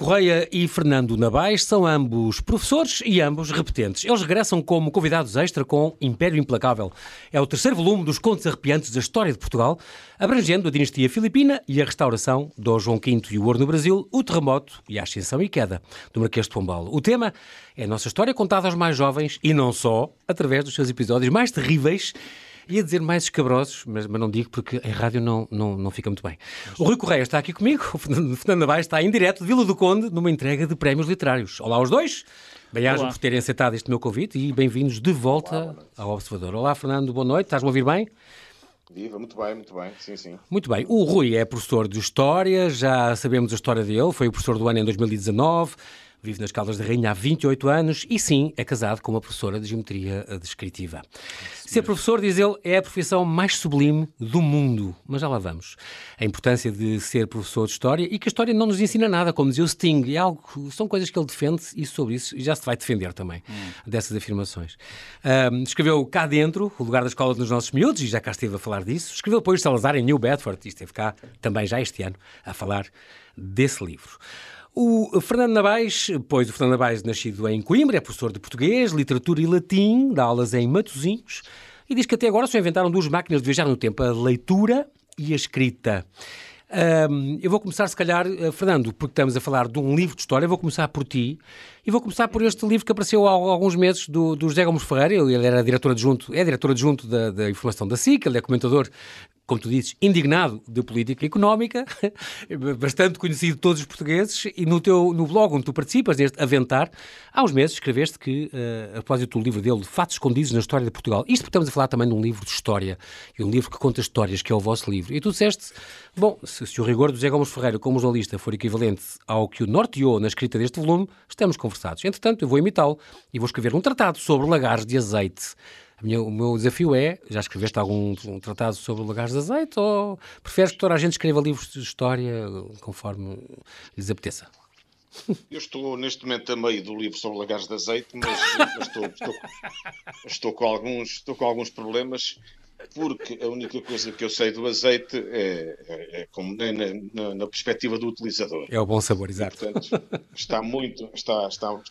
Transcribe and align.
Correia 0.00 0.48
e 0.50 0.66
Fernando 0.66 1.14
Nabais 1.14 1.62
são 1.62 1.86
ambos 1.86 2.40
professores 2.40 3.02
e 3.04 3.20
ambos 3.20 3.50
repetentes. 3.50 4.02
Eles 4.02 4.22
regressam 4.22 4.62
como 4.62 4.90
convidados 4.90 5.36
extra 5.36 5.62
com 5.62 5.94
Império 6.00 6.38
Implacável. 6.38 6.90
É 7.30 7.38
o 7.38 7.46
terceiro 7.46 7.76
volume 7.76 8.02
dos 8.02 8.18
contos 8.18 8.46
arrepiantes 8.46 8.90
da 8.92 8.98
história 8.98 9.30
de 9.30 9.36
Portugal, 9.36 9.78
abrangendo 10.18 10.68
a 10.68 10.70
dinastia 10.70 11.06
filipina 11.10 11.60
e 11.68 11.82
a 11.82 11.84
restauração 11.84 12.50
do 12.56 12.78
João 12.78 12.96
V 12.96 13.20
e 13.30 13.38
o 13.38 13.44
ouro 13.44 13.58
no 13.58 13.66
Brasil, 13.66 14.08
o 14.10 14.24
terremoto 14.24 14.82
e 14.88 14.98
a 14.98 15.02
ascensão 15.02 15.42
e 15.42 15.50
queda 15.50 15.82
do 16.14 16.20
Marquês 16.20 16.46
de 16.46 16.54
Pombal. 16.54 16.88
O 16.90 17.02
tema 17.02 17.34
é 17.76 17.84
a 17.84 17.86
nossa 17.86 18.08
história 18.08 18.32
contada 18.32 18.68
aos 18.68 18.74
mais 18.74 18.96
jovens 18.96 19.38
e 19.42 19.52
não 19.52 19.70
só, 19.70 20.10
através 20.26 20.64
dos 20.64 20.74
seus 20.74 20.88
episódios 20.88 21.30
mais 21.30 21.50
terríveis 21.50 22.14
Ia 22.68 22.82
dizer 22.82 23.00
mais 23.00 23.24
escabrosos, 23.24 23.84
mas, 23.86 24.06
mas 24.06 24.20
não 24.20 24.30
digo 24.30 24.50
porque 24.50 24.80
em 24.84 24.90
rádio 24.90 25.20
não, 25.20 25.48
não, 25.50 25.76
não 25.76 25.90
fica 25.90 26.10
muito 26.10 26.22
bem. 26.22 26.38
O 26.78 26.84
Rui 26.84 26.96
Correia 26.96 27.22
está 27.22 27.38
aqui 27.38 27.52
comigo, 27.52 27.82
o 27.94 27.98
Fernando, 27.98 28.60
Navarro 28.60 28.80
está 28.80 29.02
em 29.02 29.10
direto 29.10 29.40
de 29.40 29.46
Vila 29.46 29.64
do 29.64 29.74
Conde 29.74 30.10
numa 30.10 30.30
entrega 30.30 30.66
de 30.66 30.76
prémios 30.76 31.08
literários. 31.08 31.60
Olá 31.60 31.76
aos 31.76 31.90
dois, 31.90 32.24
bem-ajam 32.72 33.08
por 33.08 33.18
terem 33.18 33.38
aceitado 33.38 33.74
este 33.74 33.88
meu 33.88 33.98
convite 33.98 34.38
e 34.38 34.52
bem-vindos 34.52 35.00
de 35.00 35.12
volta 35.12 35.56
Olá, 35.56 35.76
ao 35.96 36.10
Observador. 36.10 36.54
Olá 36.54 36.74
Fernando, 36.74 37.12
boa 37.12 37.24
noite, 37.24 37.46
estás-me 37.46 37.66
a 37.66 37.70
ouvir 37.70 37.84
bem? 37.84 38.08
Viva, 38.92 39.20
muito 39.20 39.36
bem, 39.36 39.54
muito 39.54 39.72
bem, 39.72 39.92
sim, 40.00 40.16
sim. 40.16 40.38
Muito 40.50 40.68
bem. 40.68 40.84
O 40.88 41.04
Rui 41.04 41.36
é 41.36 41.44
professor 41.44 41.86
de 41.86 42.00
História, 42.00 42.68
já 42.68 43.14
sabemos 43.14 43.52
a 43.52 43.54
história 43.54 43.84
dele, 43.84 44.12
foi 44.12 44.26
o 44.26 44.32
professor 44.32 44.58
do 44.58 44.68
ano 44.68 44.80
em 44.80 44.84
2019, 44.84 45.76
Vive 46.22 46.38
nas 46.40 46.52
Caldas 46.52 46.76
da 46.76 46.84
Rainha 46.84 47.10
há 47.10 47.14
28 47.14 47.68
anos 47.68 48.06
e, 48.10 48.18
sim, 48.18 48.52
é 48.54 48.62
casado 48.62 49.00
com 49.00 49.10
uma 49.12 49.20
professora 49.22 49.58
de 49.58 49.66
Geometria 49.66 50.26
Descritiva. 50.40 51.00
Ser 51.54 51.80
professor, 51.82 52.20
diz 52.20 52.38
ele, 52.38 52.56
é 52.62 52.76
a 52.76 52.82
profissão 52.82 53.24
mais 53.24 53.56
sublime 53.56 54.06
do 54.18 54.42
mundo. 54.42 54.94
Mas 55.06 55.22
já 55.22 55.28
lá 55.28 55.38
vamos. 55.38 55.76
A 56.18 56.24
importância 56.24 56.70
de 56.70 57.00
ser 57.00 57.26
professor 57.26 57.64
de 57.66 57.72
História 57.72 58.04
e 58.04 58.18
que 58.18 58.28
a 58.28 58.30
História 58.30 58.52
não 58.52 58.66
nos 58.66 58.80
ensina 58.80 59.08
nada, 59.08 59.32
como 59.32 59.48
dizia 59.48 59.64
o 59.64 59.68
Sting. 59.68 60.12
É 60.12 60.18
algo, 60.18 60.42
são 60.70 60.86
coisas 60.86 61.08
que 61.08 61.18
ele 61.18 61.26
defende 61.26 61.62
e 61.74 61.86
sobre 61.86 62.14
isso 62.14 62.38
já 62.38 62.54
se 62.54 62.66
vai 62.66 62.76
defender 62.76 63.14
também, 63.14 63.42
hum. 63.48 63.70
dessas 63.86 64.14
afirmações. 64.14 64.76
Um, 65.52 65.62
escreveu 65.62 66.04
Cá 66.04 66.26
Dentro, 66.26 66.70
o 66.78 66.84
lugar 66.84 67.00
da 67.00 67.08
escola 67.08 67.34
dos 67.34 67.50
nossos 67.50 67.70
miúdos, 67.72 68.02
e 68.02 68.06
já 68.06 68.20
cá 68.20 68.32
esteve 68.32 68.56
a 68.56 68.58
falar 68.58 68.84
disso. 68.84 69.14
Escreveu 69.14 69.40
depois 69.40 69.62
Salazar 69.62 69.96
em 69.96 70.02
New 70.02 70.18
Bedford, 70.18 70.60
e 70.66 70.68
esteve 70.68 70.92
cá 70.92 71.14
também 71.40 71.66
já 71.66 71.80
este 71.80 72.02
ano 72.02 72.16
a 72.44 72.52
falar 72.52 72.86
desse 73.36 73.82
livro. 73.84 74.18
O 74.74 75.20
Fernando 75.20 75.52
Nabais, 75.52 76.10
pois 76.28 76.48
o 76.48 76.52
Fernando 76.52 76.72
Nabais, 76.72 77.02
nascido 77.02 77.48
em 77.48 77.60
Coimbra, 77.60 77.96
é 77.96 78.00
professor 78.00 78.32
de 78.32 78.38
português, 78.38 78.92
literatura 78.92 79.40
e 79.40 79.46
latim, 79.46 80.12
dá 80.14 80.24
aulas 80.24 80.54
em 80.54 80.66
Matosinhos, 80.68 81.42
e 81.88 81.94
diz 81.94 82.06
que 82.06 82.14
até 82.14 82.28
agora 82.28 82.46
só 82.46 82.56
inventaram 82.56 82.90
duas 82.90 83.08
máquinas 83.08 83.42
de 83.42 83.46
viajar 83.46 83.66
no 83.66 83.76
tempo, 83.76 84.02
a 84.02 84.12
leitura 84.12 84.86
e 85.18 85.32
a 85.32 85.36
escrita. 85.36 86.06
Um, 87.10 87.36
eu 87.42 87.50
vou 87.50 87.58
começar, 87.58 87.88
se 87.88 87.96
calhar, 87.96 88.24
eh, 88.28 88.52
Fernando, 88.52 88.94
porque 88.94 89.10
estamos 89.10 89.36
a 89.36 89.40
falar 89.40 89.66
de 89.66 89.76
um 89.80 89.96
livro 89.96 90.14
de 90.14 90.22
história, 90.22 90.46
vou 90.46 90.56
começar 90.56 90.86
por 90.86 91.02
ti 91.02 91.36
e 91.84 91.90
vou 91.90 92.00
começar 92.00 92.28
por 92.28 92.42
este 92.42 92.64
livro 92.64 92.86
que 92.86 92.92
apareceu 92.92 93.26
há 93.26 93.32
alguns 93.32 93.74
meses 93.74 94.08
do, 94.08 94.36
do 94.36 94.48
José 94.48 94.64
Gomes 94.64 94.84
Ferreira. 94.84 95.14
Ele 95.14 95.44
era 95.44 95.64
diretor 95.64 95.90
adjunto, 95.90 96.32
é 96.32 96.44
diretor 96.44 96.70
adjunto 96.70 97.08
da, 97.08 97.32
da 97.32 97.50
informação 97.50 97.88
da 97.88 97.96
SIC, 97.96 98.24
ele 98.24 98.38
é 98.38 98.40
comentador 98.40 98.88
como 99.50 99.60
tu 99.60 99.68
dizes, 99.68 99.96
indignado 100.00 100.62
de 100.68 100.80
política 100.80 101.26
económica, 101.26 101.84
bastante 102.78 103.18
conhecido 103.18 103.56
de 103.56 103.60
todos 103.60 103.80
os 103.80 103.86
portugueses, 103.86 104.46
e 104.56 104.64
no 104.64 104.80
teu 104.80 105.12
no 105.12 105.26
blog 105.26 105.52
onde 105.52 105.64
tu 105.64 105.72
participas, 105.72 106.16
neste 106.18 106.40
Aventar, 106.40 106.88
há 107.32 107.42
uns 107.42 107.50
meses 107.50 107.72
escreveste 107.72 108.16
que, 108.16 108.44
uh, 108.44 108.90
a 108.90 109.02
propósito 109.02 109.36
do 109.36 109.44
livro 109.44 109.60
dele, 109.60 109.82
Fatos 109.82 110.14
Escondidos 110.14 110.52
na 110.52 110.60
História 110.60 110.84
de 110.84 110.92
Portugal, 110.92 111.24
isto 111.26 111.42
porque 111.42 111.48
estamos 111.48 111.68
a 111.68 111.72
falar 111.72 111.88
também 111.88 112.06
de 112.06 112.14
um 112.14 112.20
livro 112.20 112.44
de 112.44 112.50
história, 112.52 112.96
e 113.36 113.42
um 113.42 113.50
livro 113.50 113.72
que 113.72 113.76
conta 113.76 114.00
histórias, 114.00 114.40
que 114.40 114.52
é 114.52 114.54
o 114.54 114.60
vosso 114.60 114.88
livro, 114.88 115.12
e 115.12 115.20
tu 115.20 115.32
disseste, 115.32 115.72
bom, 116.16 116.38
se, 116.44 116.64
se 116.64 116.80
o 116.80 116.84
rigor 116.84 117.10
do 117.10 117.16
José 117.16 117.28
Gomes 117.28 117.52
Ferreira 117.52 117.76
como 117.76 117.98
jornalista 117.98 118.38
for 118.38 118.54
equivalente 118.54 119.02
ao 119.26 119.48
que 119.48 119.64
o 119.64 119.66
norteou 119.66 120.20
na 120.20 120.28
escrita 120.28 120.60
deste 120.60 120.78
volume, 120.78 121.08
estamos 121.28 121.56
conversados. 121.56 122.04
Entretanto, 122.04 122.44
eu 122.44 122.48
vou 122.48 122.56
imitá-lo 122.56 123.00
e 123.34 123.40
vou 123.40 123.46
escrever 123.46 123.74
um 123.74 123.80
tratado 123.80 124.16
sobre 124.16 124.48
lagares 124.48 124.86
de 124.86 124.96
azeite 124.96 125.56
minha, 126.02 126.20
o 126.20 126.30
meu 126.30 126.56
desafio 126.56 126.94
é, 126.94 127.18
já 127.28 127.40
escreveste 127.40 127.78
algum 127.78 128.14
um 128.26 128.40
tratado 128.40 128.76
sobre 128.76 129.04
lagares 129.04 129.32
de 129.32 129.38
azeite 129.38 129.78
ou 129.78 130.18
preferes 130.42 130.72
que 130.72 130.78
toda 130.78 130.94
a 130.94 130.98
gente 130.98 131.12
escreva 131.12 131.40
livros 131.40 131.72
de 131.72 131.80
história 131.80 132.46
conforme 132.80 133.38
lhes 133.96 134.10
apeteça? 134.10 134.48
Eu 135.50 135.58
estou 135.58 135.96
neste 135.96 136.24
momento 136.24 136.52
a 136.52 136.56
meio 136.56 136.82
do 136.82 136.94
livro 136.94 137.18
sobre 137.18 137.38
lagares 137.38 137.66
de 137.66 137.74
azeite, 137.74 138.08
mas 138.14 138.38
estou, 138.86 139.06
estou, 139.06 139.34
estou, 140.24 140.52
com 140.52 140.64
alguns, 140.64 141.10
estou 141.10 141.34
com 141.34 141.44
alguns 141.44 141.68
problemas 141.68 142.38
porque 142.94 143.38
a 143.42 143.46
única 143.48 143.80
coisa 143.82 144.10
que 144.12 144.24
eu 144.24 144.30
sei 144.30 144.52
do 144.52 144.66
azeite 144.66 145.16
é, 145.16 145.76
é, 145.86 146.20
é 146.22 146.28
como 146.30 146.60
é 146.62 146.72
na, 146.72 146.86
na, 147.12 147.34
na, 147.34 147.46
perspectiva 147.46 147.98
do 147.98 148.08
utilizador. 148.08 148.66
É 148.70 148.80
o 148.80 148.86
bom 148.86 149.00
sabor, 149.00 149.28
exato. 149.28 149.58
Portanto, 149.58 150.02
está 150.34 150.62
muito, 150.62 151.10
está, 151.12 151.46
está, 151.48 151.82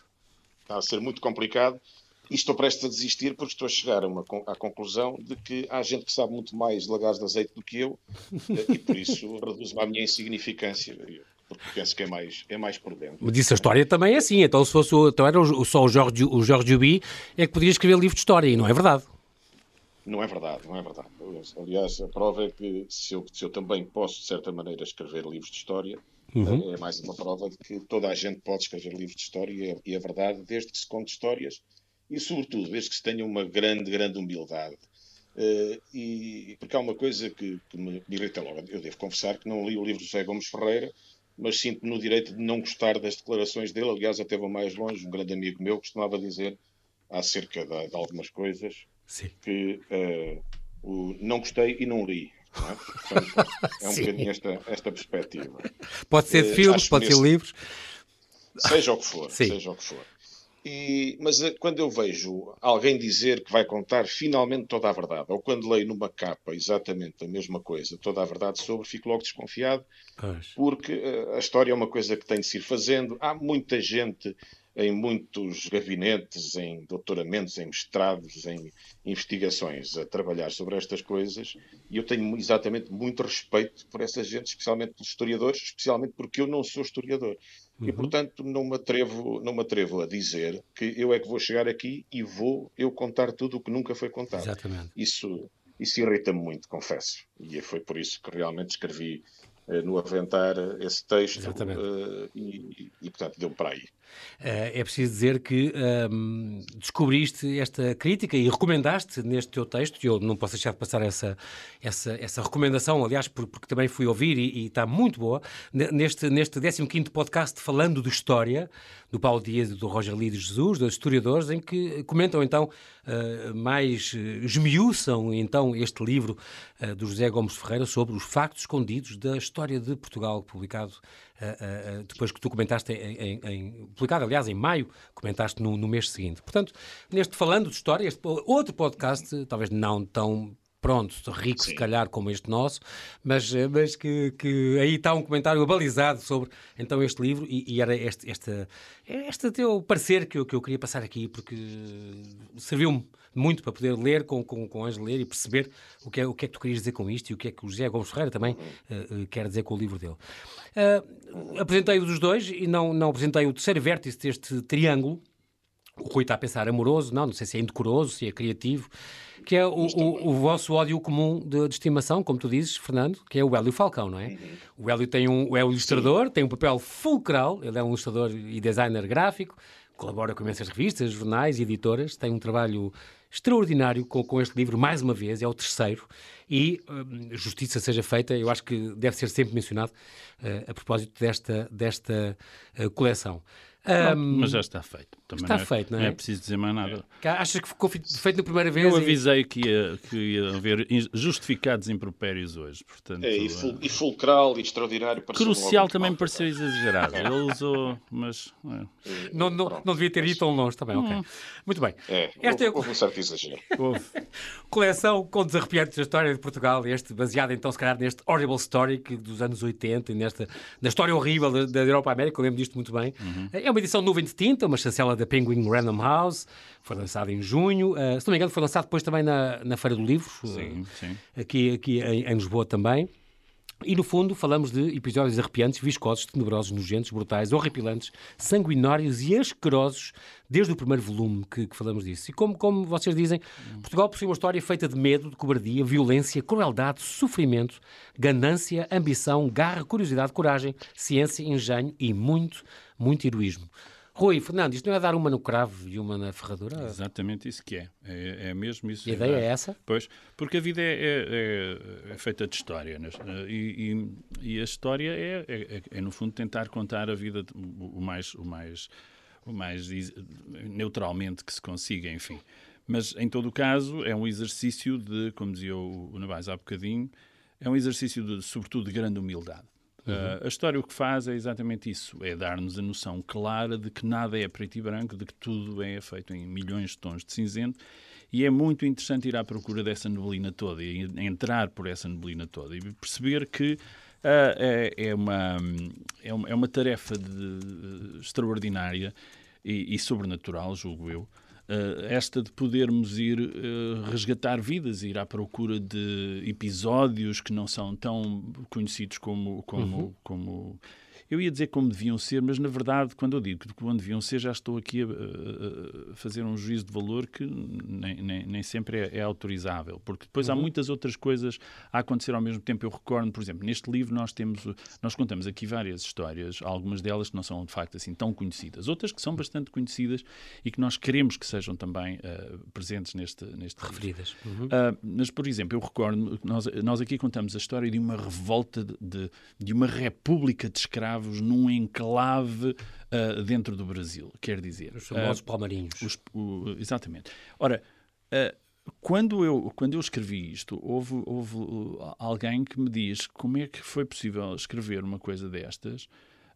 está 0.62 0.78
a 0.78 0.82
ser 0.82 1.00
muito 1.00 1.20
complicado 1.20 1.80
e 2.30 2.34
estou 2.34 2.54
prestes 2.54 2.84
a 2.84 2.88
desistir 2.88 3.34
porque 3.34 3.52
estou 3.52 3.66
a 3.66 3.68
chegar 3.68 4.04
a 4.04 4.06
uma, 4.06 4.24
à 4.46 4.54
conclusão 4.54 5.18
de 5.20 5.34
que 5.34 5.66
há 5.68 5.82
gente 5.82 6.04
que 6.04 6.12
sabe 6.12 6.32
muito 6.32 6.54
mais 6.56 6.84
de 6.84 6.90
lagares 6.90 7.18
de 7.18 7.24
azeite 7.24 7.52
do 7.54 7.62
que 7.62 7.80
eu 7.80 7.98
e 8.48 8.78
por 8.78 8.96
isso 8.96 9.26
reduzo-me 9.44 9.82
à 9.82 9.86
minha 9.86 10.04
insignificância 10.04 10.96
porque 11.48 11.64
penso 11.74 11.96
que 11.96 12.04
é 12.04 12.06
mais, 12.06 12.44
é 12.48 12.56
mais 12.56 12.78
por 12.78 12.94
dentro. 12.94 13.18
Mas 13.20 13.32
disse 13.32 13.52
a 13.52 13.56
história 13.56 13.84
também 13.84 14.14
é 14.14 14.18
assim, 14.18 14.42
então 14.42 14.64
se 14.64 14.70
fosse 14.70 14.94
então 14.94 15.26
era 15.26 15.38
só 15.64 15.82
o 15.82 15.88
Jorge, 15.88 16.24
o 16.24 16.42
Jorge 16.44 16.74
Ubi 16.76 17.02
é 17.36 17.46
que 17.46 17.52
podia 17.52 17.70
escrever 17.70 17.98
livro 17.98 18.14
de 18.14 18.20
história 18.20 18.46
e 18.46 18.56
não 18.56 18.68
é 18.68 18.72
verdade. 18.72 19.02
Não 20.06 20.22
é 20.22 20.26
verdade, 20.26 20.66
não 20.66 20.76
é 20.76 20.82
verdade. 20.82 21.08
Aliás, 21.58 22.00
a 22.00 22.08
prova 22.08 22.44
é 22.44 22.50
que 22.50 22.86
se 22.88 23.14
eu, 23.14 23.26
se 23.32 23.44
eu 23.44 23.50
também 23.50 23.84
posso, 23.84 24.20
de 24.20 24.26
certa 24.26 24.50
maneira, 24.50 24.82
escrever 24.82 25.26
livros 25.26 25.50
de 25.50 25.58
história, 25.58 25.98
uhum. 26.34 26.72
é 26.72 26.78
mais 26.78 27.00
uma 27.00 27.14
prova 27.14 27.50
de 27.50 27.58
que 27.58 27.80
toda 27.80 28.08
a 28.08 28.14
gente 28.14 28.40
pode 28.40 28.62
escrever 28.62 28.92
livros 28.94 29.14
de 29.14 29.22
história 29.22 29.52
e 29.52 29.70
é, 29.70 29.76
e 29.84 29.94
é 29.94 29.98
verdade, 29.98 30.42
desde 30.42 30.72
que 30.72 30.78
se 30.78 30.86
conte 30.86 31.12
histórias 31.12 31.62
e, 32.10 32.18
sobretudo, 32.18 32.70
desde 32.70 32.90
que 32.90 32.96
se 32.96 33.02
tenha 33.02 33.24
uma 33.24 33.44
grande, 33.44 33.90
grande 33.90 34.18
humildade. 34.18 34.76
Uh, 35.36 35.80
e 35.94 36.56
porque 36.58 36.74
há 36.74 36.80
uma 36.80 36.94
coisa 36.94 37.30
que, 37.30 37.60
que 37.68 37.78
me 37.78 38.02
irrita 38.10 38.42
logo. 38.42 38.64
Eu 38.68 38.80
devo 38.80 38.96
confessar 38.96 39.38
que 39.38 39.48
não 39.48 39.68
li 39.68 39.76
o 39.76 39.84
livro 39.84 40.00
do 40.02 40.04
José 40.04 40.24
Gomes 40.24 40.48
Ferreira, 40.48 40.92
mas 41.38 41.58
sinto-me 41.58 41.90
no 41.90 41.98
direito 41.98 42.34
de 42.34 42.42
não 42.42 42.60
gostar 42.60 42.98
das 42.98 43.16
declarações 43.16 43.72
dele. 43.72 43.90
Aliás, 43.90 44.18
até 44.18 44.36
vou 44.36 44.48
mais 44.48 44.74
longe. 44.74 45.06
Um 45.06 45.10
grande 45.10 45.32
amigo 45.32 45.62
meu 45.62 45.78
costumava 45.78 46.18
dizer 46.18 46.58
acerca 47.08 47.64
de, 47.64 47.88
de 47.88 47.96
algumas 47.96 48.28
coisas 48.28 48.84
Sim. 49.06 49.30
que 49.40 49.80
uh, 49.90 50.42
o, 50.82 51.16
não 51.20 51.38
gostei 51.38 51.76
e 51.78 51.86
não 51.86 52.04
li. 52.04 52.32
Não 52.56 52.70
é? 52.70 52.74
Portanto, 52.74 53.48
é 53.82 53.88
um 53.88 53.94
bocadinho 53.96 54.30
esta, 54.30 54.60
esta 54.66 54.92
perspectiva. 54.92 55.58
Pode 56.08 56.28
ser 56.28 56.44
uh, 56.44 56.54
filmes, 56.54 56.88
pode 56.88 57.06
ser 57.06 57.20
livros. 57.20 57.54
Seja 58.58 58.92
o 58.92 58.96
que 58.96 59.06
for, 59.06 59.30
Sim. 59.30 59.48
seja 59.48 59.70
o 59.70 59.76
que 59.76 59.84
for. 59.84 60.04
E, 60.64 61.16
mas 61.20 61.40
eh, 61.40 61.54
quando 61.58 61.78
eu 61.78 61.88
vejo 61.88 62.54
alguém 62.60 62.98
dizer 62.98 63.42
que 63.42 63.50
vai 63.50 63.64
contar 63.64 64.06
finalmente 64.06 64.66
toda 64.66 64.90
a 64.90 64.92
verdade, 64.92 65.26
ou 65.28 65.40
quando 65.40 65.68
leio 65.68 65.86
numa 65.86 66.08
capa 66.08 66.54
exatamente 66.54 67.24
a 67.24 67.28
mesma 67.28 67.60
coisa, 67.60 67.96
toda 67.96 68.20
a 68.20 68.26
verdade 68.26 68.60
sobre, 68.60 68.86
fico 68.86 69.08
logo 69.08 69.22
desconfiado, 69.22 69.84
pois. 70.16 70.48
porque 70.54 70.94
uh, 70.94 71.32
a 71.32 71.38
história 71.38 71.72
é 71.72 71.74
uma 71.74 71.88
coisa 71.88 72.16
que 72.16 72.26
tem 72.26 72.40
de 72.40 72.46
se 72.46 72.58
ir 72.58 72.62
fazendo. 72.62 73.16
Há 73.20 73.34
muita 73.34 73.80
gente 73.80 74.36
em 74.76 74.92
muitos 74.92 75.66
gabinetes, 75.68 76.54
em 76.56 76.84
doutoramentos, 76.84 77.58
em 77.58 77.66
mestrados, 77.66 78.46
em 78.46 78.70
investigações 79.04 79.96
a 79.96 80.06
trabalhar 80.06 80.50
sobre 80.50 80.76
estas 80.76 81.02
coisas, 81.02 81.56
e 81.90 81.96
eu 81.96 82.04
tenho 82.04 82.36
exatamente 82.36 82.90
muito 82.92 83.22
respeito 83.22 83.86
por 83.88 84.00
essa 84.00 84.22
gente, 84.22 84.46
especialmente 84.46 84.94
pelos 84.94 85.08
historiadores, 85.08 85.60
especialmente 85.60 86.14
porque 86.16 86.40
eu 86.40 86.46
não 86.46 86.62
sou 86.62 86.82
historiador. 86.82 87.36
Uhum. 87.80 87.88
E, 87.88 87.92
portanto, 87.92 88.44
não 88.44 88.64
me, 88.64 88.76
atrevo, 88.76 89.40
não 89.42 89.54
me 89.54 89.62
atrevo 89.62 90.02
a 90.02 90.06
dizer 90.06 90.62
que 90.74 90.94
eu 90.96 91.14
é 91.14 91.18
que 91.18 91.26
vou 91.26 91.38
chegar 91.38 91.66
aqui 91.66 92.04
e 92.12 92.22
vou 92.22 92.70
eu 92.76 92.90
contar 92.90 93.32
tudo 93.32 93.56
o 93.56 93.60
que 93.60 93.70
nunca 93.70 93.94
foi 93.94 94.10
contado. 94.10 94.42
Exatamente. 94.42 94.90
Isso, 94.94 95.48
isso 95.78 96.00
irrita-me 96.00 96.38
muito, 96.38 96.68
confesso. 96.68 97.24
E 97.38 97.60
foi 97.62 97.80
por 97.80 97.96
isso 97.98 98.20
que 98.22 98.36
realmente 98.36 98.70
escrevi 98.70 99.24
uh, 99.66 99.82
no 99.82 99.98
Aventar 99.98 100.56
esse 100.80 101.06
texto 101.06 101.48
uh, 101.48 102.30
e, 102.34 102.90
e, 103.00 103.10
portanto, 103.10 103.38
deu 103.38 103.50
para 103.50 103.70
aí. 103.70 103.84
Uh, 104.40 104.72
é 104.74 104.82
preciso 104.82 105.12
dizer 105.12 105.40
que 105.40 105.72
um, 106.10 106.60
descobriste 106.76 107.58
esta 107.58 107.94
crítica 107.94 108.36
e 108.36 108.48
recomendaste 108.48 109.22
neste 109.22 109.50
teu 109.50 109.66
texto, 109.66 110.02
e 110.02 110.06
eu 110.06 110.18
não 110.18 110.36
posso 110.36 110.54
deixar 110.54 110.72
de 110.72 110.78
passar 110.78 111.02
essa, 111.02 111.36
essa, 111.82 112.12
essa 112.20 112.42
recomendação, 112.42 113.04
aliás, 113.04 113.28
porque, 113.28 113.66
também 113.66 113.88
fui 113.88 114.06
ouvir 114.06 114.38
e, 114.38 114.62
e, 114.62 114.66
está 114.66 114.86
muito 114.86 115.20
boa, 115.20 115.42
neste, 115.72 116.28
neste 116.30 116.60
15 116.60 117.10
podcast 117.10 117.60
falando 117.60 118.02
de 118.02 118.08
história, 118.08 118.70
do 119.10 119.18
Paulo 119.18 119.42
Dias 119.42 119.70
e 119.70 119.74
do 119.74 119.88
Roger 119.88 120.14
de 120.14 120.38
Jesus, 120.38 120.78
dos 120.78 120.92
historiadores, 120.92 121.50
em 121.50 121.60
que 121.60 122.02
comentam 122.04 122.42
então, 122.42 122.70
uh, 123.06 123.54
mais 123.54 124.12
uh, 124.12 124.18
esmiuçam 124.44 125.34
então 125.34 125.74
este 125.74 126.04
livro 126.04 126.36
uh, 126.80 126.94
do 126.94 127.06
José 127.06 127.28
Gomes 127.28 127.56
Ferreira 127.56 127.86
sobre 127.86 128.14
os 128.14 128.22
factos 128.22 128.62
escondidos 128.62 129.16
da 129.16 129.36
história 129.36 129.80
de 129.80 129.96
Portugal, 129.96 130.42
publicado 130.42 130.94
uh, 131.40 132.00
uh, 132.00 132.04
depois 132.04 132.30
que 132.32 132.40
tu 132.40 132.50
comentaste 132.50 132.92
em, 132.92 133.16
em, 133.16 133.40
em, 133.44 133.86
publicado, 133.94 134.24
aliás, 134.24 134.48
em 134.48 134.54
maio, 134.54 134.88
comentaste 135.14 135.62
no, 135.62 135.76
no 135.76 135.88
mês 135.88 136.10
seguinte. 136.10 136.42
Portanto, 136.42 136.72
neste 137.10 137.36
Falando 137.36 137.68
de 137.68 137.74
História, 137.74 138.06
este 138.06 138.20
outro 138.24 138.74
podcast, 138.74 139.46
talvez 139.46 139.70
não 139.70 140.04
tão 140.04 140.56
pronto, 140.80 141.14
rico 141.30 141.62
Sim. 141.62 141.70
se 141.70 141.74
calhar 141.74 142.08
como 142.08 142.30
este 142.30 142.48
nosso, 142.48 142.80
mas, 143.22 143.54
eh, 143.54 143.68
mas 143.68 143.94
que, 143.96 144.32
que 144.32 144.78
aí 144.80 144.94
está 144.94 145.12
um 145.12 145.22
comentário 145.22 145.60
abalizado 145.62 146.20
sobre 146.20 146.50
então 146.78 147.02
este 147.02 147.20
livro 147.20 147.46
e, 147.46 147.64
e 147.68 147.82
era 147.82 147.94
este, 147.94 148.30
esta, 148.30 148.68
este 149.06 149.50
teu 149.50 149.82
parecer 149.82 150.26
que 150.26 150.38
eu, 150.38 150.46
que 150.46 150.54
eu 150.54 150.62
queria 150.62 150.78
passar 150.78 151.02
aqui, 151.02 151.28
porque 151.28 151.54
serviu-me 152.56 153.06
muito 153.34 153.62
para 153.62 153.72
poder 153.72 153.96
ler 153.96 154.24
com, 154.24 154.42
com, 154.42 154.68
com 154.68 154.84
Ângelo 154.84 155.04
ler 155.04 155.20
e 155.20 155.24
perceber 155.24 155.70
o 156.04 156.10
que, 156.10 156.20
é, 156.20 156.26
o 156.26 156.34
que 156.34 156.44
é 156.44 156.48
que 156.48 156.54
tu 156.54 156.60
querias 156.60 156.80
dizer 156.80 156.92
com 156.92 157.10
isto 157.10 157.30
e 157.30 157.34
o 157.34 157.36
que 157.36 157.48
é 157.48 157.50
que 157.50 157.64
o 157.64 157.68
José 157.68 157.88
Gomes 157.88 158.10
Ferreira 158.10 158.30
também 158.30 158.54
uh, 158.54 159.26
quer 159.28 159.46
dizer 159.46 159.62
com 159.62 159.74
o 159.74 159.78
livro 159.78 159.98
dele. 159.98 160.14
Uh, 160.76 161.60
apresentei-o 161.60 162.04
dos 162.04 162.18
dois 162.18 162.48
e 162.48 162.66
não, 162.66 162.92
não 162.92 163.10
apresentei 163.10 163.46
o 163.46 163.52
terceiro 163.52 163.80
vértice 163.80 164.18
deste 164.18 164.62
triângulo, 164.62 165.22
o 166.00 166.08
Rui 166.08 166.22
está 166.22 166.34
a 166.34 166.38
pensar 166.38 166.68
amoroso, 166.68 167.14
não, 167.14 167.26
não 167.26 167.32
sei 167.32 167.46
se 167.46 167.56
é 167.56 167.60
indecoroso, 167.60 168.12
se 168.14 168.26
é 168.26 168.32
criativo, 168.32 168.88
que 169.44 169.56
é 169.56 169.66
o, 169.66 169.70
o, 169.70 170.28
o 170.28 170.34
vosso 170.34 170.74
ódio 170.74 170.98
comum 171.00 171.40
de, 171.40 171.68
de, 171.68 171.74
estimação, 171.74 172.22
como 172.22 172.38
tu 172.38 172.48
dizes, 172.48 172.76
Fernando, 172.76 173.18
que 173.28 173.38
é 173.38 173.44
o 173.44 173.54
Hélio 173.54 173.72
Falcão, 173.72 174.10
não 174.10 174.18
é? 174.18 174.28
Uhum. 174.28 174.38
O 174.78 174.90
Hélio 174.90 175.06
tem 175.06 175.28
um, 175.28 175.56
é 175.56 175.64
um 175.64 175.70
ilustrador, 175.70 176.26
Sim. 176.26 176.32
tem 176.32 176.44
um 176.44 176.48
papel 176.48 176.78
fulcral, 176.78 177.60
ele 177.62 177.78
é 177.78 177.82
um 177.82 177.88
ilustrador 177.88 178.30
e 178.30 178.60
designer 178.60 179.06
gráfico, 179.06 179.56
colabora 179.96 180.34
com 180.34 180.42
imensas 180.42 180.68
revistas, 180.68 181.12
jornais 181.12 181.58
e 181.58 181.62
editoras, 181.62 182.16
tem 182.16 182.32
um 182.32 182.38
trabalho 182.38 182.92
extraordinário 183.30 184.04
com, 184.04 184.24
com 184.24 184.40
este 184.40 184.56
livro, 184.56 184.76
mais 184.76 185.02
uma 185.02 185.14
vez, 185.14 185.42
é 185.42 185.46
o 185.46 185.54
terceiro, 185.54 186.06
e 186.48 186.80
hum, 186.88 187.28
justiça 187.32 187.78
seja 187.78 188.02
feita, 188.02 188.36
eu 188.36 188.50
acho 188.50 188.64
que 188.64 188.92
deve 188.96 189.16
ser 189.16 189.28
sempre 189.28 189.54
mencionado 189.54 189.92
uh, 190.42 190.70
a 190.70 190.74
propósito 190.74 191.12
desta, 191.20 191.68
desta 191.70 192.36
uh, 192.78 192.90
coleção. 192.90 193.42
Um, 193.86 194.40
mas 194.40 194.50
já 194.50 194.60
está 194.60 194.82
feito. 194.82 195.19
Também 195.30 195.44
está 195.44 195.56
não 195.56 195.62
é, 195.62 195.66
feito, 195.66 195.92
não 195.92 195.98
é? 195.98 196.02
Não 196.02 196.08
é 196.08 196.12
preciso 196.12 196.40
dizer 196.40 196.56
mais 196.56 196.74
nada. 196.74 197.04
Achas 197.22 197.60
que 197.60 197.68
ficou 197.68 197.88
feito 197.88 198.36
na 198.36 198.42
primeira 198.42 198.70
vez? 198.70 198.92
Eu 198.92 198.96
avisei 198.96 199.40
e... 199.40 199.44
que, 199.44 199.60
ia, 199.60 199.98
que 200.08 200.16
ia 200.16 200.56
haver 200.56 200.86
justificados 201.14 201.88
impropérios 201.88 202.56
hoje. 202.56 202.84
Portanto, 202.84 203.24
é, 203.24 203.36
e, 203.36 203.48
ful, 203.48 203.78
e 203.80 203.88
fulcral 203.88 204.58
e 204.58 204.62
extraordinário. 204.62 205.22
Crucial 205.22 205.88
também 205.88 206.10
me 206.10 206.16
pareceu 206.16 206.46
exagerado. 206.46 207.16
Ele 207.16 207.52
usou, 207.52 207.96
mas. 208.10 208.52
É. 208.66 209.30
Não, 209.32 209.50
não, 209.50 209.82
não 209.84 209.94
devia 209.94 210.10
ter 210.10 210.24
ido 210.24 210.38
tão 210.38 210.50
longe 210.50 210.76
também, 210.76 210.96
ok. 210.96 211.16
Hum. 211.16 211.22
Muito 211.64 211.80
bem. 211.80 211.94
É, 212.08 212.30
Esta 212.40 212.64
houve, 212.64 212.64
é... 212.64 212.70
houve 212.70 212.90
um 212.90 212.94
certo 212.94 213.20
exagero. 213.20 213.60
Coleção 214.68 215.24
com 215.24 215.44
desarrepiantes 215.44 215.96
da 215.96 216.02
história 216.02 216.32
de 216.32 216.40
Portugal, 216.40 216.84
este 216.86 217.14
baseado 217.14 217.52
então, 217.52 217.70
se 217.70 217.78
calhar, 217.78 217.98
neste 217.98 218.22
Horrible 218.26 218.56
Story 218.56 218.98
que, 218.98 219.16
dos 219.16 219.40
anos 219.40 219.62
80 219.62 220.12
e 220.12 220.14
nesta, 220.14 220.48
na 220.80 220.88
história 220.88 221.14
horrível 221.14 221.50
da, 221.50 221.66
da 221.66 221.80
Europa 221.80 222.12
América, 222.12 222.40
eu 222.40 222.42
lembro 222.42 222.58
disto 222.58 222.74
muito 222.74 222.92
bem. 222.92 223.14
Uhum. 223.20 223.48
É 223.52 223.70
uma 223.70 223.78
edição 223.78 224.02
nuvem 224.02 224.24
de 224.24 224.34
tinta, 224.34 224.66
uma 224.66 224.76
chancela 224.76 225.14
da 225.20 225.26
Penguin 225.26 225.68
Random 225.68 226.00
House, 226.00 226.46
foi 226.82 226.96
lançada 226.96 227.30
em 227.30 227.40
junho. 227.40 227.92
Uh, 227.92 228.20
se 228.20 228.26
não 228.26 228.32
me 228.32 228.36
engano, 228.36 228.50
foi 228.50 228.62
lançado 228.62 228.84
depois 228.84 229.02
também 229.02 229.22
na, 229.22 229.62
na 229.64 229.76
Feira 229.76 229.94
do 229.96 230.02
Livro, 230.02 230.30
sim, 230.44 230.80
uh, 230.80 230.86
sim. 230.98 231.16
aqui, 231.36 231.72
aqui 231.72 232.00
em, 232.00 232.24
em 232.24 232.34
Lisboa 232.34 232.64
também. 232.64 233.08
E 233.82 233.96
no 233.96 234.02
fundo 234.02 234.34
falamos 234.34 234.70
de 234.70 234.94
episódios 234.94 235.38
arrepiantes, 235.38 235.80
viscosos, 235.80 236.26
tenebrosos, 236.26 236.70
nojentos, 236.70 237.10
brutais, 237.10 237.50
horripilantes, 237.50 238.12
sanguinários 238.36 239.22
e 239.22 239.34
asquerosos, 239.34 240.12
desde 240.50 240.70
o 240.70 240.76
primeiro 240.76 241.00
volume 241.00 241.46
que, 241.50 241.66
que 241.66 241.74
falamos 241.74 242.04
disso. 242.04 242.30
E 242.30 242.34
como, 242.34 242.58
como 242.58 242.84
vocês 242.84 243.16
dizem, 243.16 243.40
Portugal 243.80 244.06
possui 244.10 244.26
uma 244.26 244.34
história 244.34 244.60
feita 244.60 244.86
de 244.86 244.94
medo, 244.94 245.30
de 245.30 245.36
cobardia, 245.36 245.82
violência, 245.82 246.42
crueldade, 246.42 247.00
sofrimento, 247.00 247.80
ganância, 248.18 248.86
ambição, 248.90 249.48
garra, 249.48 249.82
curiosidade, 249.82 250.30
coragem, 250.30 250.74
ciência, 250.94 251.42
engenho 251.42 251.94
e 251.98 252.12
muito, 252.12 252.62
muito 252.98 253.26
heroísmo. 253.26 253.66
Rui, 254.20 254.38
Fernando, 254.38 254.74
isto 254.74 254.86
não 254.86 254.94
é 254.94 255.00
dar 255.00 255.14
uma 255.14 255.30
no 255.30 255.40
cravo 255.40 255.88
e 255.88 255.98
uma 255.98 256.18
na 256.18 256.30
ferradura? 256.30 256.84
Exatamente 256.84 257.48
isso 257.48 257.64
que 257.64 257.76
é. 257.76 257.88
É, 258.04 258.50
é 258.50 258.54
mesmo 258.54 258.90
isso. 258.90 259.08
A 259.08 259.14
ideia 259.14 259.36
é 259.36 259.44
essa? 259.46 259.74
Pois, 259.86 260.10
porque 260.36 260.58
a 260.58 260.60
vida 260.60 260.82
é, 260.82 260.92
é, 260.92 262.10
é, 262.10 262.12
é 262.12 262.18
feita 262.18 262.46
de 262.46 262.54
história. 262.54 262.98
Né? 262.98 263.08
E, 263.48 264.12
e, 264.42 264.56
e, 264.56 264.60
a 264.60 264.62
história 264.62 265.10
é, 265.10 265.46
é, 265.48 265.82
é, 265.90 266.00
no 266.02 266.10
fundo, 266.10 266.32
tentar 266.32 266.68
contar 266.68 267.08
a 267.08 267.14
vida 267.14 267.46
o 267.54 267.98
mais, 267.98 268.34
o 268.34 268.44
mais, 268.44 268.90
o 269.46 269.54
mais 269.54 269.88
neutralmente 270.64 271.42
que 271.42 271.54
se 271.54 271.62
consiga, 271.62 272.12
enfim. 272.12 272.38
Mas, 272.86 273.14
em 273.16 273.26
todo 273.26 273.48
o 273.48 273.52
caso, 273.52 274.04
é 274.04 274.14
um 274.14 274.26
exercício 274.26 274.98
de, 274.98 275.32
como 275.32 275.50
dizia 275.50 275.74
o, 275.74 276.10
o 276.12 276.18
Navais 276.18 276.46
há 276.46 276.58
bocadinho, 276.58 277.10
é 277.58 277.70
um 277.70 277.74
exercício, 277.74 278.22
de, 278.22 278.42
sobretudo, 278.42 278.84
de 278.84 278.92
grande 278.92 279.18
humildade. 279.18 279.66
Uhum. 280.10 280.38
Uh, 280.38 280.44
a 280.44 280.48
história 280.48 280.80
o 280.80 280.82
que 280.82 280.92
faz 280.92 281.28
é 281.28 281.34
exatamente 281.34 281.90
isso: 281.90 282.16
é 282.22 282.36
dar-nos 282.36 282.78
a 282.78 282.82
noção 282.82 283.22
clara 283.26 283.78
de 283.78 283.90
que 283.90 284.06
nada 284.06 284.38
é 284.38 284.48
preto 284.48 284.76
e 284.76 284.82
branco, 284.82 285.16
de 285.16 285.24
que 285.24 285.34
tudo 285.34 285.82
é 285.82 286.00
feito 286.00 286.34
em 286.34 286.46
milhões 286.46 286.90
de 286.90 286.98
tons 286.98 287.24
de 287.24 287.32
cinzento. 287.32 287.78
E 288.32 288.44
é 288.44 288.50
muito 288.50 288.86
interessante 288.86 289.28
ir 289.28 289.36
à 289.36 289.42
procura 289.42 289.82
dessa 289.82 290.08
neblina 290.08 290.52
toda 290.52 290.82
e 290.84 291.02
entrar 291.18 291.68
por 291.68 291.86
essa 291.86 292.08
neblina 292.08 292.46
toda 292.46 292.76
e 292.76 292.80
perceber 292.92 293.48
que 293.48 293.72
uh, 293.72 293.78
é, 294.56 294.94
é, 294.96 295.14
uma, 295.14 295.56
é, 296.22 296.32
uma, 296.32 296.48
é 296.48 296.54
uma 296.54 296.68
tarefa 296.68 297.18
de, 297.18 298.18
extraordinária 298.20 299.12
e, 299.64 299.94
e 299.94 299.98
sobrenatural, 299.98 300.76
julgo 300.76 301.10
eu, 301.10 301.28
esta 302.08 302.42
de 302.42 302.50
podermos 302.50 303.18
ir 303.18 303.40
uh, 303.40 304.02
resgatar 304.10 304.60
vidas, 304.60 305.02
ir 305.02 305.16
à 305.18 305.24
procura 305.24 305.78
de 305.78 306.42
episódios 306.46 307.40
que 307.40 307.52
não 307.52 307.66
são 307.66 307.94
tão 307.94 308.52
conhecidos 308.68 309.18
como, 309.18 309.62
como, 309.62 309.96
uhum. 309.96 310.14
como 310.22 310.80
eu 311.30 311.40
ia 311.40 311.50
dizer 311.50 311.68
como 311.68 311.88
deviam 311.88 312.18
ser, 312.18 312.42
mas 312.42 312.58
na 312.58 312.68
verdade, 312.68 313.14
quando 313.14 313.36
eu 313.36 313.40
digo 313.40 313.60
como 313.76 313.96
deviam 313.96 314.20
ser, 314.20 314.40
já 314.40 314.50
estou 314.50 314.76
aqui 314.76 315.02
a, 315.02 315.06
a 316.10 316.14
fazer 316.16 316.42
um 316.42 316.56
juízo 316.56 316.86
de 316.86 316.92
valor 316.92 317.26
que 317.28 317.46
nem, 317.46 318.20
nem, 318.20 318.46
nem 318.46 318.62
sempre 318.64 318.98
é, 318.98 319.18
é, 319.18 319.20
autorizável, 319.22 320.00
porque 320.04 320.26
depois 320.26 320.48
uhum. 320.48 320.54
há 320.54 320.60
muitas 320.60 320.88
outras 320.88 321.14
coisas 321.14 321.58
a 321.92 322.00
acontecer 322.00 322.34
ao 322.34 322.40
mesmo 322.40 322.60
tempo. 322.60 322.84
Eu 322.84 322.90
recordo, 322.90 323.30
por 323.30 323.40
exemplo, 323.40 323.64
neste 323.64 323.88
livro 323.88 324.12
nós 324.12 324.32
temos, 324.32 324.66
nós 325.00 325.14
contamos 325.14 325.46
aqui 325.46 325.66
várias 325.66 326.02
histórias, 326.02 326.58
algumas 326.62 327.00
delas 327.00 327.30
que 327.30 327.36
não 327.36 327.44
são 327.44 327.64
de 327.64 327.70
facto 327.70 327.96
assim 327.96 328.12
tão 328.12 328.34
conhecidas, 328.34 328.88
outras 328.88 329.12
que 329.12 329.22
são 329.22 329.36
bastante 329.36 329.70
conhecidas 329.70 330.24
e 330.64 330.70
que 330.70 330.80
nós 330.80 330.96
queremos 330.96 331.36
que 331.36 331.46
sejam 331.46 331.76
também 331.76 332.16
uh, 332.16 332.58
presentes 332.72 333.14
neste, 333.14 333.44
neste 333.44 333.80
Referidas. 333.80 334.34
Uhum. 334.44 334.66
Uh, 334.66 334.98
mas, 335.00 335.30
por 335.30 335.46
exemplo, 335.46 335.78
eu 335.78 335.80
recordo, 335.80 336.40
nós, 336.42 336.66
nós 336.82 337.00
aqui 337.00 337.16
contamos 337.16 337.54
a 337.54 337.58
história 337.58 337.88
de 337.88 337.98
uma 337.98 338.16
revolta 338.16 338.84
de, 338.84 338.96
de, 339.00 339.30
de 339.58 339.72
uma 339.72 339.86
república 339.86 340.68
de 340.68 340.78
escravos 340.78 341.19
escravos 341.20 341.40
num 341.40 341.70
enclave 341.70 342.70
uh, 342.70 343.42
dentro 343.44 343.76
do 343.76 343.84
Brasil, 343.84 344.32
quer 344.40 344.60
dizer. 344.60 344.96
Os 344.96 345.06
famosos 345.06 345.40
uh, 345.40 345.44
palmarinhos. 345.44 346.00
Os, 346.02 346.18
o, 346.32 346.74
exatamente. 346.78 347.30
Ora, 347.58 347.82
uh, 348.32 348.56
quando, 349.00 349.44
eu, 349.44 349.70
quando 349.76 349.94
eu 349.94 350.00
escrevi 350.00 350.50
isto, 350.50 350.78
houve, 350.82 351.22
houve 351.26 351.56
alguém 352.18 352.64
que 352.64 352.80
me 352.80 352.88
diz 352.88 353.26
como 353.26 353.58
é 353.58 353.66
que 353.66 353.80
foi 353.80 354.04
possível 354.04 354.54
escrever 354.54 355.04
uma 355.04 355.18
coisa 355.18 355.48
destas 355.48 356.08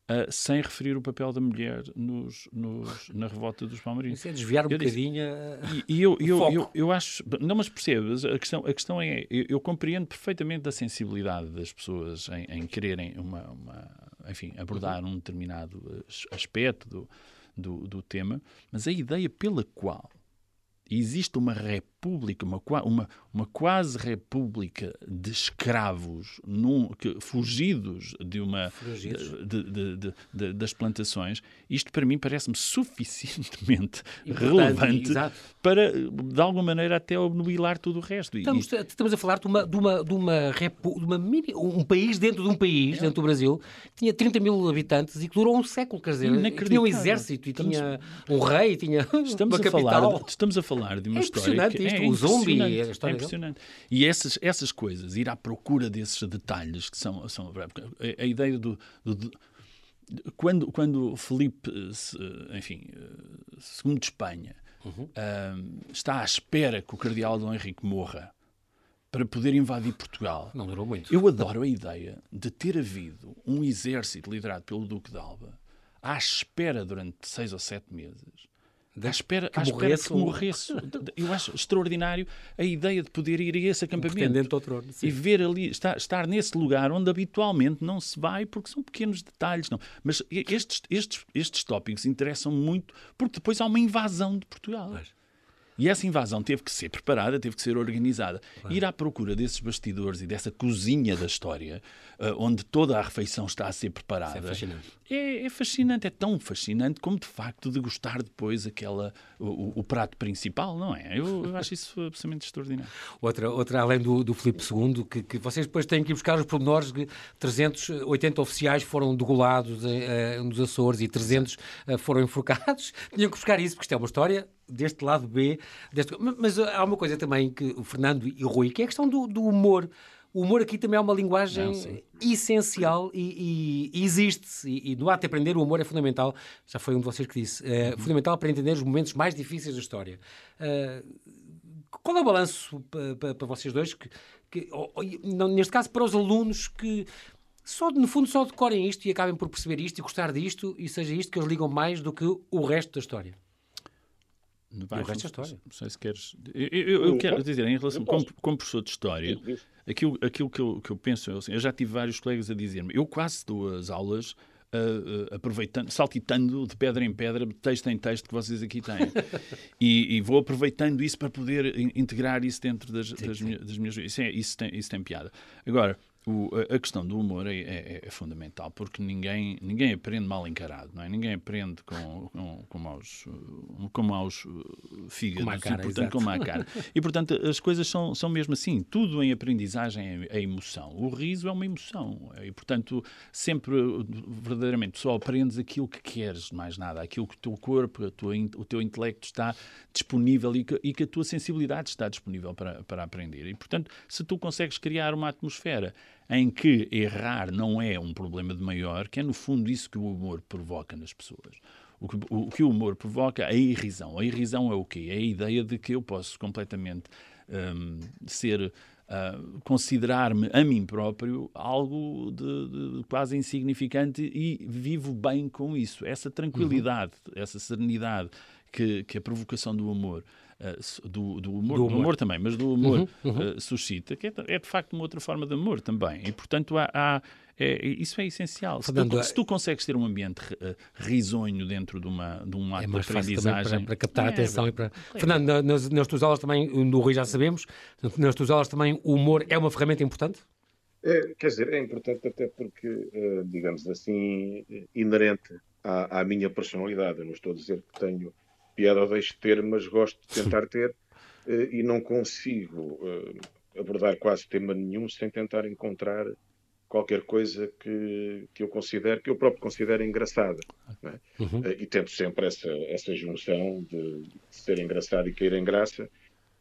Uh, 0.04 0.30
sem 0.30 0.60
referir 0.60 0.94
o 0.98 1.00
papel 1.00 1.32
da 1.32 1.40
mulher 1.40 1.82
nos, 1.96 2.46
nos, 2.52 3.08
na 3.08 3.26
revolta 3.26 3.66
dos 3.66 3.80
palmarinos. 3.80 4.18
Isso 4.18 4.28
é 4.28 4.32
desviar 4.32 4.66
um 4.66 4.70
eu 4.70 4.78
bocadinho 4.78 5.24
disse, 5.62 5.84
e, 5.88 5.94
e 5.96 6.02
eu, 6.02 6.16
eu, 6.20 6.52
eu, 6.52 6.70
eu, 6.74 6.92
acho... 6.92 7.24
Não, 7.40 7.54
mas 7.54 7.70
percebes, 7.70 8.22
a 8.22 8.38
questão, 8.38 8.60
a 8.66 8.74
questão 8.74 9.00
é... 9.00 9.26
Eu, 9.30 9.46
eu 9.48 9.60
compreendo 9.60 10.06
perfeitamente 10.06 10.68
a 10.68 10.72
sensibilidade 10.72 11.48
das 11.48 11.72
pessoas 11.72 12.28
em, 12.28 12.44
em 12.50 12.66
quererem 12.66 13.14
uma, 13.16 13.50
uma, 13.50 13.90
enfim, 14.28 14.52
abordar 14.58 15.02
uhum. 15.02 15.12
um 15.12 15.14
determinado 15.14 16.04
aspecto 16.30 16.86
do, 16.86 17.08
do, 17.56 17.88
do 17.88 18.02
tema, 18.02 18.42
mas 18.70 18.86
a 18.86 18.92
ideia 18.92 19.30
pela 19.30 19.64
qual 19.64 20.10
existe 20.90 21.38
uma 21.38 21.54
república, 22.04 22.44
uma, 22.44 22.60
uma, 22.84 23.08
uma 23.32 23.46
quase 23.46 23.96
república 23.96 24.92
de 25.06 25.30
escravos 25.30 26.40
num, 26.46 26.88
que, 26.88 27.16
fugidos 27.20 28.14
de 28.20 28.40
uma 28.40 28.72
de, 29.44 29.62
de, 29.62 30.14
de, 30.32 30.52
das 30.52 30.72
plantações, 30.72 31.40
isto 31.68 31.90
para 31.90 32.04
mim 32.04 32.18
parece-me 32.18 32.56
suficientemente 32.56 34.02
relevante 34.26 35.12
para, 35.62 35.92
de 35.92 36.40
alguma 36.40 36.62
maneira, 36.62 36.96
até 36.96 37.18
obnubilar 37.18 37.78
tudo 37.78 37.98
o 37.98 38.02
resto. 38.02 38.36
Estamos, 38.36 38.70
e, 38.70 38.76
estamos 38.76 39.12
a 39.12 39.16
falar 39.16 39.38
de 39.38 39.46
uma, 39.46 39.66
de 39.66 39.76
uma, 39.76 40.04
de 40.04 40.12
uma, 40.12 40.50
repu, 40.52 40.98
de 40.98 41.04
uma 41.04 41.18
mini, 41.18 41.54
um 41.54 41.82
país 41.82 42.18
dentro 42.18 42.42
de 42.42 42.48
um 42.48 42.54
país, 42.54 42.98
é. 42.98 43.02
dentro 43.02 43.16
do 43.16 43.22
Brasil, 43.22 43.60
que 43.94 44.00
tinha 44.00 44.12
30 44.12 44.40
mil 44.40 44.68
habitantes 44.68 45.22
e 45.22 45.28
que 45.28 45.34
durou 45.34 45.56
um 45.56 45.64
século, 45.64 46.02
quer 46.02 46.10
dizer, 46.10 46.30
tinha 46.64 46.80
um 46.80 46.86
exército 46.86 47.48
e 47.48 47.50
estamos, 47.50 47.76
tinha 47.76 48.00
um 48.28 48.38
rei, 48.40 48.76
tinha 48.76 49.06
estamos 49.24 49.54
uma 49.54 49.56
a 49.56 49.70
capital. 49.70 50.12
Falar, 50.12 50.24
estamos 50.28 50.58
a 50.58 50.62
falar 50.62 51.00
de 51.00 51.08
uma 51.08 51.20
é 51.20 51.22
história 51.22 51.70
que 51.70 51.82
isto, 51.82 51.93
é 51.96 52.00
o 52.08 52.14
zombie, 52.14 52.60
a 52.60 52.68
história 52.90 53.12
é 53.12 53.16
impressionante. 53.16 53.60
E 53.90 54.04
essas, 54.04 54.38
essas 54.42 54.72
coisas, 54.72 55.16
ir 55.16 55.28
à 55.28 55.36
procura 55.36 55.88
desses 55.88 56.22
detalhes 56.28 56.88
que 56.88 56.96
são, 56.96 57.28
são 57.28 57.52
a, 57.56 58.22
a 58.22 58.26
ideia 58.26 58.58
do, 58.58 58.78
do, 59.04 59.14
do 59.14 59.30
quando, 60.36 60.70
quando 60.70 61.16
Felipe, 61.16 61.70
enfim, 62.52 62.82
segundo 63.58 63.98
de 63.98 64.06
Espanha, 64.06 64.54
uhum. 64.84 65.08
está 65.90 66.20
à 66.20 66.24
espera 66.24 66.82
que 66.82 66.94
o 66.94 66.98
cardeal 66.98 67.38
Dom 67.38 67.54
Henrique 67.54 67.84
morra 67.84 68.32
para 69.10 69.24
poder 69.24 69.54
invadir 69.54 69.94
Portugal. 69.94 70.50
Não 70.54 70.66
durou 70.66 70.84
muito. 70.84 71.12
Eu 71.14 71.26
adoro 71.28 71.62
a 71.62 71.66
ideia 71.66 72.22
de 72.32 72.50
ter 72.50 72.76
havido 72.76 73.36
um 73.46 73.62
exército 73.62 74.30
liderado 74.30 74.64
pelo 74.64 74.86
Duque 74.86 75.10
de 75.10 75.16
Alba 75.16 75.58
à 76.02 76.18
espera 76.18 76.84
durante 76.84 77.16
seis 77.22 77.52
ou 77.52 77.58
sete 77.58 77.94
meses 77.94 78.20
à 79.02 79.08
espera 79.08 79.50
que, 79.50 79.58
à 79.58 79.62
espera 79.62 79.82
morresse, 79.82 80.08
que 80.08 80.14
morresse. 80.14 80.72
Eu 81.16 81.32
acho 81.32 81.54
extraordinário 81.54 82.26
a 82.56 82.62
ideia 82.62 83.02
de 83.02 83.10
poder 83.10 83.40
ir 83.40 83.54
a 83.56 83.70
esse 83.70 83.84
acampamento 83.84 84.56
um 84.56 84.60
trono, 84.60 84.88
e 85.02 85.10
ver 85.10 85.42
ali, 85.42 85.68
estar, 85.68 85.96
estar 85.96 86.26
nesse 86.26 86.56
lugar 86.56 86.92
onde 86.92 87.10
habitualmente 87.10 87.82
não 87.82 88.00
se 88.00 88.18
vai 88.18 88.46
porque 88.46 88.70
são 88.70 88.82
pequenos 88.82 89.22
detalhes. 89.22 89.68
Não. 89.68 89.80
Mas 90.02 90.22
estes, 90.30 90.82
estes, 90.88 91.24
estes 91.34 91.64
tópicos 91.64 92.06
interessam 92.06 92.52
muito 92.52 92.94
porque 93.18 93.34
depois 93.34 93.60
há 93.60 93.66
uma 93.66 93.78
invasão 93.78 94.38
de 94.38 94.46
Portugal. 94.46 94.90
Mas... 94.92 95.12
E 95.76 95.88
essa 95.88 96.06
invasão 96.06 96.42
teve 96.42 96.62
que 96.62 96.70
ser 96.70 96.88
preparada, 96.88 97.38
teve 97.38 97.56
que 97.56 97.62
ser 97.62 97.76
organizada. 97.76 98.40
Claro. 98.60 98.76
Ir 98.76 98.84
à 98.84 98.92
procura 98.92 99.34
desses 99.34 99.60
bastidores 99.60 100.20
e 100.20 100.26
dessa 100.26 100.50
cozinha 100.50 101.16
da 101.16 101.26
história, 101.26 101.82
uh, 102.18 102.34
onde 102.38 102.64
toda 102.64 102.98
a 102.98 103.02
refeição 103.02 103.46
está 103.46 103.66
a 103.66 103.72
ser 103.72 103.90
preparada, 103.90 104.38
é 104.38 104.42
fascinante. 104.42 104.92
É, 105.10 105.44
é, 105.44 105.50
fascinante, 105.50 106.06
é 106.06 106.10
tão 106.10 106.38
fascinante 106.40 106.98
como 107.00 107.18
de 107.18 107.26
facto 107.26 107.70
degustar 107.70 108.22
depois 108.22 108.66
aquela, 108.66 109.12
o, 109.38 109.80
o 109.80 109.84
prato 109.84 110.16
principal, 110.16 110.78
não 110.78 110.96
é? 110.96 111.18
Eu, 111.18 111.44
eu, 111.44 111.56
acho 111.56 111.74
isso 111.74 112.00
absolutamente 112.00 112.46
extraordinário. 112.46 112.90
Outra, 113.20 113.50
outra 113.50 113.80
além 113.82 113.98
do, 113.98 114.24
do 114.24 114.32
Filipe 114.32 114.62
II, 114.62 115.04
que, 115.04 115.22
que, 115.22 115.38
vocês 115.38 115.66
depois 115.66 115.84
têm 115.84 116.02
que 116.02 116.12
ir 116.12 116.14
buscar 116.14 116.38
os 116.38 116.46
pormenores 116.46 116.90
de 116.90 117.06
380 117.38 118.40
oficiais 118.40 118.82
foram 118.82 119.14
degolados 119.14 119.84
uh, 119.84 120.44
nos 120.44 120.58
Açores 120.58 121.00
e 121.00 121.08
300 121.08 121.54
uh, 121.54 121.98
foram 121.98 122.22
enforcados. 122.22 122.92
Tinham 123.14 123.30
que 123.30 123.36
buscar 123.36 123.60
isso, 123.60 123.74
porque 123.74 123.84
isto 123.84 123.92
é 123.92 123.96
uma 123.96 124.06
história 124.06 124.48
deste 124.68 125.04
lado 125.04 125.26
B. 125.26 125.58
Deste... 125.92 126.16
Mas 126.18 126.58
há 126.58 126.84
uma 126.84 126.96
coisa 126.96 127.16
também 127.16 127.50
que 127.50 127.74
o 127.76 127.84
Fernando 127.84 128.26
e 128.26 128.44
o 128.44 128.48
Rui, 128.48 128.70
que 128.70 128.82
é 128.82 128.84
a 128.84 128.88
questão 128.88 129.08
do, 129.08 129.26
do 129.26 129.42
humor. 129.42 129.88
O 130.32 130.42
humor 130.42 130.60
aqui 130.60 130.76
também 130.76 130.98
é 130.98 131.00
uma 131.00 131.14
linguagem 131.14 131.72
Não, 131.72 132.02
essencial 132.20 133.08
e, 133.14 133.90
e, 133.92 134.00
e 134.00 134.04
existe. 134.04 134.68
E, 134.68 134.92
e, 134.92 134.96
no 134.96 135.08
ato 135.08 135.20
de 135.20 135.26
aprender, 135.26 135.56
o 135.56 135.62
humor 135.62 135.80
é 135.80 135.84
fundamental. 135.84 136.34
Já 136.66 136.80
foi 136.80 136.96
um 136.96 136.98
de 136.98 137.04
vocês 137.04 137.28
que 137.28 137.40
disse. 137.40 137.64
É 137.64 137.90
uhum. 137.90 137.98
fundamental 137.98 138.36
para 138.36 138.50
entender 138.50 138.72
os 138.72 138.82
momentos 138.82 139.14
mais 139.14 139.32
difíceis 139.32 139.76
da 139.76 139.80
história. 139.80 140.18
Uh, 140.58 141.44
qual 142.02 142.16
é 142.16 142.20
o 142.20 142.24
balanço 142.24 142.80
para, 143.18 143.34
para 143.34 143.46
vocês 143.46 143.72
dois? 143.72 143.94
Que, 143.94 144.10
que, 144.50 144.68
neste 145.54 145.70
caso, 145.70 145.88
para 145.88 146.02
os 146.02 146.14
alunos 146.14 146.66
que 146.66 147.06
só, 147.64 147.90
no 147.90 148.06
fundo, 148.06 148.28
só 148.28 148.44
decorem 148.44 148.86
isto 148.88 149.06
e 149.06 149.10
acabem 149.10 149.34
por 149.34 149.48
perceber 149.48 149.80
isto 149.80 149.98
e 149.98 150.02
gostar 150.02 150.32
disto 150.32 150.74
e 150.78 150.88
seja 150.88 151.14
isto 151.14 151.32
que 151.32 151.38
eles 151.38 151.48
ligam 151.48 151.66
mais 151.66 152.02
do 152.02 152.12
que 152.12 152.24
o 152.24 152.66
resto 152.66 152.92
da 152.92 153.00
história. 153.00 153.34
Vai, 154.86 155.02
o 155.02 155.04
resto 155.04 155.22
da 155.22 155.26
história. 155.26 155.60
Não 155.64 155.72
sei 155.72 155.90
se 155.90 155.98
queres. 155.98 156.36
Eu, 156.52 156.68
eu, 156.68 157.04
eu 157.06 157.18
quero 157.18 157.42
dizer, 157.42 157.66
em 157.66 157.78
relação. 157.78 158.04
Como, 158.04 158.26
como, 158.40 158.56
professor 158.56 158.82
de 158.82 158.90
História, 158.90 159.38
aquilo, 159.88 160.18
aquilo 160.20 160.50
que, 160.50 160.60
eu, 160.60 160.80
que 160.80 160.90
eu 160.90 160.96
penso, 160.96 161.30
eu, 161.30 161.38
assim, 161.38 161.52
eu 161.52 161.60
já 161.60 161.72
tive 161.72 161.92
vários 161.92 162.18
colegas 162.20 162.50
a 162.50 162.54
dizer-me, 162.54 162.94
eu 162.94 163.06
quase 163.06 163.44
dou 163.46 163.74
as 163.74 163.90
aulas 163.90 164.32
uh, 164.32 165.32
uh, 165.32 165.34
aproveitando, 165.34 165.90
saltitando 165.90 166.66
de 166.66 166.76
pedra 166.76 167.04
em 167.04 167.12
pedra, 167.12 167.46
de 167.46 167.54
texto 167.54 167.88
em 167.88 167.96
texto 167.96 168.28
que 168.28 168.34
vocês 168.34 168.62
aqui 168.62 168.80
têm. 168.80 168.96
e, 169.80 170.16
e, 170.16 170.20
vou 170.20 170.38
aproveitando 170.38 171.02
isso 171.02 171.18
para 171.18 171.30
poder 171.30 171.78
integrar 171.94 172.44
isso 172.44 172.60
dentro 172.60 172.92
das, 172.92 173.08
sim, 173.08 173.26
das, 173.26 173.38
sim. 173.38 173.44
Minhas, 173.44 173.60
das 173.64 173.78
minhas. 173.78 173.96
Isso, 173.96 174.20
é, 174.20 174.30
isso, 174.30 174.56
tem, 174.56 174.76
isso 174.76 174.90
tem 174.90 175.02
piada. 175.02 175.30
Agora, 175.66 175.98
o, 176.26 176.50
a 176.70 176.78
questão 176.78 177.06
do 177.06 177.18
humor 177.18 177.46
é, 177.46 177.54
é, 177.54 178.00
é, 178.02 178.10
fundamental 178.10 178.70
porque 178.70 179.02
ninguém, 179.02 179.58
ninguém 179.60 179.92
aprende 179.92 180.26
mal 180.26 180.46
encarado, 180.46 180.90
não 180.94 181.02
é? 181.02 181.08
Ninguém 181.08 181.34
aprende 181.34 181.82
com, 181.82 182.28
com, 182.28 182.64
com 182.66 182.78
maus, 182.78 183.26
com 183.92 184.02
maus 184.02 184.44
uh, 184.46 185.10
fígados 185.10 185.44
com 185.44 185.60
cara, 185.60 185.82
e, 185.82 185.84
portanto, 185.84 186.12
com 186.12 186.20
má 186.22 186.38
cara. 186.38 186.66
E, 186.94 187.00
portanto, 187.00 187.34
as 187.46 187.60
coisas 187.60 187.86
são, 187.86 188.14
são 188.14 188.30
mesmo 188.30 188.54
assim. 188.54 188.82
Tudo 188.82 189.22
em 189.22 189.32
aprendizagem 189.32 190.26
é, 190.30 190.38
é 190.38 190.40
emoção. 190.40 190.96
O 190.96 191.10
riso 191.10 191.46
é 191.46 191.52
uma 191.52 191.66
emoção. 191.66 192.32
E, 192.42 192.50
portanto, 192.50 193.04
sempre, 193.30 193.74
verdadeiramente, 194.26 194.98
só 194.98 195.14
aprendes 195.16 195.58
aquilo 195.58 195.86
que 195.86 196.00
queres, 196.00 196.50
mais 196.50 196.78
nada. 196.78 197.02
Aquilo 197.02 197.26
que 197.26 197.34
o 197.34 197.38
teu 197.38 197.52
corpo, 197.52 198.10
tua, 198.12 198.34
o 198.56 198.64
teu 198.64 198.80
intelecto 198.80 199.26
está 199.26 199.54
disponível 199.92 200.56
e 200.56 200.64
que, 200.64 200.80
e 200.82 200.94
que 200.94 201.02
a 201.02 201.06
tua 201.06 201.24
sensibilidade 201.24 201.90
está 201.90 202.08
disponível 202.08 202.54
para, 202.54 202.82
para 202.84 203.02
aprender. 203.02 203.46
E, 203.46 203.54
portanto, 203.54 203.90
se 204.08 204.24
tu 204.24 204.38
consegues 204.38 204.78
criar 204.78 205.12
uma 205.12 205.28
atmosfera 205.28 205.94
em 206.28 206.50
que 206.50 206.88
errar 206.90 207.50
não 207.52 207.80
é 207.80 207.98
um 207.98 208.12
problema 208.12 208.54
de 208.54 208.62
maior, 208.62 209.08
que 209.08 209.20
é 209.20 209.22
no 209.22 209.32
fundo 209.32 209.70
isso 209.70 209.90
que 209.90 209.98
o 209.98 210.06
humor 210.06 210.42
provoca 210.48 210.96
nas 210.96 211.12
pessoas. 211.12 211.56
O 212.00 212.08
que 212.08 212.16
o, 212.30 212.48
que 212.48 212.62
o 212.62 212.70
humor 212.70 212.96
provoca 212.96 213.42
é 213.42 213.46
a 213.46 213.52
irrisão. 213.52 214.18
A 214.18 214.24
irrisão 214.24 214.70
é 214.72 214.74
o 214.74 214.84
quê? 214.84 215.08
É 215.10 215.14
a 215.14 215.20
ideia 215.20 215.62
de 215.64 215.78
que 215.78 215.94
eu 215.94 216.02
posso 216.02 216.38
completamente 216.38 217.04
um, 217.48 218.00
ser. 218.26 218.72
Uh, 219.06 219.60
considerar-me 219.60 220.48
a 220.50 220.64
mim 220.64 220.86
próprio 220.86 221.50
algo 221.52 222.32
de, 222.32 223.00
de, 223.00 223.04
quase 223.04 223.36
insignificante 223.36 224.22
e 224.22 224.64
vivo 224.66 225.12
bem 225.12 225.46
com 225.46 225.76
isso. 225.76 226.06
Essa 226.06 226.30
tranquilidade, 226.30 227.12
uhum. 227.28 227.42
essa 227.42 227.58
serenidade 227.58 228.30
que, 228.72 229.04
que 229.04 229.18
a 229.18 229.20
provocação 229.20 229.76
do 229.76 229.92
uh, 229.92 230.24
do, 231.04 231.40
do, 231.40 231.52
humor, 231.52 231.76
do, 231.76 231.84
humor. 231.84 231.90
do, 231.90 231.96
humor, 231.96 232.16
também, 232.16 232.38
mas 232.38 232.56
do 232.56 232.72
humor 232.72 233.00
uhum, 233.00 233.08
uhum. 233.24 233.56
Uh, 233.56 233.60
suscita, 233.60 234.16
que 234.16 234.28
é, 234.28 234.32
é, 234.48 234.58
de 234.58 234.66
facto 234.66 234.92
uma 234.92 235.02
outra 235.02 235.20
forma 235.20 235.46
de 235.46 235.54
amor 235.54 235.80
também. 235.80 236.22
E, 236.26 236.32
portanto, 236.32 236.78
há, 236.78 236.90
há 236.92 237.22
é, 237.58 237.86
isso 237.86 238.20
é 238.20 238.26
essencial. 238.26 238.82
Se 238.82 238.92
tu, 238.92 239.22
se 239.22 239.34
tu, 239.34 239.44
consegues 239.44 239.84
ter 239.84 239.94
um 239.94 240.04
ambiente 240.04 240.40
uh, 240.54 240.74
risonho 240.94 241.66
dentro 241.66 242.00
de, 242.00 242.06
uma, 242.06 242.42
de 242.46 242.56
um 242.56 242.74
ato 242.74 242.84
é 242.84 242.90
de 242.90 242.96
aprendizagem... 242.96 243.78
Para, 243.78 243.86
para, 243.86 243.96
captar 243.96 244.24
a 244.24 244.28
é, 244.28 244.30
atenção 244.30 244.66
e 244.66 244.72
para... 244.72 244.90
Fernando, 244.90 245.62
nas, 245.62 245.88
nas 245.90 246.06
tuas 246.06 246.22
aulas 246.22 246.38
também, 246.38 246.68
no 246.68 247.00
Rui 247.00 247.14
já 247.14 247.24
sabemos, 247.24 247.66
nas 248.16 248.34
tuas 248.34 248.50
aulas 248.50 248.68
também 248.68 249.00
o 249.04 249.14
humor 249.14 249.44
é 249.48 249.56
uma 249.58 249.70
ferramenta 249.70 250.02
importante? 250.02 250.40
É, 251.04 251.34
quer 251.38 251.48
dizer, 251.48 251.72
é 251.72 251.78
importante 251.78 252.26
até 252.26 252.48
porque, 252.48 253.10
digamos 253.44 253.86
assim, 253.86 254.64
inerente 254.94 255.54
à, 255.84 256.20
à 256.20 256.24
minha 256.24 256.48
personalidade. 256.48 257.18
Eu 257.18 257.26
não 257.26 257.32
estou 257.32 257.52
a 257.52 257.54
dizer 257.54 257.82
que 257.92 258.00
tenho 258.00 258.32
piada 258.74 259.00
ou 259.00 259.08
deixo 259.08 259.32
de 259.34 259.40
ter, 259.40 259.62
mas 259.62 259.86
gosto 259.86 260.18
de 260.26 260.34
tentar 260.42 260.66
ter 260.66 260.94
eh, 261.46 261.68
e 261.72 261.82
não 261.82 262.00
consigo 262.00 262.98
eh, 263.02 263.80
abordar 263.80 264.16
quase 264.18 264.48
tema 264.48 264.74
nenhum 264.74 265.08
sem 265.08 265.28
tentar 265.30 265.66
encontrar 265.66 266.26
qualquer 266.88 267.22
coisa 267.22 267.70
que, 267.80 268.48
que 268.54 268.62
eu 268.62 268.68
considero, 268.68 269.20
que 269.20 269.28
eu 269.28 269.36
próprio 269.36 269.60
considero 269.60 270.04
engraçada. 270.04 270.60
É? 271.02 271.42
Uhum. 271.42 271.62
Eh, 271.64 271.76
e 271.80 271.86
tento 271.86 272.10
sempre 272.10 272.46
essa, 272.46 272.70
essa 272.88 273.14
junção 273.14 273.84
de, 273.90 274.22
de 274.22 274.38
ser 274.50 274.78
engraçado 274.78 275.28
e 275.28 275.34
cair 275.34 275.52
em 275.54 275.64
graça 275.64 276.08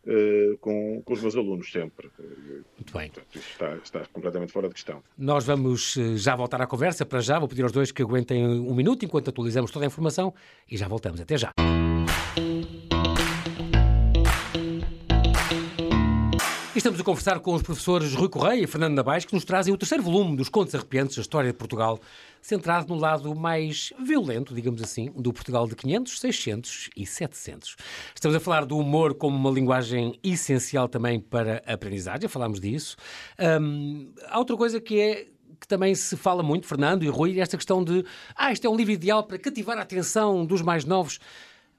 uh, 0.08 0.58
com, 0.58 1.02
com 1.04 1.14
os 1.14 1.22
meus 1.22 1.36
alunos, 1.36 1.72
sempre. 1.72 2.10
Muito 2.18 2.94
bem. 2.94 3.10
Portanto, 3.10 3.36
isso 3.36 3.50
está, 3.52 3.76
está 3.76 4.06
completamente 4.12 4.52
fora 4.52 4.68
de 4.68 4.74
questão. 4.74 5.04
Nós 5.18 5.46
vamos 5.46 5.94
já 6.16 6.36
voltar 6.36 6.62
à 6.62 6.68
conversa. 6.68 7.06
Para 7.06 7.22
já, 7.22 7.38
vou 7.38 7.48
pedir 7.48 7.62
aos 7.62 7.72
dois 7.72 7.92
que 7.92 8.02
aguentem 8.02 8.44
um 8.44 8.74
minuto 8.74 9.06
enquanto 9.06 9.30
atualizamos 9.30 9.72
toda 9.72 9.86
a 9.86 9.88
informação 9.88 10.34
e 10.70 10.76
já 10.76 10.88
voltamos. 10.88 11.22
Até 11.22 11.38
já. 11.38 11.54
Estamos 16.94 17.02
a 17.02 17.04
conversar 17.04 17.40
com 17.40 17.56
os 17.56 17.64
professores 17.64 18.14
Rui 18.14 18.30
Correia 18.30 18.62
e 18.62 18.68
Fernando 18.68 18.94
Nabais, 18.94 19.26
que 19.26 19.34
nos 19.34 19.44
trazem 19.44 19.74
o 19.74 19.78
terceiro 19.78 20.04
volume 20.04 20.38
dos 20.38 20.48
Contos 20.48 20.76
Arrepiantes 20.76 21.16
da 21.16 21.22
História 21.22 21.52
de 21.52 21.58
Portugal, 21.58 22.00
centrado 22.40 22.94
no 22.94 23.00
lado 23.00 23.34
mais 23.34 23.92
violento, 24.00 24.54
digamos 24.54 24.80
assim, 24.80 25.12
do 25.16 25.34
Portugal 25.34 25.68
de 25.68 25.76
500, 25.76 26.20
600 26.20 26.90
e 26.96 27.04
700. 27.04 27.76
Estamos 28.14 28.38
a 28.38 28.40
falar 28.40 28.66
do 28.66 28.78
humor 28.78 29.16
como 29.16 29.36
uma 29.36 29.50
linguagem 29.50 30.20
essencial 30.24 30.88
também 30.88 31.20
para 31.20 31.64
a 31.66 31.74
aprendizagem, 31.74 32.30
falámos 32.30 32.60
disso. 32.60 32.96
Um, 33.40 34.12
há 34.28 34.38
outra 34.38 34.56
coisa 34.56 34.80
que 34.80 35.00
é 35.00 35.28
que 35.60 35.68
também 35.68 35.96
se 35.96 36.16
fala 36.16 36.44
muito, 36.44 36.68
Fernando 36.68 37.04
e 37.04 37.08
Rui, 37.08 37.40
esta 37.40 37.58
questão 37.58 37.84
de 37.84 38.06
ah, 38.36 38.52
isto 38.52 38.68
é 38.68 38.70
um 38.70 38.76
livro 38.76 38.92
ideal 38.92 39.24
para 39.24 39.40
cativar 39.40 39.78
a 39.78 39.82
atenção 39.82 40.46
dos 40.46 40.62
mais 40.62 40.86
novos. 40.86 41.20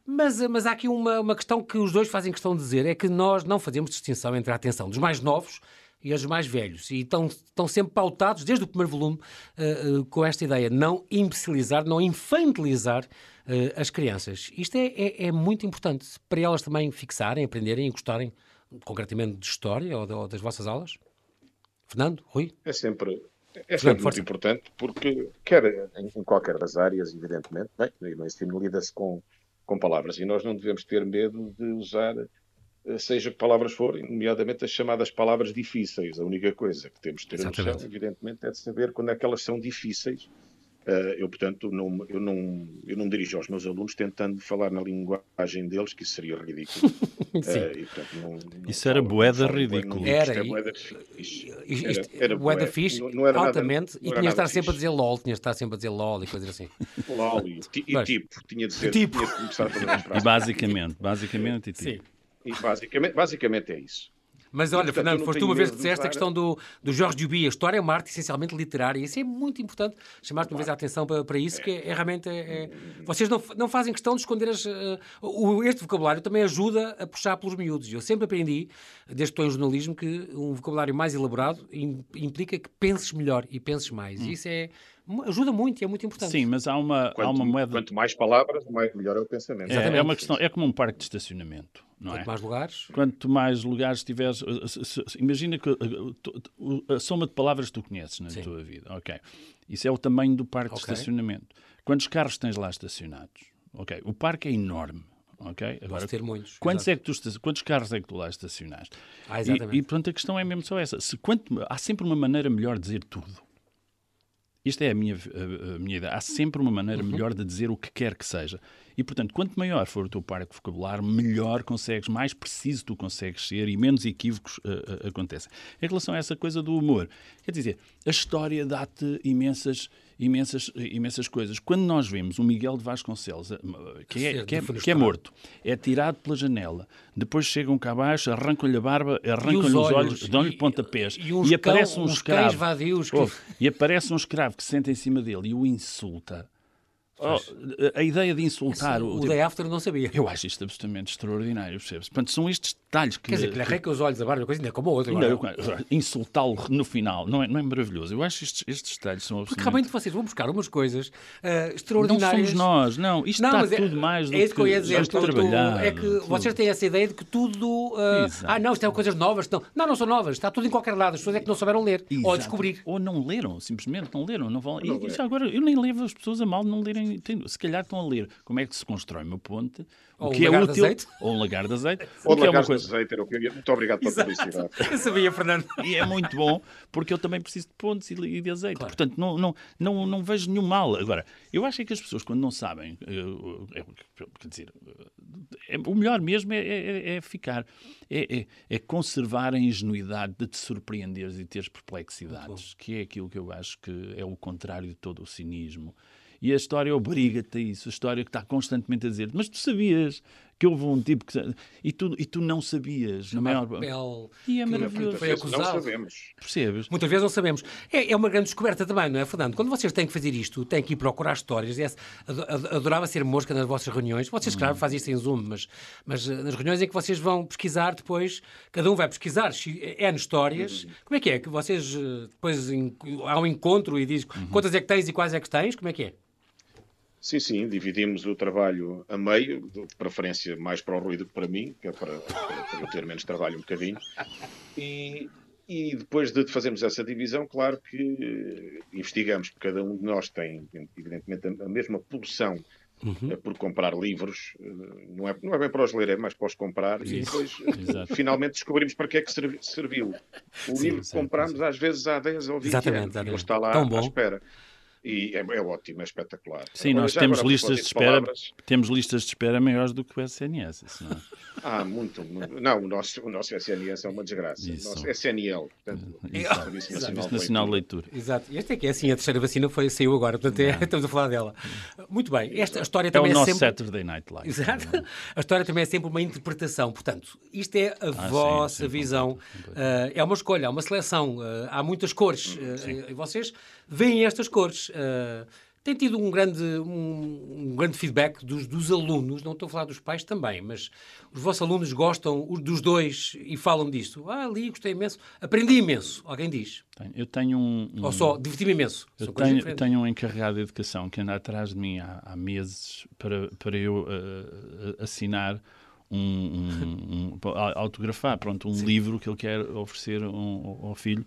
Mas, 0.07 0.41
mas 0.49 0.67
há 0.67 0.73
aqui 0.73 0.87
uma, 0.87 1.21
uma 1.21 1.35
questão 1.35 1.63
que 1.63 1.79
os 1.79 1.91
dois 1.91 2.09
fazem 2.09 2.31
questão 2.31 2.55
de 2.55 2.63
dizer: 2.63 2.85
é 2.85 2.95
que 2.95 3.09
nós 3.09 3.43
não 3.43 3.59
fazemos 3.59 3.91
distinção 3.91 4.37
entre 4.37 4.53
a 4.53 4.57
atenção 4.57 4.89
dos 4.89 4.99
mais 4.99 5.21
novos 5.21 5.61
e 6.03 6.13
os 6.13 6.27
mais 6.27 6.47
velhos. 6.47 6.91
E 6.91 7.01
estão, 7.01 7.27
estão 7.27 7.67
sempre 7.67 7.95
pautados, 7.95 8.45
desde 8.45 8.65
o 8.65 8.69
primeiro 8.69 8.91
volume, 8.91 9.19
uh, 9.59 10.01
uh, 10.01 10.05
com 10.05 10.25
esta 10.25 10.45
ideia: 10.45 10.69
não 10.69 11.07
imbecilizar, 11.11 11.85
não 11.87 12.01
infantilizar 12.01 13.05
uh, 13.05 13.81
as 13.81 13.89
crianças. 13.89 14.51
Isto 14.57 14.77
é, 14.77 14.87
é, 14.89 15.27
é, 15.27 15.33
muito 15.33 15.65
importante 15.65 16.07
para 16.29 16.41
elas 16.41 16.61
também 16.61 16.91
fixarem, 16.91 17.45
aprenderem 17.45 17.89
e 17.89 17.91
gostarem 17.91 18.31
concretamente 18.85 19.39
de 19.39 19.47
história 19.47 19.97
ou, 19.97 20.07
de, 20.07 20.13
ou 20.13 20.29
das 20.29 20.41
vossas 20.41 20.67
aulas. 20.67 20.99
Fernando, 21.87 22.23
Rui? 22.27 22.53
É 22.65 22.73
sempre, 22.73 23.23
é 23.69 23.79
sempre 23.79 24.03
muito 24.03 24.21
importante, 24.21 24.65
porque, 24.77 25.31
quer 25.45 25.65
em, 25.97 26.11
em, 26.15 26.25
qualquer 26.25 26.59
das 26.59 26.77
áreas, 26.77 27.15
evidentemente, 27.15 27.71
bem, 27.79 27.91
no 28.17 28.27
ensino 28.27 28.59
lida-se 28.59 28.93
com 28.93 29.23
com 29.65 29.79
palavras. 29.79 30.19
E 30.19 30.25
nós 30.25 30.45
não 30.45 30.55
devemos 30.55 30.85
ter 30.85 31.05
medo 31.05 31.55
de 31.59 31.65
usar, 31.73 32.15
eh, 32.87 32.99
seja 32.99 33.31
que 33.31 33.37
palavras 33.37 33.73
forem, 33.73 34.03
nomeadamente 34.03 34.65
as 34.65 34.71
chamadas 34.71 35.11
palavras 35.11 35.53
difíceis. 35.53 36.19
A 36.19 36.25
única 36.25 36.53
coisa 36.53 36.91
que 36.91 37.01
temos 37.01 37.23
de 37.23 37.29
ter 37.29 37.45
noção, 37.45 37.77
evidentemente, 37.85 38.47
é 38.47 38.51
de 38.51 38.59
saber 38.59 38.93
quando 38.93 39.11
é 39.11 39.17
que 39.17 39.25
elas 39.25 39.43
são 39.43 39.59
difíceis 39.59 40.29
eu, 41.19 41.29
portanto, 41.29 41.71
não, 41.71 42.05
eu, 42.09 42.21
não, 42.21 42.69
eu 42.87 42.97
não 42.97 43.09
dirijo 43.09 43.37
aos 43.39 43.49
meus 43.49 43.67
alunos 43.67 43.95
tentando 43.95 44.41
falar 44.41 44.71
na 44.71 44.83
linguagem 44.83 45.67
deles, 45.67 45.95
que 45.95 46.03
isso 46.03 46.13
seria 46.13 46.37
ridículo. 46.37 46.93
uh, 47.35 47.79
e, 47.79 47.87
portanto, 47.87 48.09
não, 48.21 48.31
não 48.33 48.69
isso 48.69 48.89
era 48.89 49.01
boeda 49.01 49.47
ridículo. 49.47 50.07
Era, 50.07 50.35
é 50.35 50.45
boeda 50.45 50.73
fixe. 50.75 51.51
Era, 51.51 52.25
era 52.25 52.37
boeda 52.37 52.67
fixe, 52.67 53.01
não, 53.01 53.27
era 53.27 53.39
altamente, 53.39 53.95
nada, 53.95 54.07
e 54.07 54.11
tinha 54.11 54.23
de 54.23 54.29
estar 54.29 54.47
sempre 54.47 54.71
a 54.71 54.75
dizer 54.75 54.89
LOL, 54.91 55.19
tinha 55.19 55.35
de 55.35 55.41
estar 55.41 55.55
sempre 55.55 55.75
a 55.75 55.77
dizer 55.77 55.89
LOL 55.89 56.23
e 56.23 56.27
coisas 56.27 56.49
assim. 56.49 56.69
LOL 57.09 57.47
e, 57.47 57.61
e 57.87 58.05
tipo, 58.05 58.29
tinha 58.47 58.69
de 58.69 58.75
ser, 58.75 58.91
tipo. 58.91 59.19
tinha 59.19 59.27
de 59.27 59.37
começar 59.37 59.67
a 59.67 59.71
fazer 59.71 59.89
as 59.89 60.05
E 60.05 60.25
basicamente, 60.25 60.97
basicamente 61.01 61.71
e 61.71 61.73
tipo. 61.73 61.91
Sim. 61.91 62.15
E 62.45 62.53
basicamente, 62.61 63.15
basicamente 63.15 63.73
é 63.73 63.79
isso. 63.81 64.14
Mas 64.55 64.73
olha, 64.73 64.85
Portanto, 64.85 64.95
Fernando, 64.95 65.25
foste 65.25 65.41
tu 65.41 65.47
uma 65.47 65.55
vez 65.57 65.69
que 65.69 65.77
disseste 65.77 66.07
a 66.07 66.09
questão 66.09 66.33
do, 66.33 66.57
do 66.81 66.93
Jorge 66.93 67.17
Duby. 67.17 67.45
A 67.45 67.49
história 67.49 67.77
é 67.77 67.81
uma 67.81 67.93
arte 67.93 68.09
essencialmente 68.11 68.55
literária. 68.55 69.01
Isso 69.01 69.19
é 69.19 69.25
muito 69.25 69.61
importante. 69.61 69.97
Chamaste 70.23 70.53
uma 70.53 70.59
vez 70.59 70.69
a 70.69 70.75
atenção 70.75 71.05
para, 71.05 71.25
para 71.25 71.37
isso, 71.37 71.61
que 71.61 71.73
é, 71.73 71.89
é 71.89 71.93
realmente. 71.93 72.29
É, 72.29 72.39
é... 72.65 72.71
Vocês 73.05 73.29
não, 73.29 73.43
não 73.57 73.69
fazem 73.69 73.93
questão 73.93 74.15
de 74.15 74.21
esconder 74.21 74.49
as, 74.49 74.65
uh, 74.65 74.97
o, 75.21 75.65
este 75.65 75.81
vocabulário 75.81 76.23
também 76.23 76.45
ajuda 76.45 76.91
a 77.01 77.05
puxar 77.05 77.37
pelos 77.37 77.57
miúdos. 77.57 77.93
Eu 77.93 78.01
sempre 78.01 78.27
aprendi, 78.27 78.69
desde 79.09 79.25
que 79.25 79.43
estou 79.43 79.45
em 79.45 79.51
jornalismo, 79.51 79.93
que 79.93 80.29
um 80.33 80.55
vocabulário 80.55 80.95
mais 80.95 81.17
elaborado 81.17 81.69
implica 82.15 82.57
que 82.57 82.69
penses 82.79 83.13
melhor 83.13 83.45
e 83.51 83.59
penses 83.59 83.91
mais. 83.91 84.21
Hum. 84.21 84.27
E 84.27 84.33
isso 84.35 84.47
é 84.47 84.71
ajuda 85.27 85.53
muito 85.53 85.83
e 85.83 85.85
é 85.85 85.87
muito 85.87 86.05
importante. 86.07 86.31
Sim, 86.31 86.47
mas 86.47 86.67
há 86.67 86.77
uma, 86.77 87.13
quanto, 87.13 87.27
há 87.27 87.31
uma 87.31 87.45
moeda. 87.45 87.73
Quanto 87.73 87.95
mais 87.95 88.15
palavras, 88.15 88.65
mais, 88.67 88.95
melhor 88.95 89.17
é 89.17 89.21
o 89.21 89.27
pensamento. 89.27 89.71
É, 89.71 89.97
é, 89.97 90.03
uma 90.03 90.17
questão, 90.17 90.37
é 90.39 90.49
como 90.49 90.65
um 90.65 90.73
parque 90.73 90.99
de 90.99 91.05
estacionamento. 91.05 91.85
Não 92.01 92.13
Quanto 92.13 92.23
é? 92.23 92.27
mais 92.27 92.41
lugares. 92.41 92.87
Quanto 92.93 93.29
mais 93.29 93.65
lugares 93.65 94.05
tiveres. 94.05 94.43
Imagina 95.19 95.59
que 95.59 95.71
a, 96.89 96.99
soma 96.99 97.27
de 97.27 97.33
palavras 97.33 97.67
que 97.67 97.73
tu 97.73 97.83
conheces 97.83 98.21
na 98.21 98.31
Sim. 98.31 98.43
tua 98.43 98.63
vida. 98.63 98.93
Ok. 98.95 99.15
Isso 99.69 99.87
é 99.89 99.91
o 99.91 99.97
tamanho 99.97 100.35
do 100.35 100.45
parque 100.45 100.75
okay. 100.75 100.85
de 100.85 100.93
estacionamento. 100.93 101.47
Quantos 101.85 102.07
carros 102.09 102.37
tens 102.37 102.57
lá 102.57 102.69
estacionados? 102.69 103.45
Ok. 103.73 104.01
O 104.05 104.13
parque 104.13 104.49
é 104.49 104.53
enorme. 104.53 105.03
Ok? 105.39 105.81
Agora, 105.83 106.07
ter 106.07 106.23
muitos. 106.23 106.59
Quantos, 106.59 106.87
é 106.89 106.97
que 106.97 107.03
tu, 107.03 107.41
quantos 107.41 107.63
carros 107.63 107.93
é 107.93 108.01
que 108.01 108.07
tu 108.07 108.17
lá 108.17 108.29
estacionaste? 108.29 108.97
Ah, 109.29 109.41
exatamente. 109.41 109.75
E, 109.75 109.79
e 109.79 109.83
portanto 109.83 110.11
a 110.11 110.13
questão 110.13 110.39
é 110.39 110.45
mesmo 110.45 110.63
só 110.63 110.79
essa. 110.79 110.99
Se, 111.01 111.17
quanto, 111.17 111.63
há 111.69 111.77
sempre 111.77 112.07
uma 112.07 112.17
maneira 112.17 112.49
melhor 112.49 112.77
de 112.77 112.83
dizer 112.83 113.05
tudo. 113.05 113.44
Isto 114.65 114.83
é 114.83 114.91
a 114.91 114.95
minha, 114.95 115.15
a, 115.15 115.75
a 115.75 115.79
minha 115.79 115.99
ideia. 115.99 116.13
Há 116.15 116.21
sempre 116.21 116.61
uma 116.61 116.71
maneira 116.71 117.03
uhum. 117.03 117.11
melhor 117.11 117.35
de 117.35 117.45
dizer 117.45 117.71
o 117.71 117.77
que 117.77 117.91
quer 117.93 118.15
que 118.15 118.25
seja. 118.25 118.59
E, 118.97 119.03
portanto, 119.03 119.35
quanto 119.35 119.59
maior 119.59 119.87
for 119.87 120.07
o 120.07 120.09
teu 120.09 120.23
parque 120.23 120.55
vocabulário, 120.55 121.05
melhor 121.05 121.63
consegues, 121.63 122.09
mais 122.09 122.33
preciso 122.33 122.85
tu 122.85 122.97
consegues 122.97 123.47
ser 123.47 123.69
e 123.69 123.77
menos 123.77 124.07
equívocos 124.07 124.59
uh, 124.59 125.05
uh, 125.05 125.09
acontecem. 125.09 125.51
Em 125.83 125.87
relação 125.87 126.15
a 126.15 126.19
essa 126.19 126.35
coisa 126.35 126.63
do 126.63 126.77
humor, 126.77 127.09
quer 127.43 127.51
dizer, 127.51 127.77
a 128.07 128.11
história 128.11 128.65
dá-te 128.65 129.21
imensas 129.25 129.91
imensas, 130.19 130.71
imensas 130.77 131.29
coisas. 131.29 131.59
Quando 131.59 131.83
nós 131.83 132.09
vemos 132.09 132.39
o 132.39 132.45
Miguel 132.45 132.77
de 132.77 132.85
Vasconcelos, 132.85 133.51
eh, 133.51 133.59
que 134.09 134.27
é, 134.27 134.45
que 134.45 134.57
é, 134.57 134.61
que 134.63 134.91
é 134.91 134.95
morto, 134.95 135.33
é 135.65 135.77
tirado 135.77 136.17
pela 136.17 136.37
janela, 136.37 136.89
depois 137.17 137.47
chegam 137.47 137.79
cá 137.79 137.93
abaixo, 137.93 138.31
arrancam-lhe 138.31 138.77
a 138.77 138.81
barba, 138.81 139.21
arrancam-lhe 139.25 139.67
os 139.67 139.75
olhos, 139.75 140.29
dão-lhe 140.29 140.57
pontapés 140.57 141.17
e, 141.19 141.51
e, 141.51 141.55
aparece 141.55 141.99
um 141.99 142.07
escravo. 142.07 142.57
Vadios 142.57 143.11
que... 143.11 143.17
oh, 143.17 143.31
e 143.61 143.69
aparece 143.69 144.13
um 144.13 144.17
escravo 144.17 144.57
que 144.57 144.63
se 144.63 144.71
senta 144.71 144.91
em 144.91 144.95
cima 144.95 145.21
dele 145.21 145.49
e 145.49 145.55
o 145.55 145.67
insulta. 145.67 146.49
Oh, 147.19 147.39
a 147.95 148.03
ideia 148.03 148.35
de 148.35 148.43
insultar 148.43 148.97
Esse, 148.97 149.05
o, 149.05 149.09
o 149.09 149.15
tipo, 149.21 149.29
Day 149.29 149.41
After 149.41 149.69
não 149.69 149.79
sabia. 149.79 150.11
Eu 150.13 150.29
acho 150.29 150.47
isto 150.47 150.65
absolutamente 150.65 151.13
extraordinário, 151.13 151.79
percebes? 151.79 152.09
Portanto, 152.09 152.33
são 152.33 152.51
estes 152.51 152.75
detalhes 152.75 153.17
que. 153.17 153.29
Quer 153.29 153.37
dizer, 153.37 153.51
que 153.51 153.57
lhe 153.57 153.63
arranca 153.63 153.91
os 153.91 154.01
olhos, 154.01 154.21
a 154.21 154.25
barba, 154.25 154.45
coisa 154.45 154.61
ainda 154.61 154.69
é 154.69 154.73
como 154.73 154.91
o 154.91 154.95
outro. 154.95 155.15
Insultá-lo 155.91 156.57
no 156.69 156.85
final 156.85 157.27
não 157.27 157.43
é, 157.43 157.47
não 157.47 157.61
é 157.61 157.63
maravilhoso. 157.63 158.15
Eu 158.15 158.23
acho 158.23 158.45
estes, 158.45 158.65
estes 158.67 158.97
detalhes 158.97 159.23
são 159.23 159.41
absolutamente. 159.41 159.49
Porque 159.49 159.63
realmente 159.63 159.93
vocês 159.93 160.13
vão 160.13 160.25
buscar 160.25 160.51
umas 160.51 160.69
coisas 160.69 161.09
uh, 161.09 161.75
extraordinárias. 161.75 162.33
Não 162.33 162.39
somos 162.39 162.55
nós, 162.55 162.97
não. 162.97 163.27
Isto 163.27 163.43
não, 163.43 163.65
está 163.65 163.77
é, 163.77 163.79
tudo 163.79 163.97
mais 163.97 164.31
do 164.31 164.37
é 164.37 164.45
isso 164.45 164.55
que, 164.55 164.61
eu 164.61 164.67
ia 164.67 164.81
dizer. 164.81 165.01
É 165.83 165.91
que 165.93 166.01
tudo. 166.01 166.27
vocês 166.27 166.55
têm 166.55 166.69
essa 166.69 166.85
ideia 166.85 167.09
de 167.09 167.15
que 167.15 167.25
tudo. 167.25 167.69
Uh, 167.95 168.27
ah, 168.45 168.59
não, 168.59 168.73
isto 168.73 168.85
é 168.85 168.91
coisas 168.91 169.15
novas. 169.15 169.49
Não, 169.49 169.63
não, 169.75 169.87
não 169.87 169.97
são 169.97 170.07
novas. 170.07 170.37
Está 170.37 170.51
tudo 170.51 170.67
em 170.67 170.71
qualquer 170.71 170.95
lado. 170.95 171.15
As 171.15 171.21
pessoas 171.21 171.37
é 171.37 171.41
que 171.41 171.47
não 171.47 171.55
souberam 171.55 171.83
ler 171.83 172.05
Exato. 172.11 172.29
ou 172.29 172.37
descobrir. 172.37 172.81
Ou 172.85 172.99
não 172.99 173.25
leram, 173.25 173.61
simplesmente 173.61 174.11
não 174.13 174.25
leram. 174.25 174.51
Não 174.51 174.61
vão... 174.61 174.81
Não 174.81 174.97
e, 174.97 175.21
agora, 175.21 175.49
eu 175.49 175.61
nem 175.61 175.79
levo 175.79 176.05
as 176.05 176.13
pessoas 176.13 176.41
a 176.41 176.47
mal 176.47 176.65
não 176.65 176.81
lerem. 176.81 177.04
Se 177.47 177.59
calhar 177.59 177.83
estão 177.83 177.99
a 177.99 178.07
ler 178.07 178.29
como 178.45 178.61
é 178.61 178.67
que 178.67 178.75
se 178.75 178.85
constrói 178.85 179.25
uma 179.25 179.39
ponte, 179.39 179.87
ou 180.19 180.29
o 180.29 180.33
que 180.33 180.49
um 180.49 180.55
é 180.55 180.63
útil, 180.63 180.85
ou 181.21 181.35
um 181.35 181.39
lagar 181.39 181.67
de 181.67 181.75
azeite, 181.75 182.07
ou 182.25 182.37
um 182.37 182.41
lagar 182.41 182.63
é 182.63 182.67
coisa... 182.67 182.89
de 182.89 182.95
azeite, 182.95 183.15
era 183.15 183.23
o 183.23 183.27
que 183.27 183.35
eu 183.35 183.43
ia... 183.43 183.53
Muito 183.53 183.73
obrigado 183.73 184.01
pela 184.01 184.11
Exato. 184.11 184.31
publicidade. 184.31 184.71
Eu 184.93 184.99
sabia, 184.99 185.33
Fernando. 185.33 185.67
E 185.85 185.97
é 185.97 186.07
muito 186.07 186.37
bom, 186.37 186.63
porque 186.93 187.13
eu 187.13 187.19
também 187.19 187.41
preciso 187.41 187.69
de 187.69 187.75
pontes 187.75 188.11
e 188.11 188.41
de 188.41 188.51
azeite. 188.51 188.79
Claro. 188.79 188.95
Portanto, 188.95 189.19
não, 189.19 189.37
não, 189.37 189.55
não, 189.79 190.07
não 190.07 190.23
vejo 190.23 190.51
nenhum 190.51 190.67
mal. 190.67 190.95
Agora, 190.97 191.25
eu 191.53 191.65
acho 191.65 191.85
que 191.85 191.93
as 191.93 192.01
pessoas, 192.01 192.23
quando 192.23 192.41
não 192.41 192.51
sabem, 192.51 192.99
é, 193.75 193.85
quer 194.41 194.49
dizer, 194.49 194.73
é, 195.69 195.79
o 195.79 195.95
melhor 195.95 196.21
mesmo 196.21 196.53
é, 196.53 196.59
é, 196.59 197.17
é 197.17 197.21
ficar, 197.21 197.67
é, 198.11 198.47
é, 198.69 198.79
conservar 198.79 199.55
a 199.55 199.59
ingenuidade 199.59 200.35
de 200.39 200.47
te 200.47 200.57
surpreenderes 200.57 201.39
e 201.39 201.45
teres 201.45 201.69
perplexidades, 201.69 202.75
que 202.75 202.97
é 202.97 203.01
aquilo 203.03 203.29
que 203.29 203.39
eu 203.39 203.51
acho 203.53 203.79
que 203.81 204.15
é 204.17 204.25
o 204.25 204.37
contrário 204.37 204.89
de 204.89 204.95
todo 204.95 205.23
o 205.23 205.27
cinismo. 205.27 205.95
E 206.45 206.53
a 206.53 206.57
história 206.57 206.95
obriga-te 206.95 207.57
a 207.57 207.61
isso. 207.63 207.89
A 207.89 207.91
história 207.91 208.23
que 208.23 208.29
está 208.29 208.43
constantemente 208.43 209.07
a 209.07 209.09
dizer 209.09 209.31
mas 209.33 209.49
tu 209.49 209.57
sabias 209.57 210.23
que 210.59 210.67
houve 210.67 210.85
um 210.85 211.01
tipo 211.01 211.25
que... 211.25 211.39
E 211.83 211.91
tu, 211.91 212.15
e 212.19 212.27
tu 212.27 212.43
não 212.43 212.61
sabias. 212.61 213.33
Na 213.33 213.41
maior... 213.41 213.67
papel 213.67 214.31
e 214.47 214.61
é 214.61 214.67
maravilhoso. 214.67 215.17
Foi 215.17 215.33
acusado. 215.33 215.63
Não 215.63 215.83
sabemos. 215.83 216.35
Percebes? 216.37 216.89
Muitas 216.91 217.09
vezes 217.09 217.23
não 217.23 217.31
sabemos. 217.31 217.65
É, 217.91 218.13
é 218.13 218.15
uma 218.15 218.29
grande 218.29 218.45
descoberta 218.45 218.85
também, 218.85 219.09
não 219.09 219.19
é, 219.19 219.25
Fernando? 219.25 219.57
Quando 219.57 219.71
vocês 219.71 219.91
têm 219.91 220.07
que 220.07 220.13
fazer 220.13 220.35
isto, 220.35 220.67
têm 220.67 220.83
que 220.83 220.93
ir 220.93 220.97
procurar 220.97 221.33
histórias. 221.33 221.79
É, 221.79 221.87
adorava 222.71 223.07
ser 223.07 223.25
mosca 223.25 223.55
nas 223.55 223.67
vossas 223.67 223.93
reuniões. 223.93 224.29
Vocês, 224.29 224.55
claro, 224.55 224.75
hum. 224.75 224.77
fazem 224.77 224.99
isso 224.99 225.11
em 225.11 225.17
Zoom, 225.17 225.43
mas, 225.49 225.67
mas 226.05 226.29
eh, 226.29 226.35
nas 226.35 226.55
reuniões 226.55 226.83
em 226.83 226.87
que 226.87 226.95
vocês 226.95 227.19
vão 227.19 227.47
pesquisar 227.47 227.95
depois, 227.95 228.43
cada 228.71 228.93
um 228.93 228.95
vai 228.95 229.09
pesquisar 229.09 229.51
N 229.67 230.17
histórias. 230.17 230.85
Uhum. 230.85 230.91
Como 231.07 231.17
é 231.17 231.21
que 231.21 231.31
é? 231.31 231.39
Que 231.39 231.49
vocês 231.49 231.97
eh, 231.97 232.27
depois 232.29 232.71
há 233.27 233.41
um 233.41 233.47
encontro 233.47 233.99
e 233.99 234.05
diz 234.05 234.25
uhum. 234.25 234.47
quantas 234.49 234.75
é 234.75 234.81
que 234.81 234.87
tens 234.87 235.09
e 235.09 235.13
quais 235.13 235.33
é 235.33 235.41
que 235.41 235.49
tens? 235.49 235.75
Como 235.75 235.89
é 235.89 235.93
que 235.93 236.05
é? 236.05 236.15
Sim, 237.25 237.41
sim, 237.41 237.67
dividimos 237.67 238.27
o 238.27 238.35
trabalho 238.35 239.03
a 239.09 239.17
meio, 239.17 239.67
de 239.73 239.87
preferência 239.97 240.59
mais 240.59 240.83
para 240.83 240.95
o 240.95 241.01
Rui 241.01 241.17
do 241.17 241.25
que 241.25 241.33
para 241.33 241.49
mim, 241.49 241.75
que 241.81 241.89
é 241.89 241.91
para, 241.91 242.19
para 242.19 242.81
eu 242.83 242.87
ter 242.89 243.07
menos 243.07 243.25
trabalho 243.25 243.57
um 243.57 243.61
bocadinho. 243.61 243.97
E, 244.77 245.31
e 245.67 245.97
depois 245.97 246.33
de 246.33 246.47
fazermos 246.47 246.83
essa 246.83 247.03
divisão, 247.03 247.47
claro 247.47 247.81
que 247.81 248.79
investigamos, 248.93 249.49
porque 249.49 249.69
cada 249.69 249.83
um 249.83 249.97
de 249.97 250.05
nós 250.05 250.29
tem, 250.29 250.69
evidentemente, 250.99 251.47
a 251.63 251.67
mesma 251.67 251.99
pulsão 251.99 252.63
uhum. 253.03 253.33
Eh, 253.33 253.37
por 253.37 253.57
comprar 253.57 253.95
livros. 253.95 254.55
Eh, 254.61 254.67
não 255.17 255.27
é, 255.27 255.35
não 255.43 255.55
é 255.55 255.59
bem 255.59 255.71
para 255.71 255.83
os 255.83 255.95
ler, 255.95 256.11
é 256.11 256.17
mais 256.17 256.35
para 256.35 256.47
os 256.47 256.55
comprar. 256.55 257.07
Sim. 257.07 257.17
E 257.17 257.21
depois, 257.23 257.57
eh, 257.67 258.15
finalmente, 258.15 258.53
descobrimos 258.53 258.93
para 258.93 259.09
que 259.09 259.17
é 259.17 259.23
que 259.23 259.33
serviu. 259.63 260.15
O 260.69 260.77
sim, 260.77 260.91
livro 260.91 261.01
que 261.01 261.11
compramos, 261.11 261.59
às 261.59 261.79
vezes, 261.79 262.07
há 262.07 262.19
10 262.19 262.51
ou 262.51 262.61
20 262.61 262.69
Exatamente, 262.69 263.17
anos. 263.17 263.29
Ele 263.29 263.37
está 263.37 263.57
lá 263.57 263.73
à 263.73 264.01
espera. 264.01 264.43
E 265.05 265.37
é, 265.37 265.41
é 265.41 265.61
ótimo, 265.61 266.01
é 266.01 266.05
espetacular. 266.05 266.65
Sim, 266.73 266.91
agora, 266.91 267.03
nós 267.03 267.13
temos 267.13 267.41
listas 267.43 267.77
de 267.77 267.83
espera, 267.83 268.07
palavras... 268.07 268.55
temos 268.65 268.89
listas 268.89 269.23
de 269.23 269.29
espera 269.29 269.61
maiores 269.61 269.93
do 269.93 270.03
que 270.03 270.19
o 270.19 270.23
SNS. 270.23 270.83
Isso 270.83 271.05
não, 271.05 271.11
é? 271.13 271.17
ah, 271.63 271.85
muito, 271.85 272.25
muito, 272.25 272.59
Não, 272.59 272.83
o 272.83 272.89
nosso, 272.89 273.21
o 273.23 273.31
nosso 273.31 273.55
SNS 273.55 274.07
é 274.07 274.09
uma 274.09 274.25
desgraça. 274.25 274.71
Isso. 274.71 274.89
O 274.89 274.95
nosso 274.95 275.07
SNL, 275.07 275.69
portanto. 275.85 276.21
Serviço 276.33 276.93
Nacional, 276.95 277.29
Nacional 277.31 277.65
de 277.67 277.73
Leitura. 277.73 278.07
Exato. 278.15 278.47
E 278.51 278.57
esta 278.57 278.73
é 278.73 278.77
que 278.77 278.87
é 278.87 278.91
assim, 278.91 279.11
a 279.11 279.17
terceira 279.17 279.39
vacina 279.39 279.69
foi, 279.69 279.91
saiu 279.91 280.15
agora, 280.15 280.39
portanto 280.39 280.61
é, 280.61 280.71
estamos 280.83 281.05
a 281.05 281.09
falar 281.09 281.29
dela. 281.29 281.55
Muito 282.09 282.31
bem, 282.31 282.59
esta 282.59 282.79
a 282.79 282.83
história 282.83 283.11
também 283.11 283.31
é, 283.31 283.35
o 283.35 283.37
é 283.37 283.39
nosso 283.41 283.53
sempre... 283.53 283.67
Saturday 283.67 284.05
Night 284.05 284.33
Live. 284.33 284.49
Exato. 284.49 284.89
A 285.37 285.41
história 285.41 285.67
também 285.67 285.83
é 285.83 285.87
sempre 285.87 286.09
uma 286.09 286.23
interpretação, 286.23 286.93
portanto, 286.93 287.39
isto 287.53 287.77
é 287.77 287.89
a 288.01 288.09
ah, 288.09 288.29
vossa 288.29 288.85
sim, 288.85 288.89
visão. 288.89 289.33
Uh, 289.69 290.13
é 290.15 290.25
uma 290.25 290.35
escolha, 290.35 290.65
é 290.65 290.69
uma 290.69 290.81
seleção, 290.81 291.37
uh, 291.37 291.69
há 291.71 291.83
muitas 291.83 292.13
cores, 292.15 292.57
uh, 292.57 293.11
e 293.11 293.13
vocês 293.13 293.53
veem 293.87 294.25
estas 294.25 294.49
cores. 294.49 294.91
Uh, 294.95 295.47
tem 295.85 295.95
tido 295.95 296.19
um 296.19 296.31
grande, 296.31 296.63
um, 296.63 297.73
um 297.73 297.77
grande 297.77 297.99
feedback 297.99 298.43
dos, 298.43 298.67
dos, 298.67 298.91
alunos, 298.91 299.43
não 299.43 299.53
estou 299.53 299.67
a 299.67 299.69
falar 299.69 299.85
dos 299.85 300.01
pais 300.01 300.25
também, 300.25 300.63
mas 300.63 300.91
os 301.31 301.43
vossos 301.43 301.61
alunos 301.61 301.93
gostam 301.93 302.43
dos 302.55 302.81
dois 302.81 303.37
e 303.39 303.55
falam 303.59 303.91
disto. 303.91 304.31
Ah, 304.31 304.49
li, 304.49 304.71
gostei 304.71 304.93
imenso, 304.93 305.19
aprendi 305.43 305.75
imenso, 305.75 306.23
alguém 306.25 306.49
diz. 306.49 306.83
Eu 307.15 307.27
tenho 307.27 307.59
um. 307.59 307.91
um... 307.95 308.03
Ou 308.03 308.13
só, 308.13 308.39
diverti-me 308.39 308.73
imenso. 308.73 309.07
Eu 309.21 309.31
tenho, 309.31 309.77
tenho, 309.77 310.01
um 310.01 310.07
encarregado 310.07 310.55
de 310.55 310.63
educação 310.63 311.11
que 311.11 311.21
anda 311.21 311.35
atrás 311.35 311.69
de 311.69 311.77
mim 311.77 311.99
há, 311.99 312.23
há 312.25 312.35
meses 312.35 313.07
para, 313.19 313.51
para 313.59 313.77
eu 313.77 314.07
uh, 314.09 315.03
assinar. 315.03 315.61
Um, 316.11 316.19
um, 316.19 317.39
um, 317.43 317.49
autografar 317.75 318.39
pronto 318.39 318.69
um 318.69 318.75
Sim. 318.75 318.85
livro 318.85 319.19
que 319.19 319.29
ele 319.29 319.37
quer 319.37 319.61
oferecer 319.61 320.23
ao 320.23 320.95
filho 320.95 321.25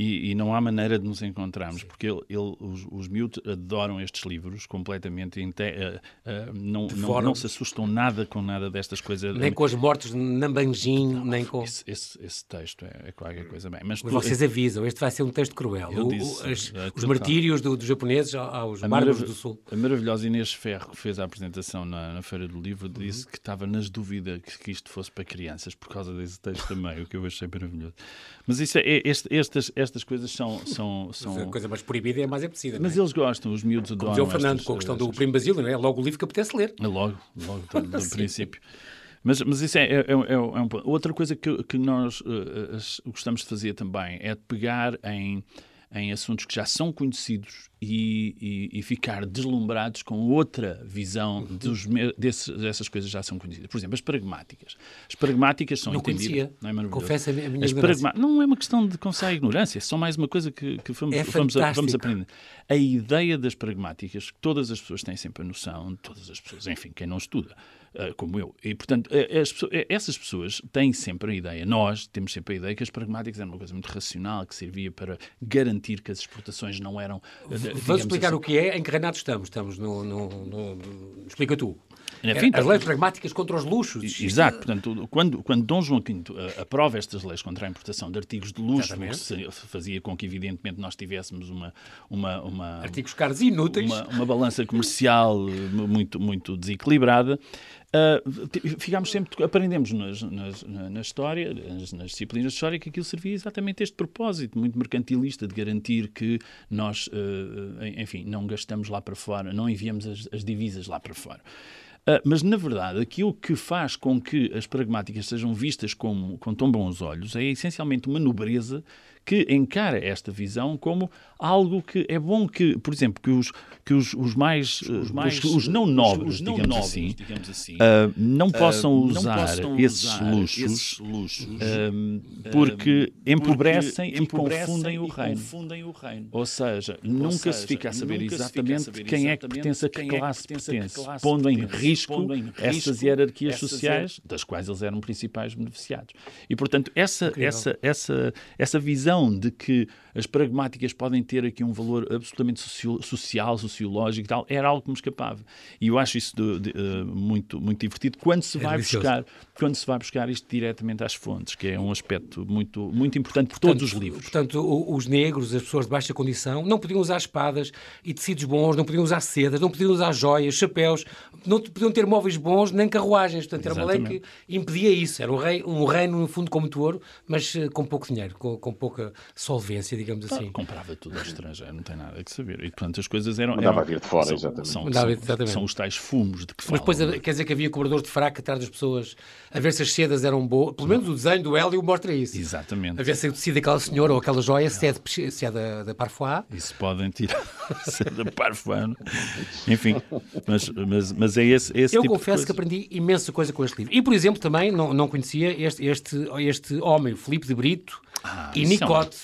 e, 0.00 0.30
e, 0.30 0.34
não 0.34 0.54
há 0.54 0.60
maneira 0.62 0.98
de 0.98 1.06
nos 1.06 1.20
encontrarmos, 1.20 1.82
Sim. 1.82 1.86
porque 1.86 2.06
ele, 2.06 2.22
ele, 2.30 2.56
os, 2.58 2.86
os 2.90 3.06
miúdos 3.06 3.38
adoram 3.46 4.00
estes 4.00 4.24
livros 4.24 4.64
completamente, 4.64 5.38
uh, 5.42 5.44
uh, 5.44 6.58
não, 6.58 6.86
não, 6.86 7.20
não, 7.20 7.34
se 7.34 7.44
assustam 7.44 7.86
nada 7.86 8.24
com 8.24 8.40
nada 8.40 8.70
destas 8.70 9.02
coisas. 9.02 9.36
Nem 9.36 9.52
com 9.52 9.62
as 9.62 9.74
mortes 9.74 10.12
de 10.12 10.16
Nambanjin, 10.16 11.22
nem 11.22 11.44
com... 11.44 11.62
Esse, 11.62 11.84
esse, 11.86 12.18
esse 12.24 12.42
texto 12.46 12.86
é, 12.86 13.08
é, 13.08 13.12
qualquer 13.12 13.46
coisa 13.46 13.68
bem. 13.68 13.80
Mas, 13.84 14.02
Mas 14.02 14.10
vocês 14.10 14.42
avisam, 14.42 14.86
este 14.86 14.98
vai 14.98 15.10
ser 15.10 15.22
um 15.22 15.28
texto 15.28 15.54
cruel. 15.54 15.90
O, 15.90 16.08
disse, 16.08 16.50
as, 16.50 16.72
é, 16.74 16.90
os 16.96 17.04
martírios 17.04 17.60
do, 17.60 17.76
dos 17.76 17.86
japoneses 17.86 18.34
aos 18.34 18.80
bárbaros 18.80 19.20
do 19.20 19.34
Sul. 19.34 19.62
A 19.70 19.76
maravilhosa 19.76 20.26
Inês 20.26 20.50
Ferro, 20.50 20.92
que 20.92 20.96
fez 20.96 21.18
a 21.18 21.24
apresentação 21.24 21.84
na, 21.84 22.14
na 22.14 22.22
Feira 22.22 22.48
do 22.48 22.58
Livro, 22.58 22.88
disse 22.88 23.26
uhum. 23.26 23.32
que 23.32 23.36
estava 23.36 23.66
nas 23.66 23.90
dúvidas 23.90 24.40
que, 24.40 24.58
que, 24.60 24.70
isto 24.70 24.88
fosse 24.88 25.12
para 25.12 25.24
crianças, 25.24 25.74
por 25.74 25.90
causa 25.90 26.14
desse 26.14 26.40
texto 26.40 26.66
também, 26.68 27.02
o 27.02 27.06
que 27.06 27.18
eu 27.18 27.26
achei 27.26 27.46
maravilhoso. 27.46 27.92
Mas 28.46 28.60
isso 28.60 28.78
é, 28.78 28.80
é 28.80 29.02
este, 29.04 29.28
estas, 29.30 29.70
estas 29.76 29.89
coisas 30.04 30.30
são. 30.30 30.60
são, 30.66 31.12
são... 31.12 31.42
a 31.42 31.46
coisa 31.46 31.68
mais 31.68 31.82
proibida 31.82 32.20
é 32.20 32.26
mais 32.26 32.42
apetecida. 32.44 32.78
Mas 32.80 32.96
é? 32.96 33.00
eles 33.00 33.12
gostam, 33.12 33.52
os 33.52 33.62
miúdos 33.62 33.92
adoram. 33.92 34.14
Como 34.14 34.26
o 34.26 34.30
Fernando, 34.30 34.62
com 34.62 34.72
a 34.72 34.76
questão 34.76 34.96
do 34.96 35.10
Primo 35.10 35.32
Basílio, 35.32 35.62
não 35.62 35.68
é? 35.68 35.76
Logo 35.76 36.00
o 36.00 36.04
livro 36.04 36.18
que 36.18 36.24
apetece 36.24 36.56
ler. 36.56 36.74
É 36.80 36.86
logo, 36.86 37.16
logo, 37.46 37.64
do, 37.72 37.88
do 37.88 38.08
princípio. 38.10 38.60
Mas, 39.22 39.40
mas 39.42 39.60
isso 39.60 39.76
é, 39.78 39.84
é, 39.84 39.98
é, 40.00 40.32
é 40.32 40.38
um 40.38 40.68
ponto. 40.68 40.88
Outra 40.88 41.12
coisa 41.12 41.36
que, 41.36 41.62
que 41.64 41.76
nós 41.76 42.20
uh, 42.22 43.10
gostamos 43.10 43.42
de 43.42 43.48
fazer 43.48 43.74
também 43.74 44.18
é 44.22 44.34
de 44.34 44.40
pegar 44.48 44.98
em 45.04 45.44
em 45.92 46.12
assuntos 46.12 46.44
que 46.44 46.54
já 46.54 46.64
são 46.64 46.92
conhecidos 46.92 47.68
e, 47.82 48.36
e, 48.72 48.78
e 48.78 48.82
ficar 48.82 49.26
deslumbrados 49.26 50.02
com 50.02 50.28
outra 50.28 50.80
visão 50.84 51.38
uhum. 51.38 51.56
dos, 51.56 51.86
desses, 52.16 52.56
dessas 52.56 52.88
coisas 52.88 53.10
já 53.10 53.22
são 53.22 53.38
conhecidas. 53.38 53.68
Por 53.68 53.78
exemplo, 53.78 53.94
as 53.94 54.00
pragmáticas. 54.00 54.76
As 55.08 55.14
pragmáticas 55.16 55.80
são 55.80 55.92
não 55.92 56.00
entendidas. 56.00 56.50
Não 56.60 56.70
é 56.70 56.88
Confesso 56.88 57.30
a 57.30 57.32
minha 57.32 57.64
as 57.64 57.72
ignorância. 57.72 58.12
Não 58.14 58.40
é 58.40 58.46
uma 58.46 58.56
questão 58.56 58.86
de 58.86 58.96
confessar 58.98 59.28
a 59.28 59.32
ignorância, 59.32 59.78
é 59.78 59.80
só 59.80 59.96
mais 59.96 60.16
uma 60.16 60.28
coisa 60.28 60.52
que, 60.52 60.78
que 60.78 60.92
vamos, 60.92 61.16
é 61.16 61.24
vamos, 61.24 61.54
vamos 61.54 61.94
aprender. 61.94 62.26
A 62.70 62.76
ideia 62.76 63.36
das 63.36 63.56
pragmáticas, 63.56 64.30
que 64.30 64.38
todas 64.40 64.70
as 64.70 64.80
pessoas 64.80 65.02
têm 65.02 65.16
sempre 65.16 65.42
a 65.42 65.44
noção, 65.44 65.96
todas 65.96 66.30
as 66.30 66.40
pessoas, 66.40 66.68
enfim, 66.68 66.92
quem 66.94 67.04
não 67.04 67.18
estuda, 67.18 67.56
uh, 67.96 68.14
como 68.14 68.38
eu. 68.38 68.54
E, 68.62 68.76
portanto, 68.76 69.08
uh, 69.08 69.40
as, 69.40 69.50
uh, 69.60 69.68
essas 69.88 70.16
pessoas 70.16 70.62
têm 70.72 70.92
sempre 70.92 71.32
a 71.32 71.34
ideia, 71.34 71.66
nós 71.66 72.06
temos 72.06 72.32
sempre 72.32 72.54
a 72.54 72.58
ideia 72.58 72.74
que 72.76 72.84
as 72.84 72.88
pragmáticas 72.88 73.40
eram 73.40 73.50
uma 73.50 73.58
coisa 73.58 73.74
muito 73.74 73.86
racional, 73.86 74.46
que 74.46 74.54
servia 74.54 74.92
para 74.92 75.18
garantir 75.42 76.00
que 76.00 76.12
as 76.12 76.20
exportações 76.20 76.78
não 76.78 77.00
eram. 77.00 77.20
Vamos 77.48 78.02
explicar 78.02 78.28
assim. 78.28 78.36
o 78.36 78.40
que 78.40 78.56
é, 78.56 78.76
em 78.76 78.82
que 78.84 78.90
Renato 78.92 79.18
estamos? 79.18 79.48
Estamos 79.48 79.76
no. 79.76 80.04
no, 80.04 80.28
no, 80.28 80.76
no 80.76 81.26
explica 81.26 81.56
tu. 81.56 81.76
Enfim, 82.22 82.50
as 82.52 82.66
leis 82.66 82.84
pragmáticas 82.84 83.32
contra 83.32 83.56
os 83.56 83.64
luxos. 83.64 84.20
Exato. 84.20 84.58
Portanto, 84.58 85.08
quando, 85.10 85.42
quando 85.42 85.64
Dom 85.64 85.80
João 85.82 86.00
V 86.00 86.22
aprova 86.60 86.98
estas 86.98 87.22
leis 87.22 87.42
contra 87.42 87.66
a 87.66 87.70
importação 87.70 88.10
de 88.10 88.18
artigos 88.18 88.52
de 88.52 88.60
luxo, 88.60 88.94
que 88.96 89.50
fazia 89.52 90.00
com 90.00 90.16
que, 90.16 90.26
evidentemente, 90.26 90.80
nós 90.80 90.94
tivéssemos 90.96 91.48
uma. 91.50 91.72
uma, 92.08 92.42
uma 92.42 92.66
artigos 92.80 93.14
caros 93.14 93.40
e 93.40 93.46
inúteis. 93.46 93.90
Uma, 93.90 94.08
uma 94.08 94.26
balança 94.26 94.64
comercial 94.66 95.38
muito, 95.38 96.20
muito 96.20 96.56
desequilibrada. 96.56 97.38
Uh, 97.90 98.78
ficámos 98.78 99.10
sempre, 99.10 99.42
aprendemos 99.42 99.90
nas, 99.90 100.22
nas, 100.22 100.62
na 100.62 101.00
história, 101.00 101.52
nas, 101.52 101.92
nas, 101.92 102.12
disciplinas 102.12 102.52
de 102.52 102.56
história, 102.56 102.78
que 102.78 102.88
aquilo 102.88 103.04
servia 103.04 103.34
exatamente 103.34 103.82
este 103.82 103.96
propósito, 103.96 104.56
muito 104.56 104.78
mercantilista, 104.78 105.44
de 105.44 105.54
garantir 105.54 106.08
que 106.08 106.38
nós, 106.70 107.08
uh, 107.08 107.84
enfim, 107.96 108.24
não 108.24 108.46
gastamos 108.46 108.88
lá 108.88 109.00
para 109.00 109.16
fora, 109.16 109.52
não 109.52 109.68
enviamos 109.68 110.06
as, 110.06 110.28
as 110.32 110.44
divisas 110.44 110.86
lá 110.86 111.00
para 111.00 111.14
fora. 111.14 111.40
Uh, 112.10 112.20
mas, 112.24 112.42
na 112.42 112.56
verdade, 112.56 112.98
aquilo 112.98 113.32
que 113.32 113.54
faz 113.54 113.94
com 113.94 114.20
que 114.20 114.50
as 114.52 114.66
pragmáticas 114.66 115.26
sejam 115.26 115.54
vistas 115.54 115.94
como, 115.94 116.38
com 116.38 116.52
tão 116.54 116.70
bons 116.70 117.00
olhos 117.00 117.36
é 117.36 117.44
essencialmente 117.44 118.08
uma 118.08 118.18
nobreza 118.18 118.82
que 119.30 119.46
encara 119.48 120.04
esta 120.04 120.32
visão 120.32 120.76
como 120.76 121.08
algo 121.38 121.80
que 121.80 122.04
é 122.08 122.18
bom 122.18 122.48
que, 122.48 122.76
por 122.78 122.92
exemplo, 122.92 123.22
que 123.22 123.30
os, 123.30 123.52
que 123.84 123.94
os, 123.94 124.12
os 124.12 124.34
mais, 124.34 124.82
os, 124.82 125.12
mais, 125.12 125.38
os, 125.38 125.54
os 125.54 125.68
não 125.68 125.86
nobres, 125.86 126.34
os, 126.34 126.40
não 126.40 126.54
digamos, 126.54 126.76
nobres 126.76 126.90
assim, 126.90 127.14
digamos 127.16 127.48
assim, 127.48 127.74
uh, 127.76 128.12
não 128.16 128.50
possam 128.50 128.92
uh, 128.92 129.04
usar, 129.04 129.36
não 129.36 129.46
possam 129.46 129.78
esses, 129.78 130.04
usar 130.04 130.34
luxos, 130.34 130.64
esses 130.64 130.98
luxos 130.98 131.46
uh, 131.46 132.50
porque 132.50 133.12
empobrecem, 133.24 134.12
porque 134.24 134.52
e, 134.52 134.66
confundem, 134.66 134.98
o 134.98 135.06
reino. 135.06 135.36
confundem 135.36 135.84
o 135.84 135.92
reino. 135.92 136.28
Ou 136.32 136.44
seja, 136.44 136.98
Ou 137.04 137.10
nunca 137.12 137.30
seja, 137.38 137.52
se 137.52 137.66
fica 137.68 137.90
a 137.90 137.92
saber 137.92 138.22
exatamente 138.22 138.82
saber 138.82 139.04
quem 139.04 139.28
é 139.28 139.36
que 139.36 139.46
pertence 139.46 139.86
a 139.86 139.88
que 139.88 140.06
classe 140.06 140.48
pertence, 140.48 141.00
pondo 141.22 141.48
em 141.48 141.64
risco 141.66 142.26
essas 142.58 143.00
hierarquias 143.00 143.60
sociais, 143.60 144.20
das 144.24 144.42
quais 144.42 144.68
eles 144.68 144.82
eram 144.82 145.00
principais 145.00 145.54
beneficiados. 145.54 146.14
E, 146.48 146.56
portanto, 146.56 146.90
essa, 146.96 147.32
essa, 147.36 147.78
essa, 147.80 148.34
essa 148.58 148.80
visão 148.80 149.19
de 149.28 149.50
que 149.50 149.88
as 150.14 150.26
pragmáticas 150.26 150.92
podem 150.92 151.22
ter 151.22 151.44
aqui 151.44 151.62
um 151.62 151.72
valor 151.72 152.06
absolutamente 152.12 152.60
social, 152.60 153.58
sociológico 153.58 154.26
e 154.26 154.28
tal, 154.28 154.46
era 154.48 154.68
algo 154.68 154.82
que 154.82 154.88
me 154.88 154.94
escapava. 154.94 155.40
E 155.80 155.88
eu 155.88 155.98
acho 155.98 156.18
isso 156.18 156.34
de, 156.36 156.60
de, 156.60 156.70
uh, 156.70 157.06
muito, 157.06 157.60
muito 157.60 157.80
divertido 157.80 158.18
quando 158.18 158.42
se, 158.42 158.58
é 158.58 158.60
vai 158.60 158.78
buscar, 158.78 159.24
quando 159.54 159.74
se 159.74 159.86
vai 159.86 159.98
buscar 159.98 160.28
isto 160.28 160.46
diretamente 160.48 161.04
às 161.04 161.14
fontes, 161.14 161.54
que 161.54 161.68
é 161.68 161.78
um 161.78 161.90
aspecto 161.90 162.44
muito, 162.46 162.90
muito 162.92 163.18
importante 163.18 163.48
por 163.48 163.60
portanto, 163.60 163.78
todos 163.78 163.92
os 163.92 163.98
livros. 163.98 164.22
Portanto, 164.22 164.94
os 164.94 165.06
negros, 165.06 165.54
as 165.54 165.62
pessoas 165.62 165.86
de 165.86 165.90
baixa 165.90 166.12
condição, 166.14 166.64
não 166.64 166.78
podiam 166.78 167.00
usar 167.00 167.16
espadas 167.16 167.70
e 168.04 168.12
tecidos 168.12 168.44
bons, 168.44 168.76
não 168.76 168.84
podiam 168.84 169.02
usar 169.02 169.20
sedas, 169.20 169.60
não 169.60 169.70
podiam 169.70 169.90
usar 169.90 170.12
joias, 170.12 170.54
chapéus, 170.54 171.04
não 171.46 171.60
podiam 171.60 171.90
ter 171.90 172.06
móveis 172.06 172.36
bons 172.36 172.70
nem 172.70 172.88
carruagens. 172.88 173.46
Portanto, 173.46 173.66
era 173.66 173.74
Exatamente. 173.74 174.00
uma 174.00 174.08
lei 174.10 174.20
que 174.20 174.56
impedia 174.56 174.90
isso. 174.90 175.22
Era 175.22 175.32
um, 175.32 175.36
rei, 175.36 175.62
um 175.64 175.84
reino, 175.84 176.18
no 176.18 176.28
fundo, 176.28 176.50
como 176.50 176.62
muito 176.62 176.80
ouro, 176.80 177.00
mas 177.26 177.54
uh, 177.54 177.70
com 177.70 177.84
pouco 177.84 178.06
dinheiro, 178.06 178.34
com, 178.38 178.56
com 178.56 178.72
pouca 178.72 178.99
solvência, 179.34 179.96
digamos 179.96 180.30
assim. 180.30 180.48
Ah, 180.48 180.52
comprava 180.52 180.96
tudo 180.96 181.16
ao 181.16 181.22
estrangeiro, 181.22 181.72
não 181.72 181.82
tem 181.82 181.96
nada 181.96 182.20
a 182.20 182.30
saber. 182.30 182.64
E, 182.64 182.70
portanto, 182.70 183.00
as 183.00 183.06
coisas 183.06 183.38
eram... 183.38 183.56
Mandava 183.56 183.78
eram, 183.78 183.86
vir 183.86 184.00
de 184.00 184.06
fora, 184.06 184.26
são, 184.26 184.34
exatamente. 184.36 184.68
São, 184.68 184.92
são, 184.92 185.10
exatamente. 185.10 185.50
são, 185.50 185.64
os 185.64 185.74
tais 185.74 185.96
fumos 185.96 186.46
de 186.46 186.54
que 186.54 186.64
falam. 186.64 186.84
Mas 186.86 186.98
depois, 186.98 187.20
quer 187.20 187.30
dizer 187.30 187.44
que 187.44 187.52
havia 187.52 187.70
cobradores 187.70 188.04
de 188.04 188.10
fraca 188.10 188.40
atrás 188.40 188.60
das 188.60 188.68
pessoas 188.68 189.16
a 189.50 189.60
ver 189.60 189.72
se 189.72 189.82
as 189.82 189.92
sedas 189.92 190.24
eram 190.24 190.46
boas. 190.46 190.74
Pelo 190.74 190.88
menos 190.88 191.08
o 191.08 191.14
desenho 191.14 191.42
do 191.42 191.56
Hélio 191.56 191.82
mostra 191.82 192.12
isso. 192.12 192.38
Exatamente. 192.38 193.00
A 193.00 193.04
ver 193.04 193.16
se 193.16 193.26
é 193.26 193.30
tecido 193.30 193.54
daquela 193.54 193.80
senhora 193.80 194.12
ou 194.12 194.18
aquela 194.18 194.42
joia, 194.42 194.68
se 194.70 194.86
é, 194.86 194.92
de, 194.92 195.30
se 195.30 195.44
é 195.44 195.50
da, 195.50 195.84
da 195.84 195.94
Parfois. 195.94 196.44
Isso 196.52 196.74
podem 196.76 197.10
tirar, 197.10 197.42
se 197.84 198.06
é 198.06 198.10
da 198.10 198.30
Parfois. 198.30 198.94
Enfim, 199.66 199.96
mas, 200.46 200.68
mas, 200.68 201.12
mas 201.12 201.36
é 201.36 201.44
esse, 201.44 201.72
esse 201.76 201.96
Eu 201.96 202.02
tipo 202.02 202.14
confesso 202.14 202.44
que 202.44 202.52
aprendi 202.52 202.86
imensa 202.90 203.32
coisa 203.32 203.52
com 203.52 203.64
este 203.64 203.78
livro. 203.78 203.94
E, 203.94 204.02
por 204.02 204.12
exemplo, 204.12 204.40
também 204.40 204.70
não, 204.70 204.92
não 204.92 205.08
conhecia 205.08 205.50
este, 205.60 205.86
este, 205.86 206.16
este 206.38 206.74
homem, 206.80 207.14
Filipe 207.16 207.46
de 207.46 207.54
Brito, 207.54 208.00
ah, 208.22 208.50
e 208.54 208.66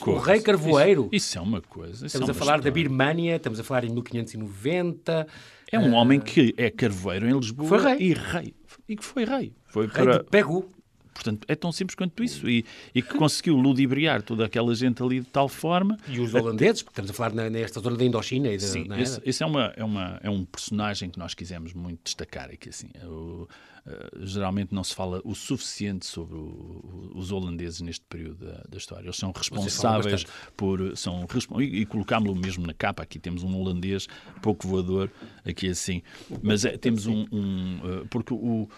O 0.06 0.18
rei 0.18 0.40
carvoeiro. 0.40 1.08
Isso, 1.12 1.28
isso, 1.28 1.38
é 1.38 1.40
uma 1.40 1.60
coisa. 1.60 2.06
Estamos 2.06 2.28
é 2.28 2.32
a 2.32 2.34
falar 2.34 2.56
história. 2.56 2.64
da 2.64 2.70
Birmânia, 2.70 3.36
estamos 3.36 3.60
a 3.60 3.64
falar 3.64 3.84
em 3.84 3.90
1590. 3.90 5.26
É 5.70 5.78
um 5.78 5.92
uh... 5.92 5.94
homem 5.94 6.20
que 6.20 6.54
é 6.56 6.70
carvoeiro 6.70 7.28
em 7.28 7.32
Lisboa 7.32 7.68
foi 7.68 7.78
rei. 7.78 8.10
e 8.10 8.14
rei. 8.14 8.54
E 8.88 8.96
que 8.96 9.04
foi 9.04 9.24
rei. 9.24 9.52
Foi 9.66 9.86
rei 9.86 10.04
para... 10.04 10.18
de 10.18 10.24
Pegu. 10.24 10.68
Portanto, 11.16 11.44
é 11.48 11.54
tão 11.54 11.72
simples 11.72 11.94
quanto 11.94 12.22
isso. 12.22 12.48
E, 12.48 12.64
e, 12.94 13.02
que 13.02 13.14
conseguiu 13.14 13.56
ludibriar 13.56 14.22
toda 14.22 14.44
aquela 14.44 14.74
gente 14.74 15.02
ali 15.02 15.20
de 15.20 15.26
tal 15.26 15.48
forma. 15.48 15.96
E 16.06 16.20
os 16.20 16.34
holandeses, 16.34 16.82
porque 16.82 17.00
estamos 17.00 17.10
a 17.10 17.14
falar 17.14 17.50
nesta 17.50 17.80
zona 17.80 17.96
da 17.96 18.04
Indochina. 18.04 18.48
E 18.48 18.56
de, 18.58 18.64
Sim, 18.64 18.86
é? 18.92 19.00
esse, 19.00 19.20
esse, 19.24 19.42
é, 19.42 19.46
uma, 19.46 19.72
é, 19.76 19.82
uma, 19.82 20.20
é 20.22 20.30
um 20.30 20.44
personagem 20.44 21.10
que 21.10 21.18
nós 21.18 21.34
quisemos 21.34 21.72
muito 21.72 22.00
destacar 22.04 22.50
aqui. 22.50 22.68
Assim, 22.68 22.88
o, 23.04 23.48
uh, 23.86 24.26
geralmente 24.26 24.74
não 24.74 24.84
se 24.84 24.94
fala 24.94 25.20
o 25.24 25.34
suficiente 25.34 26.04
sobre 26.04 26.36
o, 26.36 27.12
os 27.14 27.32
holandeses 27.32 27.80
neste 27.80 28.04
período 28.04 28.44
da, 28.44 28.62
da 28.68 28.76
história. 28.76 29.06
Eles 29.06 29.16
são 29.16 29.32
responsáveis 29.32 30.26
por. 30.56 30.96
São, 30.96 31.26
e, 31.58 31.80
e 31.80 31.86
colocámos-lo 31.86 32.36
mesmo 32.36 32.66
na 32.66 32.74
capa. 32.74 33.02
Aqui 33.02 33.18
temos 33.18 33.42
um 33.42 33.56
holandês 33.56 34.06
pouco 34.42 34.68
voador, 34.68 35.10
aqui 35.44 35.68
assim. 35.68 36.02
Mas 36.42 36.64
é, 36.64 36.76
temos 36.76 37.06
um. 37.06 37.26
um 37.32 37.78
uh, 37.78 38.06
porque 38.10 38.34
o 38.34 38.68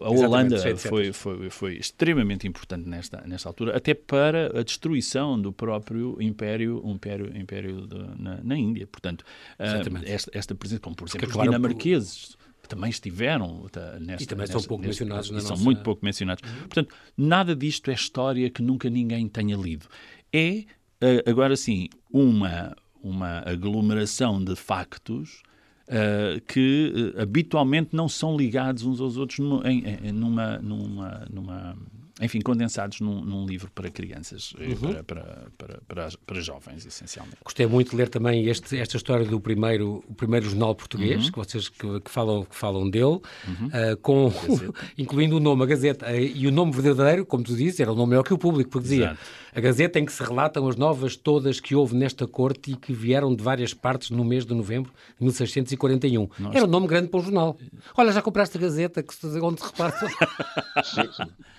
a 0.00 0.10
Holanda 0.10 0.76
foi, 0.76 1.12
foi, 1.12 1.50
foi 1.50 1.76
extremamente 1.76 2.48
importante 2.48 2.88
nesta, 2.88 3.20
nesta 3.26 3.48
altura, 3.48 3.76
até 3.76 3.94
para 3.94 4.58
a 4.58 4.62
destruição 4.62 5.40
do 5.40 5.52
próprio 5.52 6.16
Império, 6.20 6.82
império, 6.84 7.36
império 7.36 7.86
de, 7.86 8.20
na, 8.20 8.40
na, 8.42 8.58
Índia. 8.58 8.86
Portanto, 8.88 9.22
uh, 9.58 10.04
esta, 10.04 10.30
esta 10.34 10.54
presença, 10.54 10.80
como 10.80 10.96
por 10.96 11.08
exemplo 11.08 11.28
os 11.28 11.42
dinamarqueses, 11.42 12.36
por... 12.60 12.68
também 12.68 12.90
estiveram 12.90 13.66
tá, 13.70 14.00
nesta, 14.00 14.24
e 14.24 14.26
também 14.26 14.42
nesta, 14.42 14.58
são 14.58 14.68
pouco 14.68 14.84
nesta, 14.84 15.04
mencionados 15.04 15.30
na 15.30 15.40
são 15.40 15.50
nossa... 15.50 15.62
muito 15.62 15.82
pouco 15.82 16.04
mencionados. 16.04 16.42
Uhum. 16.42 16.58
Portanto, 16.60 16.94
nada 17.16 17.54
disto 17.54 17.88
é 17.90 17.94
história 17.94 18.50
que 18.50 18.62
nunca 18.62 18.90
ninguém 18.90 19.28
tenha 19.28 19.56
lido. 19.56 19.86
É, 20.32 20.64
uh, 21.02 21.30
agora 21.30 21.54
sim, 21.54 21.88
uma, 22.12 22.76
uma 23.00 23.44
aglomeração 23.46 24.42
de 24.42 24.56
factos 24.56 25.42
uh, 25.88 26.40
que 26.42 27.14
uh, 27.16 27.22
habitualmente 27.22 27.90
não 27.92 28.08
são 28.08 28.36
ligados 28.36 28.84
uns 28.84 29.00
aos 29.00 29.16
outros 29.16 29.38
em, 29.64 29.84
em, 30.04 30.12
numa, 30.12 30.58
numa, 30.58 31.26
numa 31.30 31.76
enfim, 32.20 32.40
condensados 32.40 33.00
num, 33.00 33.20
num, 33.24 33.46
livro 33.46 33.70
para 33.70 33.90
crianças, 33.90 34.52
uhum. 34.52 34.76
para, 34.76 35.04
para, 35.04 35.50
para, 35.56 35.80
para, 35.86 36.08
para, 36.26 36.40
jovens, 36.40 36.84
essencialmente. 36.84 37.38
Gostei 37.44 37.66
muito 37.66 37.90
de 37.90 37.96
ler 37.96 38.08
também 38.08 38.46
este, 38.46 38.76
esta 38.76 38.96
história 38.96 39.24
do 39.24 39.40
primeiro, 39.40 40.02
o 40.08 40.14
primeiro 40.14 40.48
jornal 40.48 40.74
português, 40.74 41.26
uhum. 41.26 41.32
que 41.32 41.38
vocês 41.38 41.68
que, 41.68 42.00
que, 42.00 42.10
falam, 42.10 42.44
que 42.44 42.56
falam 42.56 42.90
dele, 42.90 43.04
uhum. 43.04 43.20
uh, 43.68 43.96
com, 44.02 44.32
incluindo 44.98 45.36
o 45.36 45.40
nome, 45.40 45.62
a 45.62 45.66
Gazeta, 45.66 46.06
uh, 46.06 46.18
e 46.18 46.46
o 46.46 46.50
nome 46.50 46.72
verdadeiro, 46.72 47.24
como 47.24 47.44
tu 47.44 47.54
dizes, 47.54 47.78
era 47.78 47.92
o 47.92 47.94
nome 47.94 48.10
melhor 48.10 48.24
que 48.24 48.34
o 48.34 48.38
público, 48.38 48.70
porque 48.70 48.88
dizia 48.88 49.04
Exato. 49.04 49.20
a 49.54 49.60
Gazeta 49.60 49.98
em 49.98 50.04
que 50.04 50.12
se 50.12 50.22
relatam 50.22 50.66
as 50.68 50.76
novas 50.76 51.16
todas 51.16 51.60
que 51.60 51.74
houve 51.74 51.94
nesta 51.94 52.26
corte 52.26 52.72
e 52.72 52.76
que 52.76 52.92
vieram 52.92 53.34
de 53.34 53.42
várias 53.42 53.72
partes 53.72 54.10
no 54.10 54.24
mês 54.24 54.44
de 54.44 54.54
novembro 54.54 54.92
de 55.18 55.24
1641. 55.24 56.28
Nossa. 56.38 56.56
Era 56.56 56.66
um 56.66 56.70
nome 56.70 56.86
grande 56.88 57.08
para 57.08 57.20
um 57.20 57.22
jornal. 57.22 57.56
Olha, 57.96 58.10
já 58.10 58.22
compraste 58.22 58.56
a 58.58 58.60
Gazeta, 58.60 59.02
que, 59.02 59.14
onde 59.40 59.60
se 59.60 59.66
repara... 59.66 59.94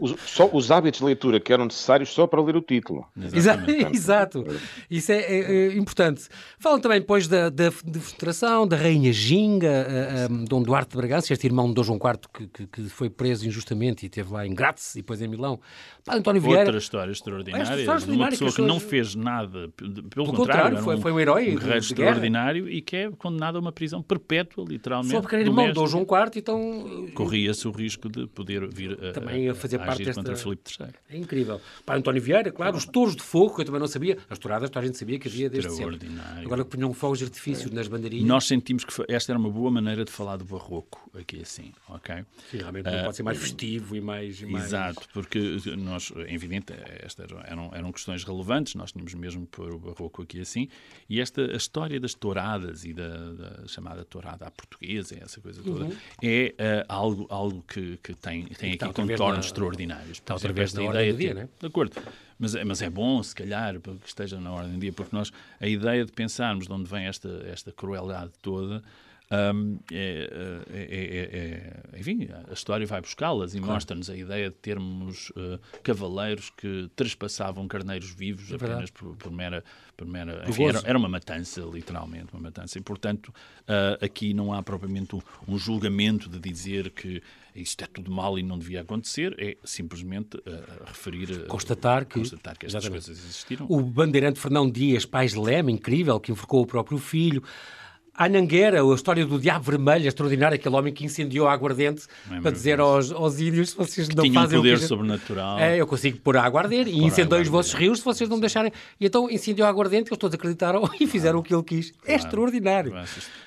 Os, 0.00 0.14
só 0.20 0.48
os 0.50 0.70
hábitos 0.70 1.00
de 1.00 1.06
leitura 1.06 1.38
que 1.38 1.52
eram 1.52 1.66
necessários 1.66 2.08
só 2.08 2.26
para 2.26 2.40
ler 2.40 2.56
o 2.56 2.62
título. 2.62 3.06
Exato. 3.34 3.70
Exato. 3.70 4.46
Isso 4.90 5.12
é, 5.12 5.18
é, 5.18 5.40
é, 5.40 5.76
importante. 5.76 6.26
Falam 6.58 6.80
também 6.80 7.00
depois 7.00 7.28
da, 7.28 7.50
da, 7.50 7.68
da 7.68 8.66
da 8.66 8.76
Rainha 8.76 9.12
Ginga, 9.12 9.68
a, 9.68 10.24
a, 10.24 10.28
Dom 10.46 10.62
Duarte 10.62 10.92
de 10.92 10.96
Bragança, 10.96 11.32
este 11.32 11.46
irmão 11.46 11.68
de 11.68 11.74
Dom 11.74 11.82
João 11.82 11.98
IV 11.98 12.18
que, 12.32 12.46
que, 12.46 12.66
que, 12.66 12.88
foi 12.88 13.10
preso 13.10 13.46
injustamente 13.46 14.04
e 14.04 14.06
esteve 14.06 14.32
lá 14.32 14.46
em 14.46 14.54
Graz 14.54 14.94
e 14.94 14.98
depois 14.98 15.20
em 15.20 15.28
Milão. 15.28 15.60
António 16.08 16.40
Vieira. 16.40 16.60
Outra 16.60 16.78
história 16.78 17.12
extraordinária. 17.12 17.80
História 17.80 18.14
uma 18.14 18.28
pessoa 18.28 18.52
que 18.52 18.62
não 18.62 18.80
fez 18.80 19.14
nada, 19.14 19.68
pelo, 19.76 20.02
pelo 20.04 20.26
contrário, 20.26 20.36
contrário 20.36 20.78
foi, 20.78 20.96
um, 20.96 21.00
foi 21.00 21.12
um 21.12 21.20
herói. 21.20 21.50
Um 21.50 21.56
guerreiro 21.56 21.78
extraordinário 21.78 22.68
e 22.68 22.80
que 22.80 22.96
é 22.96 23.10
condenado 23.10 23.56
a 23.56 23.60
uma 23.60 23.72
prisão 23.72 24.02
perpétua, 24.02 24.64
literalmente. 24.66 25.12
Só 25.12 25.20
porque 25.20 25.36
era 25.36 25.44
irmão 25.44 25.66
de 25.66 25.72
Dom 25.72 25.86
João 25.86 26.04
IV, 26.04 26.38
então. 26.38 27.08
Corria-se 27.14 27.68
o 27.68 27.70
risco 27.70 28.08
de 28.08 28.26
poder 28.26 28.66
vir 28.68 28.92
a. 29.04 29.12
Também 29.12 29.48
a 29.48 29.54
fazer 29.58 29.78
parte 29.78 30.04
desta... 30.04 30.20
contra 30.20 30.36
Filipe 30.36 30.70
III. 30.80 30.88
É 31.10 31.16
incrível. 31.16 31.60
Para 31.84 31.98
António 31.98 32.22
Vieira, 32.22 32.50
claro, 32.50 32.76
os 32.76 32.86
touros 32.86 33.14
de 33.16 33.22
fogo, 33.22 33.54
que 33.54 33.60
eu 33.62 33.64
também 33.64 33.80
não 33.80 33.88
sabia, 33.88 34.18
as 34.28 34.38
touradas, 34.38 34.70
toda 34.70 34.84
a 34.84 34.86
gente 34.86 34.98
sabia 34.98 35.18
que 35.18 35.28
havia 35.28 35.50
desde 35.50 35.70
sempre. 35.70 36.08
Agora 36.44 36.64
que 36.64 36.70
punham 36.70 36.92
fogos 36.94 37.18
de 37.18 37.24
artifício 37.24 37.70
é. 37.70 37.74
nas 37.74 37.88
bandeirinhas. 37.88 38.26
Nós 38.26 38.46
sentimos 38.46 38.84
que 38.84 38.92
esta 39.08 39.32
era 39.32 39.38
uma 39.38 39.50
boa 39.50 39.70
maneira 39.70 40.04
de 40.04 40.10
falar 40.10 40.36
do 40.36 40.44
barroco, 40.44 41.10
aqui 41.18 41.42
assim, 41.42 41.72
ok? 41.88 42.24
Sim, 42.50 42.58
realmente 42.58 42.88
uh, 42.88 43.04
pode 43.04 43.16
ser 43.16 43.22
mais 43.22 43.38
festivo 43.38 43.96
e 43.96 44.00
mais... 44.00 44.42
Exato, 44.42 45.08
porque 45.12 45.58
nós, 45.76 46.12
é 46.16 46.34
evidente, 46.34 46.72
estas 47.02 47.30
eram, 47.44 47.70
eram 47.72 47.92
questões 47.92 48.24
relevantes, 48.24 48.74
nós 48.74 48.92
tínhamos 48.92 49.14
mesmo 49.14 49.46
pôr 49.46 49.72
o 49.72 49.78
barroco 49.78 50.22
aqui 50.22 50.40
assim, 50.40 50.68
e 51.08 51.20
esta, 51.20 51.42
a 51.42 51.56
história 51.56 51.98
das 52.00 52.14
touradas 52.14 52.84
e 52.84 52.92
da, 52.92 53.32
da 53.32 53.66
chamada 53.66 54.04
tourada 54.04 54.46
à 54.46 54.50
portuguesa, 54.50 55.18
essa 55.20 55.40
coisa 55.40 55.62
toda, 55.62 55.84
uhum. 55.84 55.96
é 56.22 56.54
uh, 56.58 56.84
algo, 56.88 57.26
algo 57.28 57.64
que, 57.66 57.98
que 58.02 58.14
tem, 58.14 58.46
tem 58.46 58.72
aqui 58.72 58.92
contornos 58.92 59.47
extraordinários. 59.48 60.18
Está 60.18 60.34
outra 60.34 60.52
vez 60.52 60.72
na 60.72 60.84
ideia 60.84 61.12
do 61.12 61.18
dia, 61.18 61.34
né? 61.34 61.48
De 61.58 61.66
acordo. 61.66 62.00
Mas, 62.38 62.54
mas 62.64 62.82
é 62.82 62.88
bom, 62.88 63.22
se 63.22 63.34
calhar, 63.34 63.80
que 63.80 64.06
esteja 64.06 64.40
na 64.40 64.52
ordem 64.52 64.74
do 64.74 64.80
dia, 64.80 64.92
porque 64.92 65.14
nós, 65.14 65.32
a 65.60 65.66
ideia 65.66 66.04
de 66.04 66.12
pensarmos 66.12 66.66
de 66.66 66.72
onde 66.72 66.88
vem 66.88 67.06
esta, 67.06 67.28
esta 67.46 67.72
crueldade 67.72 68.30
toda 68.40 68.82
um, 69.30 69.78
é, 69.92 70.64
é, 70.70 70.78
é, 70.80 71.94
é, 71.94 72.00
enfim, 72.00 72.28
a 72.48 72.52
história 72.52 72.86
vai 72.86 73.00
buscá-las 73.00 73.54
e 73.54 73.58
claro. 73.58 73.74
mostra-nos 73.74 74.08
a 74.08 74.16
ideia 74.16 74.48
de 74.48 74.56
termos 74.56 75.28
uh, 75.30 75.58
cavaleiros 75.82 76.50
que 76.56 76.90
trespassavam 76.96 77.68
carneiros 77.68 78.10
vivos 78.10 78.50
apenas 78.50 78.90
por, 78.90 79.14
por, 79.16 79.30
mera. 79.30 79.62
Por 79.94 80.06
mera 80.06 80.44
enfim, 80.48 80.64
era, 80.64 80.80
era, 80.82 80.96
uma 80.96 81.10
matança, 81.10 81.60
literalmente, 81.60 82.32
uma 82.32 82.40
matança. 82.40 82.78
E, 82.78 82.80
portanto, 82.80 83.28
uh, 83.28 84.02
aqui 84.02 84.32
não 84.32 84.54
há 84.54 84.62
propriamente 84.62 85.14
um, 85.14 85.20
um, 85.46 85.58
julgamento 85.58 86.30
de 86.30 86.38
dizer 86.38 86.90
que 86.90 87.22
isto 87.54 87.84
é 87.84 87.86
tudo 87.86 88.10
mal 88.10 88.38
e 88.38 88.42
não 88.42 88.58
devia 88.58 88.80
acontecer, 88.80 89.36
é 89.38 89.58
simplesmente 89.62 90.38
uh, 90.38 90.84
referir. 90.86 91.46
Constatar 91.48 92.06
que, 92.06 92.20
constatar 92.20 92.56
que 92.56 92.64
estas 92.64 92.88
coisas 92.88 93.18
existiram. 93.18 93.66
O 93.68 93.82
bandeirante 93.82 94.40
Fernão 94.40 94.70
Dias, 94.70 95.04
Pais 95.04 95.32
de 95.32 95.38
Leme, 95.38 95.70
incrível, 95.70 96.18
que 96.18 96.32
enforcou 96.32 96.62
o 96.62 96.66
próprio 96.66 96.96
filho. 96.96 97.42
A 98.18 98.28
Nangueira, 98.28 98.82
a 98.82 98.94
história 98.96 99.24
do 99.24 99.38
Diabo 99.38 99.64
Vermelho, 99.64 100.08
extraordinário, 100.08 100.56
aquele 100.56 100.74
homem 100.74 100.92
que 100.92 101.04
incendiou 101.04 101.46
a 101.46 101.52
aguardente 101.52 102.02
é 102.28 102.40
para 102.40 102.50
dizer 102.50 102.80
aos, 102.80 103.12
aos 103.12 103.38
índios 103.38 103.70
se 103.70 103.76
vocês 103.76 104.08
não 104.08 104.24
Tinha 104.24 104.40
fazem 104.40 104.58
um 104.58 104.62
poder 104.62 104.78
que... 104.80 104.86
sobrenatural. 104.86 105.56
É, 105.60 105.76
eu 105.80 105.86
consigo 105.86 106.18
pôr 106.18 106.36
a 106.36 106.42
aguarder 106.42 106.88
e 106.88 106.98
incendei 107.04 107.40
os 107.40 107.46
vossos 107.46 107.74
rios 107.74 108.00
se 108.00 108.04
vocês 108.04 108.28
não 108.28 108.40
deixarem. 108.40 108.72
E 108.98 109.06
então 109.06 109.30
incendiou 109.30 109.66
a 109.66 109.70
aguardente, 109.70 110.08
eles 110.08 110.18
todos 110.18 110.34
acreditaram 110.34 110.82
e 110.98 111.06
fizeram 111.06 111.40
claro. 111.40 111.60
o 111.60 111.62
que 111.62 111.74
ele 111.76 111.80
quis. 111.80 111.90
É 111.90 111.92
claro. 111.92 112.12
É 112.12 112.16
extraordinário. 112.16 112.94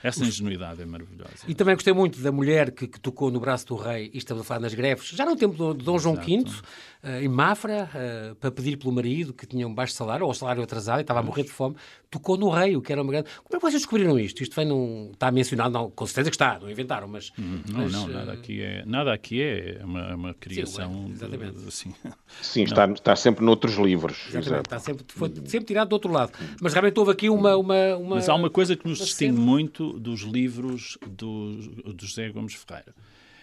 Essa 0.02 0.24
ingenuidade 0.24 0.82
é 0.82 0.86
maravilhosa. 0.86 1.32
E 1.50 1.54
também 1.54 1.76
gostei 1.76 1.94
muito 1.94 2.22
da 2.22 2.32
mulher 2.32 2.72
que, 2.72 2.88
que 2.88 2.98
tocou 2.98 3.30
no 3.30 3.42
braço 3.42 3.68
do 3.68 3.76
rei, 3.76 4.10
e 4.14 4.20
estamos 4.20 4.44
a 4.44 4.46
falar 4.46 4.62
nas 4.62 4.74
greves, 4.74 5.10
já 5.10 5.26
no 5.26 5.36
tempo 5.36 5.74
de 5.74 5.84
Dom 5.84 6.00
João 6.00 6.16
V, 6.16 6.46
em 7.04 7.28
Mafra, 7.28 7.90
uh, 7.94 8.36
para 8.36 8.52
pedir 8.52 8.78
pelo 8.78 8.92
marido, 8.92 9.34
que 9.34 9.48
tinha 9.48 9.68
um 9.68 9.74
baixo 9.74 9.94
salário, 9.94 10.26
ou 10.26 10.34
salário 10.34 10.62
atrasado, 10.62 11.00
e 11.00 11.02
estava 11.02 11.20
a 11.20 11.24
morrer 11.24 11.44
de 11.44 11.50
fome, 11.50 11.76
tocou 12.12 12.38
no 12.38 12.50
rei, 12.50 12.76
o 12.76 12.82
que 12.82 12.92
era 12.92 13.02
uma 13.02 13.12
grande... 13.12 13.30
Como 13.44 13.56
é 13.56 13.58
que 13.58 13.62
vocês 13.62 13.82
descobriram 13.82 14.20
isto? 14.20 14.44
Isto 14.44 14.56
vem 14.56 14.66
num... 14.66 15.10
está 15.12 15.32
mencionado, 15.32 15.74
não, 15.74 15.90
com 15.90 16.06
certeza 16.06 16.30
que 16.30 16.36
está, 16.36 16.60
não 16.60 16.70
inventaram, 16.70 17.08
mas... 17.08 17.32
Hum, 17.40 17.62
não, 17.68 17.80
mas, 17.80 17.92
não, 17.92 18.08
nada 18.08 18.34
aqui 18.34 18.62
é, 18.62 18.86
nada 18.86 19.14
aqui 19.14 19.42
é 19.42 19.82
uma, 19.84 20.16
uma 20.16 20.34
criação... 20.36 20.92
Sim, 20.94 21.12
exatamente. 21.12 21.60
De, 21.60 21.68
assim, 21.68 21.96
Sim 22.42 22.64
está, 22.64 22.86
está 22.86 23.16
sempre 23.16 23.44
noutros 23.44 23.76
livros. 23.78 24.18
Exatamente, 24.28 24.48
exato. 24.48 24.62
está 24.62 24.80
sempre, 24.80 25.06
foi 25.08 25.30
sempre 25.46 25.66
tirado 25.66 25.90
do 25.90 25.94
outro 25.94 26.12
lado. 26.12 26.34
Mas 26.62 26.74
realmente 26.74 27.00
houve 27.00 27.12
aqui 27.12 27.30
uma... 27.30 27.58
uma, 27.58 27.96
uma 27.96 28.16
mas 28.18 28.30
há 28.30 28.36
uma 28.36 28.50
coisa 28.50 28.76
que 28.76 28.88
nos 28.88 29.00
distingue 29.00 29.40
muito 29.40 29.94
dos 29.94 30.22
livros 30.22 31.00
do, 31.08 31.56
do 31.94 32.06
José 32.06 32.30
Gomes 32.30 32.54
Ferreira. 32.54 32.94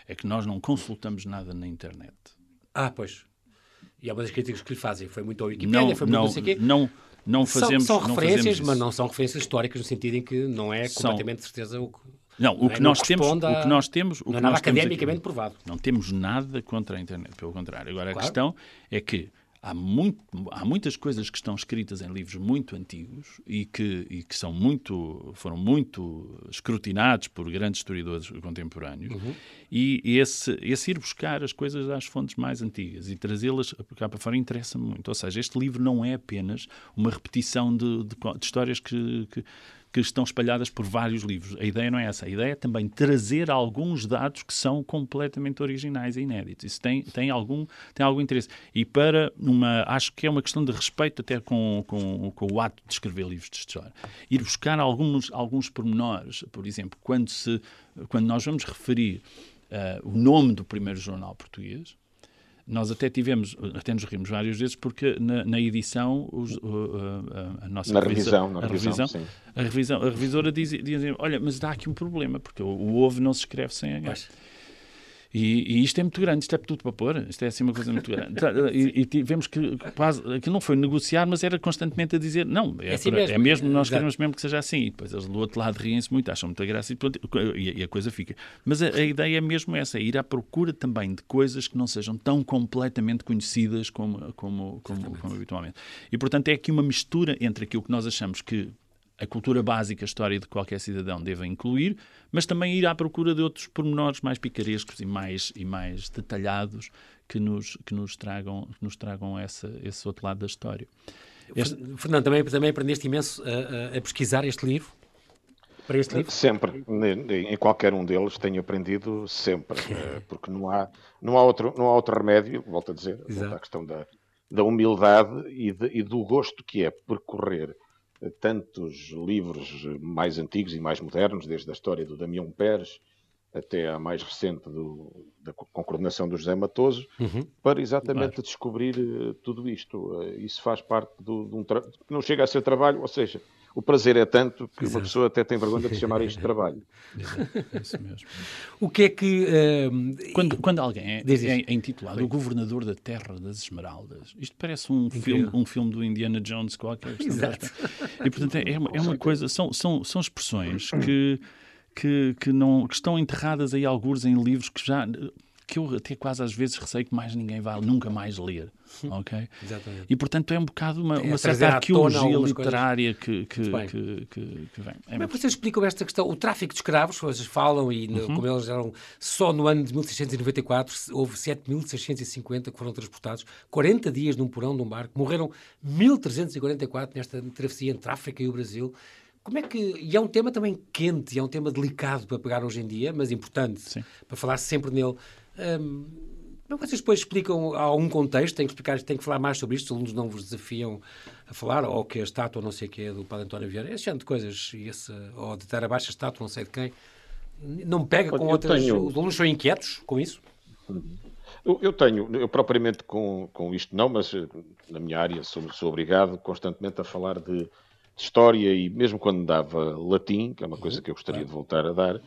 É 0.06 0.14
que 0.14 0.26
nós 0.26 0.46
não 0.46 0.60
consultamos 0.60 1.24
nada 1.24 1.52
na 1.52 1.66
internet. 1.66 2.14
Ah, 2.72 2.90
pois. 2.90 3.26
E 4.02 4.08
há 4.08 4.12
uma 4.12 4.22
das 4.22 4.30
críticas 4.30 4.62
que 4.62 4.72
lhe 4.72 4.78
fazem. 4.78 5.08
Foi 5.08 5.22
muito 5.22 5.42
ao 5.42 5.48
Wikipedia, 5.48 5.80
não, 5.80 5.96
foi 5.96 6.06
muito 6.06 6.16
não, 6.16 6.24
não 6.24 6.30
sei 6.30 6.42
quê. 6.42 6.56
Não, 6.60 6.90
não 7.26 7.46
fazemos 7.46 7.84
São, 7.84 8.00
são 8.00 8.14
referências, 8.14 8.60
não 8.60 8.66
mas 8.66 8.78
não 8.78 8.92
são 8.92 9.06
referências 9.06 9.42
históricas 9.42 9.80
no 9.80 9.86
sentido 9.86 10.14
em 10.14 10.22
que 10.22 10.46
não 10.46 10.72
é 10.72 10.88
completamente 10.88 11.42
são... 11.42 11.50
certeza 11.50 11.80
o 11.80 11.88
que... 11.88 11.98
Não, 12.38 12.52
o, 12.52 12.70
que, 12.70 12.80
nós 12.80 13.00
temos, 13.00 13.26
a... 13.26 13.32
o 13.32 13.62
que 13.62 13.68
nós 13.68 13.88
temos... 13.88 14.20
O 14.20 14.30
não 14.30 14.38
é 14.38 14.40
nada 14.42 14.56
academicamente 14.58 15.16
aqui, 15.16 15.22
provado. 15.22 15.56
Não 15.66 15.76
temos 15.76 16.12
nada 16.12 16.62
contra 16.62 16.96
a 16.96 17.00
internet, 17.00 17.34
pelo 17.34 17.52
contrário. 17.52 17.90
Agora, 17.90 18.12
claro. 18.12 18.18
a 18.18 18.22
questão 18.22 18.54
é 18.88 19.00
que 19.00 19.28
há, 19.62 19.74
muito, 19.74 20.18
há 20.50 20.64
muitas 20.64 20.96
coisas 20.96 21.30
que 21.30 21.38
estão 21.38 21.54
escritas 21.54 22.00
em 22.00 22.08
livros 22.12 22.36
muito 22.36 22.76
antigos 22.76 23.40
e 23.46 23.64
que, 23.64 24.06
e 24.08 24.22
que 24.22 24.36
são 24.36 24.52
muito, 24.52 25.32
foram 25.34 25.56
muito 25.56 26.38
escrutinados 26.50 27.28
por 27.28 27.50
grandes 27.50 27.80
historiadores 27.80 28.28
contemporâneos 28.40 29.14
uhum. 29.14 29.34
e 29.70 30.18
esse, 30.18 30.58
esse 30.62 30.90
ir 30.90 30.98
buscar 30.98 31.42
as 31.42 31.52
coisas 31.52 31.88
às 31.90 32.04
fontes 32.04 32.36
mais 32.36 32.62
antigas 32.62 33.08
e 33.08 33.16
trazê-las 33.16 33.74
cá 33.96 34.08
para 34.08 34.18
fora 34.18 34.36
interessa-me 34.36 34.84
muito. 34.84 35.08
Ou 35.08 35.14
seja, 35.14 35.40
este 35.40 35.58
livro 35.58 35.82
não 35.82 36.04
é 36.04 36.14
apenas 36.14 36.66
uma 36.96 37.10
repetição 37.10 37.76
de, 37.76 38.04
de, 38.04 38.16
de 38.38 38.44
histórias 38.44 38.80
que, 38.80 39.26
que 39.30 39.44
que 39.92 40.00
estão 40.00 40.24
espalhadas 40.24 40.68
por 40.68 40.84
vários 40.84 41.22
livros. 41.22 41.56
A 41.58 41.64
ideia 41.64 41.90
não 41.90 41.98
é 41.98 42.06
essa. 42.06 42.26
A 42.26 42.28
ideia 42.28 42.52
é 42.52 42.54
também 42.54 42.88
trazer 42.88 43.50
alguns 43.50 44.06
dados 44.06 44.42
que 44.42 44.52
são 44.52 44.82
completamente 44.82 45.62
originais 45.62 46.16
e 46.16 46.20
inéditos. 46.20 46.64
Isso 46.64 46.80
tem, 46.80 47.02
tem, 47.02 47.30
algum, 47.30 47.66
tem 47.94 48.04
algum 48.04 48.20
interesse. 48.20 48.48
E 48.74 48.84
para 48.84 49.32
uma. 49.38 49.84
Acho 49.86 50.12
que 50.12 50.26
é 50.26 50.30
uma 50.30 50.42
questão 50.42 50.64
de 50.64 50.72
respeito 50.72 51.22
até 51.22 51.40
com, 51.40 51.84
com, 51.86 52.30
com 52.32 52.52
o 52.52 52.60
ato 52.60 52.82
de 52.86 52.92
escrever 52.92 53.26
livros 53.26 53.50
de 53.50 53.58
história. 53.58 53.92
Ir 54.30 54.42
buscar 54.42 54.78
alguns, 54.78 55.32
alguns 55.32 55.70
pormenores. 55.70 56.44
Por 56.52 56.66
exemplo, 56.66 56.98
quando, 57.02 57.30
se, 57.30 57.60
quando 58.08 58.26
nós 58.26 58.44
vamos 58.44 58.64
referir 58.64 59.22
uh, 59.70 60.08
o 60.08 60.16
nome 60.16 60.54
do 60.54 60.64
primeiro 60.64 60.98
jornal 60.98 61.34
português 61.34 61.96
nós 62.68 62.90
até 62.90 63.08
tivemos, 63.08 63.56
até 63.74 63.94
nos 63.94 64.04
rimos 64.04 64.28
várias 64.28 64.58
vezes, 64.58 64.76
porque 64.76 65.16
na, 65.18 65.44
na 65.44 65.58
edição, 65.58 66.28
os, 66.30 66.52
a, 66.52 67.64
a, 67.64 67.68
nossa 67.68 67.92
na 67.94 68.00
revisão, 68.00 68.50
na 68.50 68.60
revisão, 68.60 69.06
revisão 69.06 69.26
a, 69.56 69.62
revisão, 69.62 70.02
a 70.02 70.04
revisora 70.04 70.52
dizia, 70.52 70.82
dizia, 70.82 71.16
olha, 71.18 71.40
mas 71.40 71.58
dá 71.58 71.70
aqui 71.70 71.88
um 71.88 71.94
problema, 71.94 72.38
porque 72.38 72.62
o, 72.62 72.66
o 72.66 73.02
ovo 73.02 73.20
não 73.20 73.32
se 73.32 73.40
escreve 73.40 73.74
sem 73.74 73.94
H. 73.94 74.08
Mas... 74.08 74.28
E, 75.32 75.76
e, 75.76 75.84
isto 75.84 75.98
é 76.00 76.02
muito 76.02 76.20
grande, 76.20 76.44
isto 76.44 76.54
é 76.54 76.58
tudo 76.58 76.82
para 76.82 76.92
pôr, 76.92 77.26
isto 77.28 77.44
é 77.44 77.48
assim 77.48 77.62
uma 77.62 77.74
coisa 77.74 77.92
muito 77.92 78.10
grande. 78.10 78.38
E, 78.72 79.00
e 79.00 79.04
tivemos 79.04 79.46
que 79.46 79.76
quase, 79.94 80.22
que 80.40 80.48
não 80.50 80.60
foi 80.60 80.76
negociar, 80.76 81.26
mas 81.26 81.42
era 81.44 81.58
constantemente 81.58 82.16
a 82.16 82.18
dizer, 82.18 82.46
não, 82.46 82.76
é, 82.80 82.88
é, 82.90 82.94
assim 82.94 83.10
para, 83.10 83.20
mesmo. 83.20 83.34
é 83.34 83.38
mesmo, 83.38 83.68
nós 83.68 83.88
queremos 83.88 84.16
mesmo 84.16 84.34
que 84.34 84.40
seja 84.40 84.58
assim. 84.58 84.86
E 84.86 84.90
depois 84.90 85.12
eles 85.12 85.26
do 85.26 85.38
outro 85.38 85.58
lado 85.60 85.76
riem-se 85.76 86.12
muito, 86.12 86.30
acham 86.30 86.48
muita 86.48 86.64
graça 86.64 86.92
e, 86.92 87.78
e, 87.78 87.82
a 87.82 87.88
coisa 87.88 88.10
fica. 88.10 88.34
Mas 88.64 88.82
a, 88.82 88.88
a, 88.88 89.02
ideia 89.02 89.38
é 89.38 89.40
mesmo 89.40 89.76
essa, 89.76 89.98
é 89.98 90.02
ir 90.02 90.16
à 90.16 90.24
procura 90.24 90.72
também 90.72 91.14
de 91.14 91.22
coisas 91.22 91.68
que 91.68 91.76
não 91.76 91.86
sejam 91.86 92.16
tão 92.16 92.42
completamente 92.42 93.24
conhecidas 93.24 93.90
como, 93.90 94.32
como, 94.34 94.80
como, 94.82 95.16
como 95.16 95.34
habitualmente. 95.34 95.74
E 96.10 96.18
portanto 96.18 96.48
é 96.48 96.52
aqui 96.52 96.70
uma 96.70 96.82
mistura 96.82 97.36
entre 97.40 97.64
aquilo 97.64 97.82
que 97.82 97.90
nós 97.90 98.06
achamos 98.06 98.40
que 98.40 98.70
a 99.20 99.26
cultura 99.26 99.62
básica, 99.62 100.04
a 100.04 100.06
história 100.06 100.38
de 100.38 100.46
qualquer 100.46 100.78
cidadão 100.78 101.20
deve 101.20 101.46
incluir, 101.46 101.96
mas 102.30 102.46
também 102.46 102.74
ir 102.74 102.86
à 102.86 102.94
procura 102.94 103.34
de 103.34 103.42
outros 103.42 103.66
pormenores 103.66 104.20
mais 104.20 104.38
picarescos 104.38 105.00
e 105.00 105.06
mais, 105.06 105.52
e 105.56 105.64
mais 105.64 106.08
detalhados 106.08 106.90
que 107.26 107.40
nos, 107.40 107.76
que 107.84 107.94
nos 107.94 108.16
tragam, 108.16 108.68
que 108.78 108.84
nos 108.84 108.96
tragam 108.96 109.38
essa, 109.38 109.72
esse 109.82 110.06
outro 110.06 110.24
lado 110.24 110.38
da 110.38 110.46
história. 110.46 110.86
Este... 111.56 111.76
Fernando, 111.96 112.24
também, 112.24 112.44
também 112.44 112.70
aprendeste 112.70 113.06
imenso 113.06 113.42
a, 113.42 113.94
a, 113.94 113.98
a 113.98 114.00
pesquisar 114.00 114.44
este 114.44 114.64
livro? 114.64 114.98
para 115.88 115.98
este 115.98 116.14
livro? 116.14 116.30
Sempre. 116.30 116.84
Em 117.30 117.56
qualquer 117.56 117.94
um 117.94 118.04
deles 118.04 118.36
tenho 118.36 118.60
aprendido 118.60 119.26
sempre, 119.26 119.80
eh, 119.90 120.20
porque 120.28 120.50
não 120.50 120.68
há, 120.68 120.88
não 121.20 121.38
há, 121.38 121.42
outro, 121.42 121.74
não 121.78 121.86
há 121.86 121.94
outro 121.94 122.14
remédio, 122.14 122.62
volto 122.66 122.92
a 122.92 122.94
dizer, 122.94 123.16
volto 123.26 123.54
à 123.54 123.58
questão 123.58 123.84
da, 123.84 124.06
da 124.50 124.62
humildade 124.62 125.48
e, 125.48 125.72
de, 125.72 125.86
e 125.98 126.02
do 126.02 126.22
gosto 126.24 126.62
que 126.62 126.84
é 126.84 126.90
percorrer 126.90 127.74
tantos 128.40 129.10
livros 129.10 129.84
mais 130.00 130.38
antigos 130.38 130.74
e 130.74 130.80
mais 130.80 131.00
modernos, 131.00 131.46
desde 131.46 131.68
a 131.70 131.72
história 131.72 132.04
do 132.04 132.16
Damião 132.16 132.50
Pérez 132.50 133.00
até 133.52 133.88
a 133.88 133.98
mais 133.98 134.22
recente 134.22 134.68
do, 134.68 135.26
da, 135.40 135.52
com 135.52 135.82
coordenação 135.82 136.28
do 136.28 136.36
José 136.36 136.54
Matoso, 136.54 137.06
uhum. 137.18 137.46
para 137.62 137.80
exatamente 137.80 138.34
claro. 138.34 138.42
descobrir 138.42 138.98
uh, 138.98 139.34
tudo 139.34 139.68
isto. 139.68 140.18
Uh, 140.18 140.40
isso 140.40 140.62
faz 140.62 140.82
parte 140.82 141.12
do, 141.18 141.46
de 141.46 141.54
um 141.54 141.64
não 142.10 142.20
chega 142.20 142.44
a 142.44 142.46
ser 142.46 142.62
trabalho, 142.62 143.00
ou 143.00 143.08
seja, 143.08 143.40
o 143.74 143.82
prazer 143.82 144.16
é 144.16 144.24
tanto 144.24 144.68
que 144.68 144.84
Exato. 144.84 144.98
uma 144.98 145.02
pessoa 145.02 145.26
até 145.26 145.44
tem 145.44 145.58
vergonha 145.58 145.88
de 145.88 145.94
chamar 145.96 146.20
isto 146.22 146.36
de 146.36 146.42
trabalho. 146.42 146.82
É 147.72 147.80
isso 147.80 148.00
mesmo. 148.00 148.28
o 148.80 148.88
que 148.88 149.02
é 149.04 149.08
que. 149.08 149.46
Uh, 149.46 150.32
quando, 150.32 150.56
quando 150.56 150.78
alguém 150.80 151.04
é, 151.04 151.18
é, 151.20 151.64
é 151.66 151.72
intitulado 151.72 152.22
o 152.22 152.28
governador 152.28 152.84
da 152.84 152.94
Terra 152.94 153.36
das 153.40 153.62
Esmeraldas, 153.62 154.34
isto 154.38 154.56
parece 154.58 154.92
um 154.92 155.08
filme, 155.10 155.48
um 155.52 155.64
filme 155.64 155.90
do 155.90 156.02
Indiana 156.02 156.40
Jones 156.40 156.76
qualquer. 156.76 157.16
Exato. 157.20 157.70
E 158.24 158.30
portanto 158.30 158.56
é, 158.56 158.72
é 158.72 158.78
uma, 158.78 158.90
é 158.94 159.00
uma 159.00 159.16
coisa, 159.16 159.48
são, 159.48 159.72
são, 159.72 160.02
são 160.04 160.20
expressões 160.20 160.90
que 160.90 161.40
que, 161.98 162.36
que, 162.38 162.52
não, 162.52 162.86
que 162.86 162.94
estão 162.94 163.18
enterradas 163.18 163.74
aí 163.74 163.84
alguns 163.84 164.24
em 164.24 164.40
livros 164.40 164.68
que 164.68 164.84
já 164.84 165.04
que 165.68 165.78
eu 165.78 165.94
até 165.94 166.16
quase 166.16 166.42
às 166.42 166.54
vezes 166.54 166.76
receio 166.76 167.04
que 167.04 167.14
mais 167.14 167.34
ninguém 167.34 167.60
vai 167.60 167.78
nunca 167.82 168.08
mais 168.08 168.38
ler, 168.38 168.72
ok? 169.04 169.46
Exatamente. 169.62 170.06
E 170.08 170.16
portanto 170.16 170.54
é 170.54 170.58
um 170.58 170.64
bocado 170.64 171.02
uma, 171.02 171.20
uma 171.20 171.36
certa 171.36 171.68
arqueologia 171.68 172.38
literária 172.38 173.12
que, 173.12 173.44
que, 173.44 173.70
que, 173.70 174.26
que, 174.30 174.68
que, 174.72 174.80
vem. 174.80 174.94
É 175.06 175.10
Como 175.12 175.22
é 175.24 175.26
vocês 175.26 175.52
explicam 175.52 175.84
esta 175.84 176.06
questão? 176.06 176.26
O 176.26 176.34
tráfico 176.34 176.72
de 176.72 176.78
escravos, 176.78 177.18
vocês 177.18 177.46
falam, 177.46 177.92
e 177.92 178.08
uhum. 178.08 178.34
como 178.34 178.46
eles 178.46 178.66
eram, 178.66 178.94
só 179.20 179.52
no 179.52 179.68
ano 179.68 179.84
de 179.84 179.92
1694 179.92 180.94
houve 181.12 181.36
7.650 181.36 182.72
que 182.72 182.78
foram 182.78 182.92
transportados, 182.92 183.44
40 183.70 184.10
dias 184.10 184.36
num 184.36 184.48
porão 184.48 184.74
de 184.74 184.82
um 184.82 184.88
barco, 184.88 185.18
morreram 185.18 185.50
1.344 185.86 187.10
nesta 187.14 187.42
travessia 187.54 187.90
entre 187.90 188.10
a 188.10 188.14
África 188.14 188.42
e 188.42 188.48
o 188.48 188.52
Brasil. 188.52 188.94
Como 189.48 189.58
é 189.58 189.62
que. 189.62 189.78
E 189.78 190.14
é 190.14 190.20
um 190.20 190.26
tema 190.26 190.52
também 190.52 190.78
quente, 190.92 191.34
e 191.34 191.38
é 191.38 191.42
um 191.42 191.48
tema 191.48 191.70
delicado 191.70 192.26
para 192.26 192.38
pegar 192.38 192.62
hoje 192.62 192.82
em 192.82 192.86
dia, 192.86 193.14
mas 193.14 193.30
importante 193.30 193.80
Sim. 193.80 194.04
para 194.26 194.36
falar 194.36 194.58
sempre 194.58 194.90
nele. 194.90 195.16
Um, 195.58 196.04
como 196.66 196.74
é 196.74 196.76
que 196.76 196.86
vocês 196.86 197.00
depois 197.00 197.20
explicam 197.20 197.74
algum 197.74 198.10
contexto? 198.10 198.56
Tem 198.56 198.66
que 198.66 198.72
explicar, 198.72 199.00
tem 199.00 199.16
que 199.16 199.24
falar 199.24 199.38
mais 199.38 199.56
sobre 199.56 199.74
isto, 199.74 199.86
os 199.86 199.92
alunos 199.92 200.12
não 200.12 200.28
vos 200.28 200.44
desafiam 200.44 201.00
a 201.46 201.54
falar, 201.54 201.82
ou 201.82 202.04
que 202.04 202.20
a 202.20 202.24
estátua 202.24 202.60
não 202.60 202.70
sei 202.70 202.88
o 202.88 202.90
que 202.90 203.04
é 203.04 203.12
do 203.12 203.24
Padre 203.24 203.46
António 203.46 203.70
Vieira, 203.70 203.90
esse 203.90 204.04
tipo 204.04 204.18
de 204.18 204.26
coisas, 204.26 204.70
esse, 204.74 205.10
ou 205.34 205.56
de 205.56 205.66
ter 205.66 205.82
abaixo 205.82 206.08
a 206.08 206.10
estátua 206.10 206.44
não 206.44 206.48
sei 206.48 206.64
de 206.64 206.70
quem. 206.70 206.92
Não 207.62 208.04
pega 208.04 208.36
com 208.36 208.48
outras. 208.48 208.82
Tenho... 208.82 209.02
Os 209.02 209.14
alunos 209.14 209.34
são 209.34 209.46
inquietos 209.46 210.02
com 210.04 210.20
isso? 210.20 210.42
Eu, 211.64 211.78
eu, 211.80 211.92
tenho, 211.94 212.28
eu 212.36 212.48
propriamente 212.50 213.02
com, 213.02 213.48
com 213.50 213.74
isto 213.74 213.96
não, 213.96 214.10
mas 214.10 214.34
eh, 214.34 214.46
na 214.90 215.00
minha 215.00 215.18
área 215.18 215.42
sou, 215.42 215.72
sou 215.72 215.88
obrigado 215.88 216.36
constantemente 216.36 217.00
a 217.00 217.04
falar 217.04 217.40
de 217.40 217.66
história 218.22 218.74
e 218.74 218.88
mesmo 218.90 219.18
quando 219.18 219.44
dava 219.44 219.96
latim, 219.96 220.52
que 220.54 220.64
é 220.64 220.66
uma 220.66 220.78
coisa 220.78 221.00
que 221.00 221.10
eu 221.10 221.14
gostaria 221.14 221.44
de 221.44 221.50
voltar 221.50 221.86
a 221.86 221.92
dar, 221.92 222.16
uh, 222.16 222.20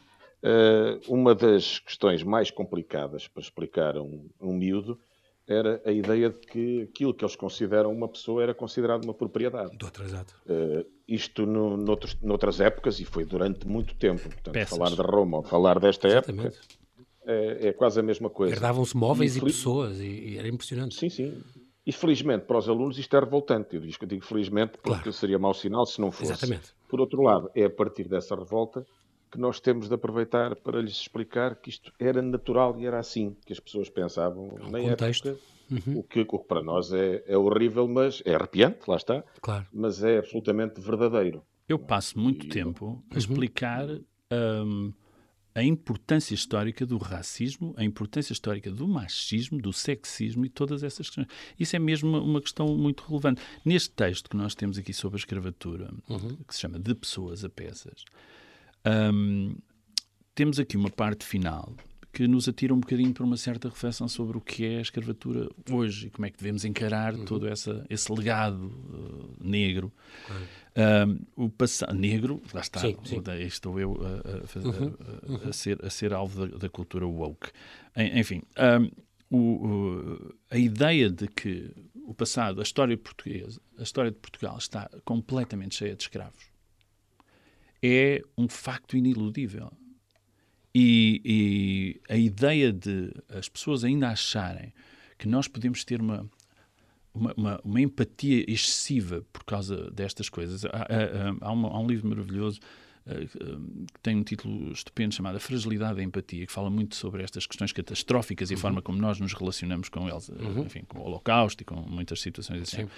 uma 1.08 1.36
das 1.36 1.80
questões 1.80 2.24
mais 2.24 2.50
complicadas 2.52 3.28
para 3.28 3.42
explicar 3.42 3.98
a 3.98 4.02
um, 4.02 4.30
um 4.40 4.54
miúdo 4.54 5.00
era 5.48 5.82
a 5.86 5.92
ideia 5.92 6.30
de 6.30 6.40
que 6.40 6.84
aquilo 6.84 7.14
que 7.14 7.26
eles 7.26 7.36
consideram 7.36 7.92
uma 7.92 8.08
pessoa 8.08 8.42
era 8.42 8.54
considerado 8.54 9.04
uma 9.04 9.14
propriedade. 9.14 9.76
Do 9.76 9.88
exato. 10.04 10.34
Uh, 10.46 10.86
isto 11.08 11.46
no, 11.46 11.76
noutros, 11.76 12.16
noutras 12.22 12.62
épocas, 12.62 13.00
e 13.00 13.06
foi 13.06 13.26
durante 13.26 13.68
muito 13.68 13.96
tempo. 13.96 14.22
Portanto, 14.22 14.54
Peças. 14.54 14.78
falar 14.78 14.92
de 14.92 15.02
Roma 15.02 15.38
ou 15.38 15.44
falar 15.44 15.80
desta 15.80 16.08
Exatamente. 16.08 16.56
época 16.58 16.82
é, 17.26 17.68
é, 17.68 17.74
quase 17.74 18.00
a 18.00 18.04
mesma 18.04 18.30
coisa. 18.30 18.54
Herdavam-se 18.54 18.96
móveis 18.96 19.36
e, 19.36 19.40
e 19.40 19.42
pessoas, 19.42 20.00
e, 20.00 20.06
e, 20.06 20.38
era 20.38 20.48
impressionante. 20.48 20.96
Sim, 20.96 21.10
sim. 21.10 21.44
E 21.86 21.92
felizmente 21.92 22.46
para 22.46 22.58
os 22.58 22.70
alunos 22.70 22.98
isto 22.98 23.16
é 23.16 23.20
revoltante. 23.20 23.76
Eu 23.76 23.82
digo 23.82 24.24
felizmente 24.24 24.74
porque 24.78 25.04
claro. 25.04 25.14
seria 25.14 25.40
mau 25.40 25.54
sinal 25.54 25.86
se 25.86 26.00
não 26.00 26.12
fosse. 26.12 26.32
Exatamente. 26.32 26.74
Por 26.88 27.00
outro 27.00 27.22
lado, 27.22 27.50
é 27.56 27.66
a 27.66 27.70
partir 27.70 28.08
dessa 28.08 28.36
revolta 28.36 28.86
que 29.32 29.40
nós 29.40 29.60
temos 29.60 29.88
de 29.88 29.96
aproveitar 29.96 30.56
para 30.58 30.82
lhes 30.82 30.94
explicar 30.94 31.56
que 31.56 31.70
isto 31.70 31.92
era 31.98 32.22
natural 32.22 32.78
e 32.78 32.86
era 32.86 33.00
assim 33.00 33.36
que 33.46 33.54
as 33.54 33.60
pessoas 33.60 33.90
pensavam 33.90 34.58
é 34.60 34.66
um 34.66 34.70
na 34.70 34.80
contexto. 34.82 35.30
época. 35.30 35.44
Uhum. 35.72 36.00
O, 36.00 36.04
que, 36.04 36.20
o, 36.20 36.26
que, 36.26 36.48
para 36.48 36.62
nós 36.62 36.92
é, 36.92 37.24
é, 37.26 37.38
horrível, 37.38 37.88
mas 37.88 38.22
é 38.26 38.36
arrepiante, 38.36 38.80
lá 38.90 38.98
está. 38.98 39.24
Claro. 39.42 39.66
Mas 39.72 40.04
é 40.04 40.18
absolutamente 40.18 40.82
verdadeiro. 40.82 41.42
Eu 41.68 41.80
passo 41.80 42.20
muito 42.20 42.46
e... 42.46 42.50
tempo 42.50 43.02
a 43.10 43.18
explicar 43.18 43.88
um, 43.88 44.92
a 45.54 45.64
importância 45.64 46.34
histórica 46.34 46.86
do 46.86 46.98
racismo, 46.98 47.74
a 47.78 47.84
importância 47.84 48.32
histórica 48.34 48.72
do 48.72 48.88
machismo, 48.88 49.62
do 49.62 49.74
sexismo 49.74 50.46
e 50.46 50.50
todas 50.50 50.84
essas 50.84 51.08
questões. 51.08 51.28
Isso 51.60 51.76
é 51.76 51.80
mesmo 51.80 52.18
uma 52.18 52.42
questão 52.42 52.76
muito 52.78 53.04
relevante. 53.04 53.42
Neste 53.66 53.90
texto 53.92 54.30
que 54.30 54.38
nós 54.38 54.56
temos 54.56 54.78
aqui 54.78 54.94
sobre 54.94 55.18
a 55.18 55.20
escravatura, 55.20 55.94
uhum. 56.10 56.38
que 56.48 56.54
se 56.54 56.62
chama 56.62 56.80
De 56.80 56.96
Pessoas 56.96 57.44
a 57.44 57.50
Peças, 57.50 58.06
um, 59.14 59.56
temos 60.34 60.60
aqui 60.60 60.78
uma 60.78 60.90
parte 60.90 61.26
final 61.26 61.76
que 62.14 62.28
nos 62.28 62.48
atira 62.48 62.74
um 62.74 62.80
bocadinho 62.80 63.14
para 63.14 63.24
uma 63.24 63.38
certa 63.38 63.70
reflexão 63.70 64.08
sobre 64.08 64.38
o 64.38 64.42
que 64.42 64.66
é 64.66 64.80
a 64.80 64.82
escravatura 64.82 65.50
hoje 65.70 66.08
e 66.08 66.10
como 66.10 66.26
é 66.26 66.30
que 66.30 66.38
devemos 66.38 66.66
encarar 66.66 67.16
uhum. 67.16 67.26
todo 67.26 67.48
essa, 67.48 67.86
esse 67.90 68.12
legado 68.12 68.66
uh, 68.66 69.36
negro. 69.40 69.92
Um, 70.74 71.20
o 71.36 71.50
passado 71.50 71.94
negro, 71.94 72.42
lá 72.54 72.62
está, 72.62 72.80
sim, 72.80 72.96
sim. 73.04 73.22
estou 73.40 73.78
eu 73.78 73.94
a, 74.02 74.08
a, 74.08 74.68
uhum. 74.68 75.38
a, 75.46 75.50
a, 75.50 75.54
ser, 75.54 75.86
a 75.86 75.90
ser 75.90 76.14
alvo 76.14 76.48
da, 76.48 76.58
da 76.58 76.70
cultura 76.70 77.06
woke. 77.06 77.52
Enfim, 77.96 78.42
um, 79.30 79.38
o, 79.38 80.34
a 80.50 80.58
ideia 80.58 81.10
de 81.10 81.28
que 81.28 81.74
o 82.06 82.14
passado, 82.14 82.62
a 82.62 82.64
história 82.64 82.98
portuguesa, 82.98 83.62
a 83.78 83.84
história 83.84 84.12
de 84.12 84.18
Portugal 84.18 84.58
está 84.58 84.90
completamente 85.04 85.76
cheia 85.76 85.96
de 85.96 86.04
escravos 86.04 86.52
é 87.82 88.22
um 88.38 88.48
facto 88.48 88.96
iniludível. 88.96 89.72
E, 90.74 91.22
e, 91.26 92.02
a 92.14 92.16
ideia 92.16 92.72
de 92.72 93.12
as 93.30 93.50
pessoas 93.50 93.84
ainda 93.84 94.10
acharem 94.10 94.74
que 95.18 95.28
nós 95.28 95.48
podemos 95.48 95.84
ter 95.84 96.00
uma, 96.00 96.30
uma, 97.14 97.34
uma, 97.36 97.62
uma 97.64 97.82
empatia 97.82 98.46
excessiva 98.48 99.26
por 99.32 99.44
causa 99.44 99.90
destas 99.92 100.30
coisas. 100.30 100.66
Há, 100.66 100.70
há, 100.70 101.48
há, 101.48 101.52
um, 101.52 101.66
há 101.66 101.80
um, 101.80 101.88
livro 101.88 102.08
maravilhoso 102.10 102.60
uh, 103.06 103.86
que 103.94 104.00
tem 104.02 104.16
um 104.16 104.24
título 104.24 104.72
estupendo 104.72 105.14
chamado 105.14 105.40
Fragilidade 105.40 105.96
da 105.96 106.04
Empatia, 106.04 106.46
que 106.46 106.52
fala 106.52 106.70
muito 106.70 106.96
sobre 106.96 107.24
estas 107.24 107.46
questões 107.46 107.72
catastróficas 107.72 108.50
e 108.50 108.54
a 108.54 108.56
uhum. 108.56 108.62
forma 108.62 108.82
como 108.82 108.98
nós 108.98 109.20
nos 109.20 109.34
relacionamos 109.34 109.90
com 109.90 110.08
eles, 110.08 110.30
uhum. 110.30 110.64
enfim, 110.64 110.84
com 110.88 111.00
o 111.00 111.04
Holocausto 111.04 111.64
e 111.64 111.66
com 111.66 111.76
muitas 111.76 112.22
situações 112.22 112.62
assim. 112.62 112.84
Sim. 112.84 112.90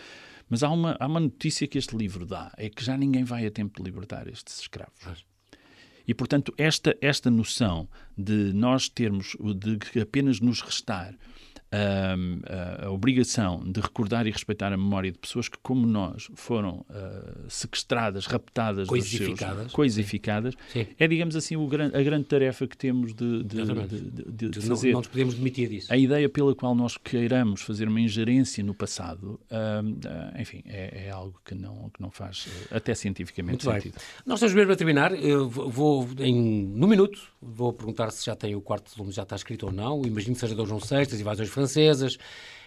Mas 0.50 0.62
há 0.62 0.70
uma, 0.70 0.96
há 1.00 1.08
uma 1.08 1.20
notícia 1.20 1.68
que 1.68 1.78
este 1.78 1.96
livro 1.96 2.26
dá: 2.26 2.52
é 2.58 2.70
que 2.70 2.84
já 2.84 2.98
ninguém 2.98 3.24
vai 3.24 3.46
a 3.46 3.52
tempo 3.52 3.82
de 3.82 3.84
libertar 3.84 4.28
estes 4.28 4.60
escravos. 4.60 5.26
E, 6.06 6.14
portanto, 6.14 6.54
esta, 6.58 6.96
esta 7.02 7.32
noção 7.32 7.88
de 8.18 8.52
nós 8.54 8.90
termos, 8.90 9.38
de 9.56 10.02
apenas 10.02 10.42
nos 10.42 10.62
restar 10.62 11.16
a, 11.74 12.86
a, 12.86 12.92
obrigação 12.92 13.64
de 13.66 13.82
recordar 13.82 14.28
e 14.28 14.32
respeitar 14.32 14.72
a 14.72 14.78
memória 14.78 15.12
de 15.12 15.18
pessoas 15.18 15.50
que, 15.50 15.58
como 15.58 15.88
nós, 15.88 16.30
foram 16.36 16.86
uh, 16.90 17.50
sequestradas, 17.50 18.28
raptadas, 18.28 18.88
coisificadas, 18.88 19.62
seus, 19.62 19.74
coisificadas 19.74 20.54
Sim. 20.72 20.86
é, 21.00 21.08
digamos 21.08 21.36
assim, 21.36 21.56
gran, 21.68 21.88
a 21.88 22.04
grande 22.04 22.26
tarefa 22.26 22.68
que 22.68 22.78
temos 22.78 23.14
de, 23.14 23.44
de, 23.44 23.64
de, 24.32 24.50
de 24.50 24.62
fazer. 24.62 24.92
Não, 24.92 25.00
nos 25.00 25.08
podemos 25.08 25.34
demitir 25.34 25.70
disso. 25.70 25.92
A 25.92 25.98
ideia 25.98 26.30
pela 26.30 26.54
qual 26.54 26.76
nós 26.76 26.96
queiramos 26.96 27.62
fazer 27.62 27.88
uma 27.88 28.00
ingerência 28.00 28.64
no 28.64 28.76
passado, 28.76 29.40
uh, 29.50 29.84
uh, 29.84 30.42
enfim, 30.42 30.62
é, 30.68 31.08
é, 31.08 31.10
algo 31.10 31.40
que 31.44 31.56
não, 31.56 31.90
que 31.90 32.02
não 32.02 32.12
faz 32.12 32.48
até 32.70 32.94
cientificamente 32.94 33.66
Muito 33.66 33.76
sentido. 33.76 33.96
Bem. 33.96 34.04
Nós 34.28 34.38
estamos 34.38 34.54
mesmo 34.54 34.72
a 34.72 34.76
terminar. 34.76 35.12
Eu 35.14 35.50
vou, 35.50 36.08
em, 36.20 36.66
no 36.68 36.88
minuto, 36.88 37.20
vou 37.42 37.74
perguntar 37.74 38.12
se 38.12 38.24
já 38.24 38.36
tem 38.36 38.56
o 38.56 38.62
quarto 38.62 38.96
volume, 38.96 39.12
já 39.12 39.24
está 39.24 39.36
escrito 39.36 39.66
ou 39.66 39.72
não. 39.72 40.06
Imagino 40.06 40.36
que 40.36 40.40
seja 40.40 40.54
Dom 40.54 40.68
João 40.68 40.80
VI, 40.80 41.02
as 41.02 41.14
invasões 41.14 41.50
francesas 41.50 41.63
francesas. 41.64 42.18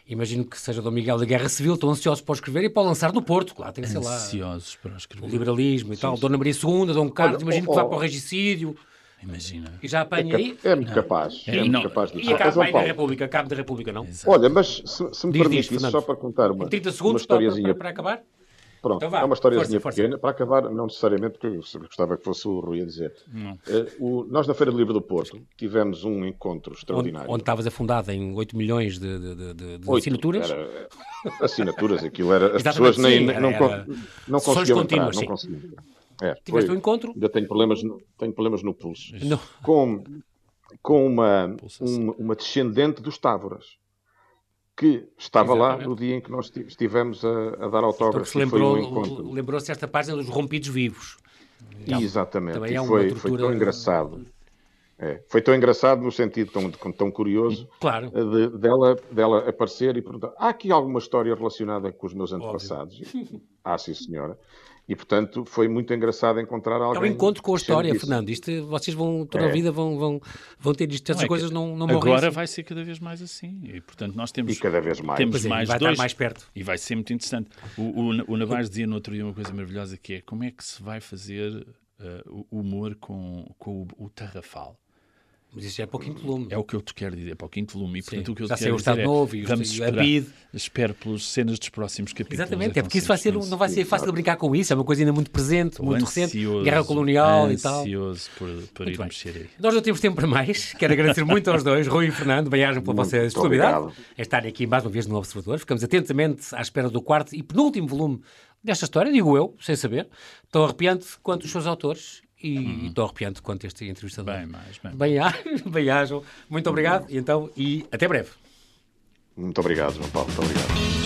Imagino 0.08 0.44
que 0.44 0.58
seja 0.58 0.80
Dom 0.80 0.92
Miguel 0.92 1.18
da 1.18 1.24
Guerra 1.24 1.48
Civil, 1.48 1.74
estão 1.74 1.90
ansiosos 1.90 2.20
para 2.20 2.34
escrever 2.36 2.64
e 2.64 2.70
para 2.70 2.82
lançar 2.82 3.12
no 3.12 3.20
Porto, 3.20 3.54
claro, 3.54 3.72
tem 3.72 3.82
que 3.82 3.90
ser 3.90 3.98
lá. 3.98 4.14
Ansiosos 4.14 4.76
para 4.76 4.96
escrever. 4.96 5.26
O 5.26 5.28
liberalismo 5.28 5.92
e 5.92 5.96
sim, 5.96 6.02
tal. 6.02 6.14
Sim. 6.14 6.20
Dona 6.20 6.38
Maria 6.38 6.52
II, 6.52 6.86
Dom 6.94 7.10
Carlos, 7.10 7.42
imagino 7.42 7.66
oh, 7.66 7.70
que 7.70 7.76
vá 7.76 7.84
para 7.84 7.96
o 7.96 8.00
regicídio. 8.00 8.76
Imagina. 9.20 9.72
E 9.82 9.88
já 9.88 10.02
apanha 10.02 10.34
é, 10.34 10.36
aí? 10.36 10.58
É 10.62 10.74
muito 10.76 10.92
capaz. 10.92 11.42
É, 11.48 11.56
é 11.56 11.60
muito 11.64 11.82
capaz 11.82 12.12
de 12.12 12.20
E 12.20 12.32
a 12.32 12.38
capa 12.38 12.70
da 12.70 12.80
República, 12.82 13.24
a 13.24 13.28
capa 13.28 13.48
da 13.48 13.56
República, 13.56 13.92
não? 13.92 14.04
Exato. 14.04 14.30
Olha, 14.30 14.48
mas 14.48 14.82
se, 14.84 15.08
se 15.12 15.26
me 15.26 15.32
permite, 15.32 15.80
só 15.80 16.00
para 16.00 16.14
contar 16.14 16.52
uma, 16.52 16.68
30 16.68 16.92
segundos 16.92 17.26
para, 17.26 17.50
para, 17.50 17.74
para 17.74 17.88
acabar? 17.88 18.22
Pronto, 18.86 19.04
então 19.04 19.18
é 19.18 19.24
uma 19.24 19.34
historiazinha 19.34 19.80
pequena. 19.80 20.16
Para 20.16 20.30
acabar, 20.30 20.62
não 20.70 20.86
necessariamente, 20.86 21.32
porque 21.32 21.48
eu 21.48 21.80
gostava 21.80 22.16
que 22.16 22.22
fosse 22.22 22.46
o 22.46 22.60
Rui 22.60 22.80
a 22.80 22.84
dizer. 22.84 23.12
Uh, 23.28 23.88
o, 23.98 24.24
nós, 24.30 24.46
na 24.46 24.54
Feira 24.54 24.70
do 24.70 24.78
Livro 24.78 24.92
do 24.92 25.02
Porto, 25.02 25.40
tivemos 25.56 26.04
um 26.04 26.24
encontro 26.24 26.72
extraordinário. 26.72 27.28
Onde, 27.28 27.42
estavas 27.42 27.66
afundado 27.66 28.12
em 28.12 28.32
8 28.32 28.56
milhões 28.56 29.00
de, 29.00 29.18
de, 29.18 29.34
de, 29.34 29.78
de 29.78 29.90
8, 29.90 30.02
assinaturas? 30.02 30.48
Era, 30.48 30.88
assinaturas, 31.42 32.04
aquilo 32.04 32.32
era. 32.32 32.56
As 32.56 32.62
pessoas 32.62 32.96
nem, 32.96 33.18
sim, 33.18 33.40
não, 33.40 33.50
era, 33.50 33.86
não 34.28 34.38
conseguiam 34.38 34.80
entrar. 34.82 35.12
Não 35.12 35.26
conseguiam 35.26 35.60
É, 36.22 36.34
Tiveste 36.44 36.70
um 36.70 36.76
encontro? 36.76 37.10
Ainda 37.10 37.28
tenho 37.28 37.48
problemas, 37.48 37.80
tenho 38.16 38.32
problemas 38.32 38.62
no 38.62 38.72
pulso. 38.72 39.12
Não. 39.24 39.40
Com, 39.64 40.04
com 40.80 41.04
uma, 41.08 41.56
uma, 41.80 42.12
uma 42.12 42.36
descendente 42.36 43.02
dos 43.02 43.18
Távoras 43.18 43.78
que 44.76 45.08
estava 45.16 45.54
Exatamente. 45.54 45.82
lá 45.82 45.88
no 45.88 45.96
dia 45.96 46.16
em 46.16 46.20
que 46.20 46.30
nós 46.30 46.52
estivemos 46.54 47.24
a, 47.24 47.64
a 47.64 47.68
dar 47.68 47.82
autógrafos. 47.82 48.34
Lembrou, 48.34 48.76
um 48.76 49.32
lembrou-se 49.32 49.72
esta 49.72 49.88
página 49.88 50.16
dos 50.16 50.28
rompidos 50.28 50.68
vivos. 50.68 51.16
Então, 51.80 52.00
Exatamente. 52.00 52.58
É 52.58 52.74
e 52.74 52.86
foi, 52.86 53.10
foi 53.10 53.36
tão 53.38 53.54
engraçado. 53.54 54.26
É, 54.98 55.22
foi 55.28 55.42
tão 55.42 55.54
engraçado 55.54 56.00
no 56.00 56.10
sentido 56.10 56.50
tão, 56.50 56.92
tão 56.92 57.10
curioso 57.10 57.68
claro. 57.78 58.10
de, 58.10 58.48
dela, 58.58 58.96
dela 59.10 59.48
aparecer 59.48 59.94
e 59.96 60.02
perguntar: 60.02 60.32
há 60.38 60.48
aqui 60.48 60.70
alguma 60.70 60.98
história 60.98 61.34
relacionada 61.34 61.92
com 61.92 62.06
os 62.06 62.14
meus 62.14 62.32
antepassados? 62.32 63.00
ah, 63.62 63.76
sim, 63.76 63.92
senhora. 63.92 64.38
E, 64.88 64.94
portanto, 64.94 65.44
foi 65.44 65.66
muito 65.66 65.92
engraçado 65.92 66.38
encontrar 66.40 66.80
alguém. 66.80 67.02
É 67.02 67.04
um 67.04 67.14
encontro 67.14 67.42
com 67.42 67.54
a 67.54 67.56
história, 67.56 67.92
Fernando. 67.98 68.30
Isto, 68.30 68.66
vocês 68.66 68.94
vão, 68.94 69.26
toda 69.26 69.46
é. 69.46 69.48
a 69.48 69.52
vida, 69.52 69.72
vão, 69.72 69.98
vão, 69.98 70.20
vão 70.58 70.74
ter 70.74 70.90
isto. 70.92 71.10
Essas 71.10 71.22
não, 71.22 71.24
é 71.24 71.28
coisas 71.28 71.50
não, 71.50 71.76
não 71.76 71.86
morrem. 71.88 71.96
Agora 71.96 72.28
assim. 72.28 72.34
vai 72.34 72.46
ser 72.46 72.62
cada 72.62 72.84
vez 72.84 73.00
mais 73.00 73.20
assim. 73.20 73.60
E, 73.64 73.80
portanto, 73.80 74.14
nós 74.14 74.30
temos. 74.30 74.56
E 74.56 74.60
cada 74.60 74.80
vez 74.80 75.00
mais. 75.00 75.18
Temos 75.18 75.44
é, 75.44 75.48
mais 75.48 75.68
vai 75.68 75.78
dois, 75.78 75.92
estar 75.92 76.02
mais 76.02 76.14
perto. 76.14 76.46
E 76.54 76.62
vai 76.62 76.78
ser 76.78 76.94
muito 76.94 77.12
interessante. 77.12 77.50
O, 77.76 77.82
o, 77.82 78.34
o 78.34 78.36
Navaz 78.36 78.68
dizia 78.68 78.86
no 78.86 78.94
outro 78.94 79.12
dia 79.12 79.24
uma 79.24 79.34
coisa 79.34 79.52
maravilhosa 79.52 79.96
que 79.96 80.14
é 80.14 80.20
como 80.20 80.44
é 80.44 80.52
que 80.52 80.64
se 80.64 80.80
vai 80.80 81.00
fazer 81.00 81.66
uh, 81.98 82.46
humor 82.48 82.94
com, 82.94 83.44
com 83.58 83.82
o, 83.82 84.04
o 84.04 84.08
tarrafal. 84.08 84.78
Mas 85.56 85.64
isso 85.64 85.78
já 85.78 85.84
é 85.84 85.86
para 85.86 85.96
o 85.96 86.00
quinto 86.00 86.20
volume. 86.20 86.48
É 86.50 86.58
o 86.58 86.62
que 86.62 86.76
eu 86.76 86.82
te 86.82 86.92
quero 86.92 87.16
dizer, 87.16 87.32
é 87.32 87.34
para 87.34 87.46
o 87.46 87.48
quinto 87.48 87.72
volume. 87.72 88.00
E, 88.00 88.02
portanto, 88.02 88.30
o 88.30 88.34
que 88.34 88.42
eu 88.42 88.46
já 88.46 88.56
te 88.56 88.64
quero 88.64 88.76
dizer 88.76 88.98
é, 88.98 89.04
novo 89.04 89.34
e 89.34 89.42
vamos 89.42 89.70
esperar, 89.70 90.04
BID. 90.04 90.26
espero 90.52 90.92
pelas 90.92 91.24
cenas 91.24 91.58
dos 91.58 91.70
próximos 91.70 92.12
capítulos. 92.12 92.40
Exatamente, 92.40 92.78
é 92.78 92.82
porque 92.82 92.98
isso 92.98 93.08
vai 93.08 93.16
ser, 93.16 93.32
não 93.32 93.56
vai 93.56 93.70
ser 93.70 93.86
fácil 93.86 94.08
de 94.08 94.12
brincar 94.12 94.36
com 94.36 94.54
isso, 94.54 94.74
é 94.74 94.76
uma 94.76 94.84
coisa 94.84 95.00
ainda 95.00 95.14
muito 95.14 95.30
presente, 95.30 95.80
muito 95.80 96.04
recente, 96.04 96.38
guerra 96.62 96.84
colonial 96.84 97.50
e 97.50 97.56
tal. 97.56 97.80
ansioso 97.80 98.28
por, 98.38 98.50
por 98.74 98.86
ir 98.86 98.98
mexer 98.98 99.34
aí. 99.34 99.46
Nós 99.58 99.72
não 99.72 99.80
temos 99.80 99.98
tempo 99.98 100.16
para 100.16 100.26
mais, 100.26 100.74
quero 100.74 100.92
agradecer 100.92 101.24
muito 101.24 101.50
aos 101.50 101.62
dois, 101.62 101.86
Rui 101.86 102.08
e 102.08 102.10
Fernando, 102.10 102.50
bem-ajam 102.50 102.82
pela 102.82 102.94
vossa 102.94 103.24
disponibilidade 103.24 103.94
em 104.18 104.20
estarem 104.20 104.50
aqui 104.50 104.66
mais 104.66 104.84
uma 104.84 104.90
vez 104.90 105.06
no 105.06 105.16
Observador. 105.16 105.58
Ficamos 105.58 105.82
atentamente 105.82 106.54
à 106.54 106.60
espera 106.60 106.90
do 106.90 107.00
quarto 107.00 107.34
e 107.34 107.42
penúltimo 107.42 107.88
volume 107.88 108.20
desta 108.62 108.84
história, 108.84 109.10
digo 109.10 109.34
eu, 109.34 109.54
sem 109.58 109.74
saber, 109.74 110.06
tão 110.50 110.64
arrepiante 110.64 111.06
quanto 111.22 111.44
os 111.44 111.50
seus 111.50 111.66
autores 111.66 112.25
e 112.42 112.58
uhum. 112.58 112.86
estou 112.88 113.04
arrepiante 113.04 113.40
quanto 113.42 113.66
este 113.66 113.86
entrevistador. 113.86 114.34
Bem 114.34 114.46
mais, 114.46 114.78
bem. 114.78 114.92
Bem, 114.94 115.18
bem 115.70 115.90
ajam. 115.90 116.22
Muito 116.48 116.68
obrigado 116.68 117.06
e 117.08 117.16
então, 117.16 117.50
e 117.56 117.86
até 117.90 118.06
breve. 118.06 118.30
Muito 119.36 119.58
obrigado, 119.60 119.94
João 119.94 120.08
Paulo. 120.10 120.28
Muito 120.28 120.42
obrigado. 120.42 121.05